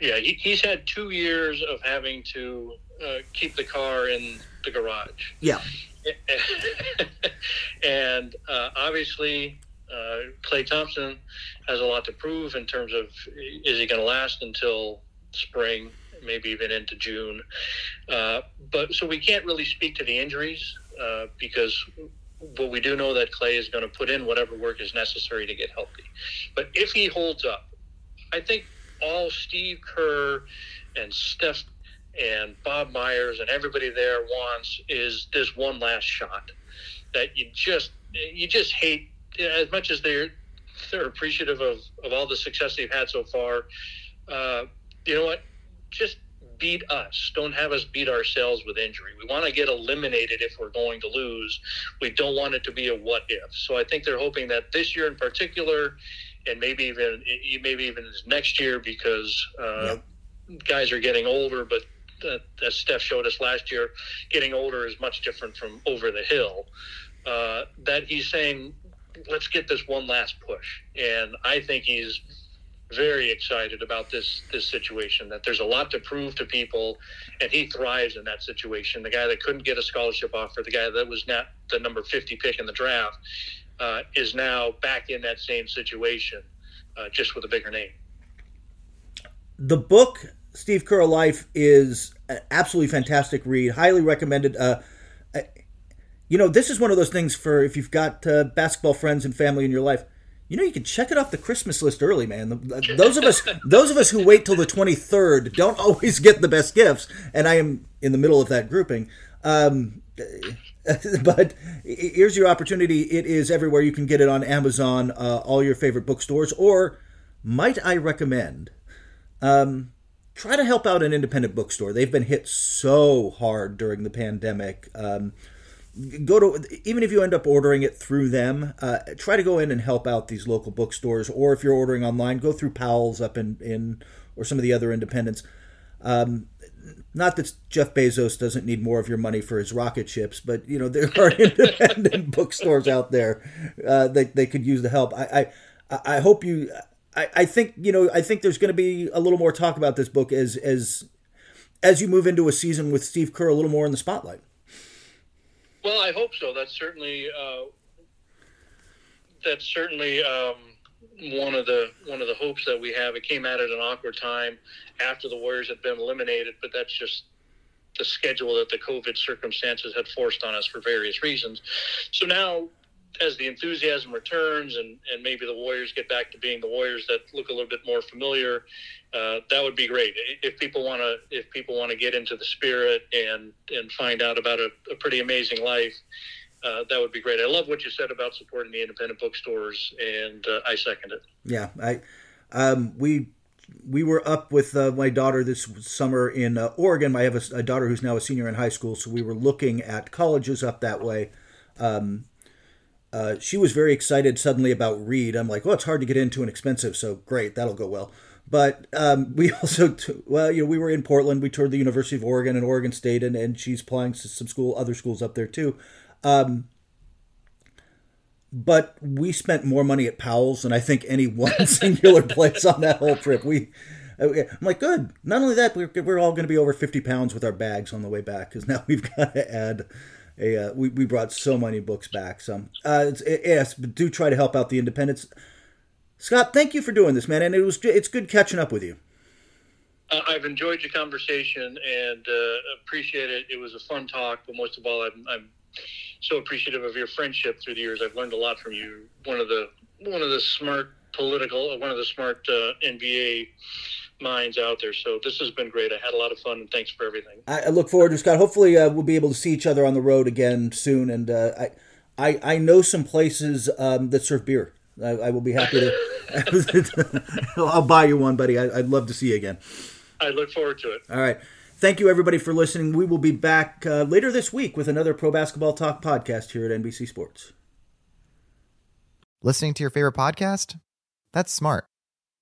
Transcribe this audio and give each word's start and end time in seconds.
Yeah, 0.00 0.16
he, 0.16 0.34
he's 0.34 0.64
had 0.64 0.86
two 0.86 1.10
years 1.10 1.62
of 1.62 1.80
having 1.82 2.22
to 2.34 2.74
uh, 3.04 3.16
keep 3.32 3.56
the 3.56 3.64
car 3.64 4.08
in 4.08 4.38
the 4.64 4.70
garage. 4.70 5.32
Yeah. 5.40 5.60
and 7.84 8.36
uh, 8.48 8.70
obviously, 8.76 9.58
uh, 9.92 10.30
Klay 10.42 10.64
Thompson 10.64 11.18
has 11.66 11.80
a 11.80 11.84
lot 11.84 12.04
to 12.04 12.12
prove 12.12 12.54
in 12.54 12.66
terms 12.66 12.92
of 12.92 13.06
is 13.36 13.78
he 13.78 13.86
going 13.86 14.00
to 14.00 14.06
last 14.06 14.42
until 14.42 15.00
spring 15.32 15.90
maybe 16.24 16.50
even 16.50 16.70
into 16.70 16.96
June. 16.96 17.42
Uh, 18.08 18.40
but 18.72 18.92
so 18.92 19.06
we 19.06 19.18
can't 19.18 19.44
really 19.44 19.64
speak 19.64 19.94
to 19.96 20.04
the 20.04 20.18
injuries 20.18 20.76
uh, 21.00 21.26
because 21.38 21.84
but 22.56 22.70
we 22.70 22.80
do 22.80 22.96
know 22.96 23.14
that 23.14 23.30
Klay 23.32 23.58
is 23.58 23.68
going 23.68 23.82
to 23.82 23.88
put 23.88 24.10
in 24.10 24.26
whatever 24.26 24.56
work 24.56 24.80
is 24.80 24.94
necessary 24.94 25.46
to 25.46 25.54
get 25.54 25.70
healthy. 25.74 26.04
But 26.54 26.68
if 26.74 26.92
he 26.92 27.06
holds 27.06 27.44
up, 27.44 27.64
I 28.32 28.40
think 28.40 28.64
all 29.02 29.30
Steve 29.30 29.78
Kerr 29.94 30.42
and 30.96 31.12
Steph 31.12 31.64
and 32.20 32.56
Bob 32.64 32.90
Myers 32.90 33.40
and 33.40 33.48
everybody 33.48 33.90
there 33.90 34.22
wants 34.22 34.80
is 34.88 35.28
this 35.32 35.56
one 35.56 35.78
last 35.78 36.04
shot 36.04 36.50
that 37.14 37.36
you 37.36 37.46
just 37.54 37.92
you 38.12 38.48
just 38.48 38.72
hate 38.74 39.10
as 39.38 39.70
much 39.70 39.90
as 39.90 40.00
they're 40.02 40.28
they're 40.90 41.06
appreciative 41.06 41.60
of, 41.60 41.78
of 42.04 42.12
all 42.12 42.26
the 42.26 42.36
success 42.36 42.76
they've 42.76 42.92
had 42.92 43.08
so 43.08 43.24
far. 43.24 43.64
Uh, 44.28 44.64
you 45.06 45.14
know 45.14 45.24
what? 45.24 45.42
just 45.90 46.18
beat 46.58 46.82
us. 46.90 47.32
Don't 47.34 47.52
have 47.52 47.72
us 47.72 47.84
beat 47.84 48.08
ourselves 48.08 48.62
with 48.66 48.78
injury. 48.78 49.12
We 49.18 49.26
want 49.28 49.44
to 49.44 49.52
get 49.52 49.68
eliminated 49.68 50.42
if 50.42 50.58
we're 50.58 50.70
going 50.70 51.00
to 51.00 51.08
lose. 51.08 51.60
We 52.00 52.10
don't 52.10 52.36
want 52.36 52.54
it 52.54 52.64
to 52.64 52.72
be 52.72 52.88
a 52.88 52.94
what 52.94 53.22
if. 53.28 53.52
So 53.54 53.76
I 53.76 53.84
think 53.84 54.04
they're 54.04 54.18
hoping 54.18 54.48
that 54.48 54.72
this 54.72 54.94
year 54.96 55.06
in 55.06 55.16
particular, 55.16 55.96
and 56.46 56.58
maybe 56.60 56.84
even 56.84 57.22
maybe 57.62 57.84
even 57.84 58.10
next 58.26 58.60
year 58.60 58.78
because 58.78 59.46
uh, 59.60 59.96
yeah. 60.48 60.56
guys 60.66 60.92
are 60.92 61.00
getting 61.00 61.26
older. 61.26 61.64
But 61.64 61.82
uh, 62.24 62.38
as 62.66 62.74
Steph 62.74 63.00
showed 63.00 63.26
us 63.26 63.40
last 63.40 63.70
year, 63.70 63.90
getting 64.30 64.54
older 64.54 64.86
is 64.86 64.98
much 65.00 65.22
different 65.22 65.56
from 65.56 65.80
over 65.86 66.10
the 66.10 66.22
hill. 66.22 66.66
Uh, 67.26 67.64
that 67.84 68.04
he's 68.04 68.30
saying, 68.30 68.72
let's 69.30 69.48
get 69.48 69.68
this 69.68 69.86
one 69.86 70.06
last 70.06 70.36
push, 70.46 70.80
and 70.96 71.36
I 71.44 71.60
think 71.60 71.84
he's 71.84 72.20
very 72.94 73.30
excited 73.30 73.82
about 73.82 74.10
this 74.10 74.42
this 74.52 74.66
situation. 74.66 75.28
That 75.28 75.42
there's 75.44 75.60
a 75.60 75.64
lot 75.64 75.90
to 75.92 75.98
prove 76.00 76.34
to 76.36 76.44
people, 76.44 76.98
and 77.40 77.50
he 77.50 77.66
thrives 77.66 78.16
in 78.16 78.24
that 78.24 78.42
situation. 78.42 79.02
The 79.02 79.10
guy 79.10 79.26
that 79.26 79.40
couldn't 79.40 79.64
get 79.64 79.78
a 79.78 79.82
scholarship 79.82 80.34
offer, 80.34 80.62
the 80.62 80.70
guy 80.70 80.90
that 80.90 81.08
was 81.08 81.26
not 81.26 81.46
the 81.70 81.78
number 81.78 82.02
50 82.02 82.36
pick 82.36 82.58
in 82.58 82.66
the 82.66 82.72
draft, 82.72 83.16
uh, 83.80 84.00
is 84.14 84.34
now 84.34 84.72
back 84.82 85.10
in 85.10 85.20
that 85.22 85.38
same 85.38 85.68
situation, 85.68 86.42
uh, 86.96 87.08
just 87.12 87.34
with 87.34 87.44
a 87.44 87.48
bigger 87.48 87.70
name. 87.70 87.90
The 89.58 89.76
book 89.76 90.24
Steve 90.54 90.84
Kerr 90.84 91.04
Life 91.04 91.46
is 91.54 92.14
an 92.28 92.40
absolutely 92.50 92.88
fantastic 92.88 93.42
read. 93.44 93.72
Highly 93.72 94.00
recommended. 94.00 94.56
Uh, 94.56 94.80
uh, 95.34 95.40
you 96.28 96.38
know, 96.38 96.48
this 96.48 96.70
is 96.70 96.80
one 96.80 96.90
of 96.90 96.96
those 96.96 97.10
things 97.10 97.34
for 97.34 97.62
if 97.62 97.76
you've 97.76 97.90
got 97.90 98.26
uh, 98.26 98.44
basketball 98.44 98.94
friends 98.94 99.24
and 99.24 99.34
family 99.34 99.64
in 99.64 99.70
your 99.70 99.80
life 99.80 100.04
you 100.48 100.56
know, 100.56 100.62
you 100.62 100.72
can 100.72 100.84
check 100.84 101.10
it 101.10 101.18
off 101.18 101.30
the 101.30 101.38
Christmas 101.38 101.82
list 101.82 102.02
early, 102.02 102.26
man. 102.26 102.70
Those 102.96 103.16
of 103.16 103.24
us, 103.24 103.42
those 103.64 103.90
of 103.90 103.96
us 103.98 104.10
who 104.10 104.24
wait 104.24 104.44
till 104.44 104.56
the 104.56 104.66
twenty 104.66 104.94
third, 104.94 105.52
don't 105.52 105.78
always 105.78 106.18
get 106.18 106.40
the 106.40 106.48
best 106.48 106.74
gifts, 106.74 107.06
and 107.34 107.46
I 107.46 107.54
am 107.54 107.86
in 108.00 108.12
the 108.12 108.18
middle 108.18 108.40
of 108.40 108.48
that 108.48 108.68
grouping. 108.68 109.10
Um, 109.44 110.02
but 111.22 111.54
here's 111.84 112.36
your 112.36 112.48
opportunity. 112.48 113.02
It 113.02 113.26
is 113.26 113.50
everywhere. 113.50 113.82
You 113.82 113.92
can 113.92 114.06
get 114.06 114.20
it 114.20 114.28
on 114.28 114.42
Amazon, 114.42 115.10
uh, 115.12 115.42
all 115.44 115.62
your 115.62 115.74
favorite 115.74 116.06
bookstores, 116.06 116.52
or 116.52 116.98
might 117.44 117.78
I 117.84 117.96
recommend? 117.96 118.70
Um, 119.40 119.92
try 120.34 120.56
to 120.56 120.64
help 120.64 120.86
out 120.86 121.02
an 121.02 121.12
independent 121.12 121.54
bookstore. 121.54 121.92
They've 121.92 122.10
been 122.10 122.24
hit 122.24 122.48
so 122.48 123.30
hard 123.30 123.76
during 123.76 124.02
the 124.02 124.10
pandemic. 124.10 124.88
Um, 124.94 125.32
go 126.24 126.38
to 126.38 126.78
even 126.84 127.02
if 127.02 127.10
you 127.10 127.22
end 127.22 127.34
up 127.34 127.46
ordering 127.46 127.82
it 127.82 127.96
through 127.96 128.28
them 128.28 128.74
uh, 128.80 128.98
try 129.16 129.36
to 129.36 129.42
go 129.42 129.58
in 129.58 129.70
and 129.70 129.80
help 129.80 130.06
out 130.06 130.28
these 130.28 130.46
local 130.46 130.70
bookstores 130.70 131.28
or 131.30 131.52
if 131.52 131.64
you're 131.64 131.72
ordering 131.72 132.04
online 132.04 132.38
go 132.38 132.52
through 132.52 132.70
powell's 132.70 133.20
up 133.20 133.36
in, 133.36 133.56
in 133.60 134.02
or 134.36 134.44
some 134.44 134.58
of 134.58 134.62
the 134.62 134.72
other 134.72 134.92
independents. 134.92 135.42
Um, 136.00 136.46
not 137.12 137.34
that 137.36 137.52
jeff 137.68 137.92
bezos 137.92 138.38
doesn't 138.38 138.64
need 138.64 138.82
more 138.82 139.00
of 139.00 139.08
your 139.08 139.18
money 139.18 139.40
for 139.40 139.58
his 139.58 139.72
rocket 139.72 140.08
ships 140.08 140.38
but 140.38 140.66
you 140.68 140.78
know 140.78 140.88
there 140.88 141.10
are 141.18 141.30
independent 141.38 142.30
bookstores 142.36 142.86
out 142.86 143.10
there 143.10 143.42
uh, 143.86 144.06
that 144.08 144.36
they 144.36 144.46
could 144.46 144.64
use 144.64 144.82
the 144.82 144.88
help. 144.88 145.12
I 145.14 145.50
i, 145.90 145.98
I 146.04 146.20
hope 146.20 146.44
you 146.44 146.70
I, 147.16 147.28
I 147.34 147.44
think 147.44 147.74
you 147.76 147.90
know 147.90 148.08
i 148.14 148.22
think 148.22 148.42
there's 148.42 148.58
going 148.58 148.68
to 148.68 148.74
be 148.74 149.08
a 149.12 149.18
little 149.18 149.38
more 149.38 149.52
talk 149.52 149.76
about 149.76 149.96
this 149.96 150.08
book 150.08 150.30
as 150.32 150.56
as 150.56 151.04
as 151.82 152.00
you 152.00 152.06
move 152.06 152.26
into 152.28 152.46
a 152.46 152.52
season 152.52 152.92
with 152.92 153.04
steve 153.04 153.32
kerr 153.32 153.48
a 153.48 153.54
little 153.54 153.70
more 153.70 153.84
in 153.84 153.90
the 153.90 153.98
spotlight 153.98 154.40
well, 155.84 156.00
I 156.00 156.12
hope 156.12 156.34
so. 156.34 156.52
That's 156.52 156.72
certainly 156.72 157.28
uh, 157.30 157.64
that's 159.44 159.64
certainly 159.64 160.22
um, 160.22 160.56
one 161.18 161.54
of 161.54 161.66
the 161.66 161.90
one 162.06 162.20
of 162.20 162.28
the 162.28 162.34
hopes 162.34 162.64
that 162.64 162.80
we 162.80 162.92
have. 162.92 163.16
It 163.16 163.22
came 163.22 163.44
out 163.44 163.60
at 163.60 163.70
an 163.70 163.78
awkward 163.78 164.16
time 164.16 164.58
after 165.00 165.28
the 165.28 165.36
Warriors 165.36 165.68
had 165.68 165.82
been 165.82 165.98
eliminated, 165.98 166.54
but 166.60 166.70
that's 166.72 166.96
just 166.96 167.24
the 167.98 168.04
schedule 168.04 168.54
that 168.56 168.68
the 168.68 168.78
COVID 168.78 169.16
circumstances 169.16 169.94
had 169.96 170.06
forced 170.08 170.44
on 170.44 170.54
us 170.54 170.66
for 170.66 170.80
various 170.80 171.22
reasons. 171.22 171.62
So 172.12 172.26
now, 172.26 172.68
as 173.20 173.36
the 173.36 173.46
enthusiasm 173.46 174.12
returns 174.12 174.76
and, 174.76 174.98
and 175.12 175.22
maybe 175.22 175.46
the 175.46 175.54
Warriors 175.54 175.92
get 175.92 176.08
back 176.08 176.30
to 176.32 176.38
being 176.38 176.60
the 176.60 176.68
Warriors 176.68 177.06
that 177.08 177.20
look 177.32 177.48
a 177.48 177.52
little 177.52 177.68
bit 177.68 177.80
more 177.86 178.02
familiar, 178.02 178.64
uh, 179.14 179.40
that 179.50 179.62
would 179.62 179.76
be 179.76 179.86
great. 179.86 180.14
If 180.42 180.58
people 180.58 180.84
want 180.84 181.00
to, 181.00 181.16
if 181.30 181.50
people 181.50 181.78
want 181.78 181.90
to 181.90 181.96
get 181.96 182.14
into 182.14 182.36
the 182.36 182.44
spirit 182.44 183.02
and 183.12 183.52
and 183.70 183.90
find 183.92 184.22
out 184.22 184.38
about 184.38 184.58
a, 184.58 184.68
a 184.90 184.96
pretty 184.96 185.20
amazing 185.20 185.62
life, 185.64 185.94
uh, 186.64 186.84
that 186.90 187.00
would 187.00 187.12
be 187.12 187.20
great. 187.20 187.40
I 187.40 187.46
love 187.46 187.68
what 187.68 187.84
you 187.84 187.90
said 187.90 188.10
about 188.10 188.34
supporting 188.34 188.72
the 188.72 188.80
independent 188.80 189.20
bookstores, 189.20 189.94
and 190.00 190.46
uh, 190.46 190.60
I 190.66 190.74
second 190.74 191.12
it. 191.12 191.22
Yeah, 191.44 191.68
I 191.82 192.00
um, 192.52 192.94
we 192.98 193.28
we 193.88 194.02
were 194.02 194.26
up 194.26 194.52
with 194.52 194.76
uh, 194.76 194.90
my 194.92 195.10
daughter 195.10 195.44
this 195.44 195.68
summer 195.80 196.28
in 196.28 196.58
uh, 196.58 196.72
Oregon. 196.76 197.14
I 197.14 197.22
have 197.22 197.34
a, 197.34 197.56
a, 197.56 197.62
daughter 197.62 197.88
who's 197.88 198.02
now 198.02 198.16
a 198.16 198.20
senior 198.20 198.48
in 198.48 198.54
high 198.54 198.70
school, 198.70 198.94
so 198.96 199.10
we 199.10 199.22
were 199.22 199.34
looking 199.34 199.82
at 199.82 200.10
colleges 200.10 200.62
up 200.62 200.80
that 200.80 201.02
way. 201.02 201.30
Um, 201.78 202.24
uh, 203.12 203.38
she 203.38 203.56
was 203.56 203.72
very 203.72 203.92
excited 203.92 204.38
suddenly 204.38 204.70
about 204.70 205.04
Reed. 205.06 205.34
I'm 205.34 205.48
like, 205.48 205.66
oh, 205.66 205.72
it's 205.72 205.84
hard 205.84 206.00
to 206.00 206.06
get 206.06 206.16
into 206.16 206.42
and 206.42 206.50
expensive, 206.50 206.96
so 206.96 207.16
great, 207.26 207.54
that'll 207.54 207.74
go 207.74 207.86
well. 207.86 208.12
But 208.50 208.86
um, 208.96 209.32
we 209.36 209.52
also, 209.52 209.94
t- 209.94 210.22
well, 210.26 210.50
you 210.50 210.62
know, 210.62 210.68
we 210.68 210.78
were 210.78 210.90
in 210.90 211.02
Portland. 211.02 211.42
We 211.42 211.50
toured 211.50 211.70
the 211.70 211.78
University 211.78 212.16
of 212.16 212.24
Oregon 212.24 212.56
and 212.56 212.64
Oregon 212.64 212.92
State, 212.92 213.22
and, 213.22 213.36
and 213.36 213.58
she's 213.58 213.80
applying 213.80 214.12
to 214.12 214.28
some 214.28 214.46
school, 214.46 214.74
other 214.76 214.94
schools 214.94 215.22
up 215.22 215.34
there 215.34 215.46
too. 215.46 215.76
Um, 216.22 216.68
but 218.52 218.96
we 219.02 219.32
spent 219.32 219.64
more 219.64 219.84
money 219.84 220.06
at 220.06 220.18
Powell's 220.18 220.62
than 220.62 220.72
I 220.72 220.80
think 220.80 221.04
any 221.08 221.26
one 221.26 221.66
singular 221.66 222.22
place 222.22 222.64
on 222.64 222.80
that 222.80 222.98
whole 222.98 223.16
trip. 223.16 223.44
We, 223.44 223.68
I'm 224.18 224.58
like, 224.60 224.80
good. 224.80 225.12
Not 225.22 225.42
only 225.42 225.54
that, 225.54 225.76
we're, 225.76 225.90
we're 226.02 226.18
all 226.18 226.32
going 226.32 226.44
to 226.44 226.48
be 226.48 226.58
over 226.58 226.72
50 226.72 227.00
pounds 227.02 227.34
with 227.34 227.44
our 227.44 227.52
bags 227.52 227.92
on 227.92 228.02
the 228.02 228.08
way 228.08 228.20
back 228.20 228.50
because 228.50 228.66
now 228.66 228.84
we've 228.86 229.02
got 229.16 229.34
to 229.34 229.54
add 229.54 229.86
a 230.38 230.68
uh, 230.68 230.72
we 230.74 230.88
we 230.88 231.04
brought 231.04 231.32
so 231.32 231.58
many 231.58 231.80
books 231.80 232.08
back. 232.08 232.40
So 232.40 232.64
uh, 232.84 233.12
it, 233.26 233.42
yes, 233.44 233.74
but 233.74 233.94
do 233.94 234.08
try 234.08 234.30
to 234.30 234.36
help 234.36 234.54
out 234.54 234.68
the 234.70 234.78
independents. 234.78 235.26
Scott, 236.18 236.52
thank 236.52 236.74
you 236.74 236.82
for 236.82 236.92
doing 236.92 237.14
this, 237.14 237.28
man, 237.28 237.42
and 237.42 237.54
it 237.54 237.62
was 237.62 237.78
it's 237.84 238.08
good 238.08 238.28
catching 238.28 238.58
up 238.58 238.72
with 238.72 238.82
you. 238.82 238.96
Uh, 240.10 240.20
I've 240.26 240.44
enjoyed 240.44 240.80
your 240.80 240.90
conversation 240.90 241.76
and 241.86 242.26
uh, 242.26 242.54
appreciate 242.82 243.30
it. 243.30 243.46
It 243.50 243.58
was 243.58 243.74
a 243.74 243.78
fun 243.78 244.06
talk, 244.06 244.40
but 244.46 244.56
most 244.56 244.78
of 244.78 244.86
all, 244.86 245.02
I'm, 245.02 245.24
I'm 245.28 245.50
so 246.20 246.38
appreciative 246.38 246.82
of 246.82 246.96
your 246.96 247.06
friendship 247.06 247.60
through 247.60 247.74
the 247.74 247.80
years. 247.80 248.00
I've 248.02 248.14
learned 248.14 248.32
a 248.32 248.36
lot 248.36 248.58
from 248.58 248.72
you. 248.72 249.02
One 249.24 249.38
of 249.38 249.48
the 249.48 249.70
one 250.00 250.22
of 250.22 250.30
the 250.30 250.40
smart 250.40 250.94
political, 251.12 251.78
one 251.78 251.90
of 251.90 251.96
the 251.96 252.04
smart 252.04 252.46
uh, 252.48 252.72
NBA 252.86 253.48
minds 254.20 254.58
out 254.58 254.78
there. 254.80 254.92
So 254.92 255.18
this 255.22 255.38
has 255.38 255.50
been 255.50 255.68
great. 255.68 255.92
I 255.92 255.96
had 256.04 256.14
a 256.14 256.16
lot 256.16 256.32
of 256.32 256.38
fun, 256.38 256.60
and 256.60 256.70
thanks 256.70 256.90
for 256.90 257.06
everything. 257.06 257.38
I, 257.46 257.62
I 257.62 257.68
look 257.68 257.88
forward 257.88 258.10
to 258.10 258.18
Scott. 258.18 258.38
Hopefully, 258.38 258.76
uh, 258.76 258.90
we'll 258.90 259.02
be 259.02 259.16
able 259.16 259.28
to 259.28 259.34
see 259.34 259.52
each 259.52 259.66
other 259.66 259.84
on 259.86 259.94
the 259.94 260.00
road 260.00 260.26
again 260.26 260.72
soon. 260.72 261.10
And 261.10 261.30
uh, 261.30 261.52
I, 261.58 261.70
I, 262.18 262.40
I 262.54 262.58
know 262.58 262.82
some 262.82 263.04
places 263.04 263.70
um, 263.78 264.10
that 264.10 264.24
serve 264.24 264.44
beer. 264.44 264.72
I, 265.02 265.10
I 265.10 265.30
will 265.30 265.40
be 265.40 265.52
happy 265.52 265.80
to. 265.80 265.92
I'll 267.56 267.82
buy 267.82 268.04
you 268.04 268.16
one, 268.16 268.36
buddy. 268.36 268.58
I, 268.58 268.66
would 268.66 268.90
love 268.90 269.06
to 269.06 269.14
see 269.14 269.30
you 269.30 269.36
again. 269.36 269.58
I 270.20 270.30
look 270.30 270.50
forward 270.50 270.78
to 270.80 270.92
it. 270.92 271.02
All 271.10 271.20
right. 271.20 271.38
Thank 271.76 272.00
you, 272.00 272.10
everybody, 272.10 272.38
for 272.38 272.52
listening. 272.52 272.96
We 272.96 273.06
will 273.06 273.18
be 273.18 273.30
back 273.30 273.84
uh, 273.86 274.02
later 274.02 274.32
this 274.32 274.52
week 274.52 274.76
with 274.76 274.88
another 274.88 275.14
Pro 275.14 275.30
Basketball 275.30 275.74
Talk 275.74 276.02
podcast 276.02 276.50
here 276.50 276.64
at 276.64 276.82
NBC 276.82 277.06
Sports. 277.06 277.52
Listening 279.42 279.74
to 279.74 279.84
your 279.84 279.90
favorite 279.90 280.16
podcast? 280.16 280.80
That's 281.32 281.52
smart. 281.52 281.86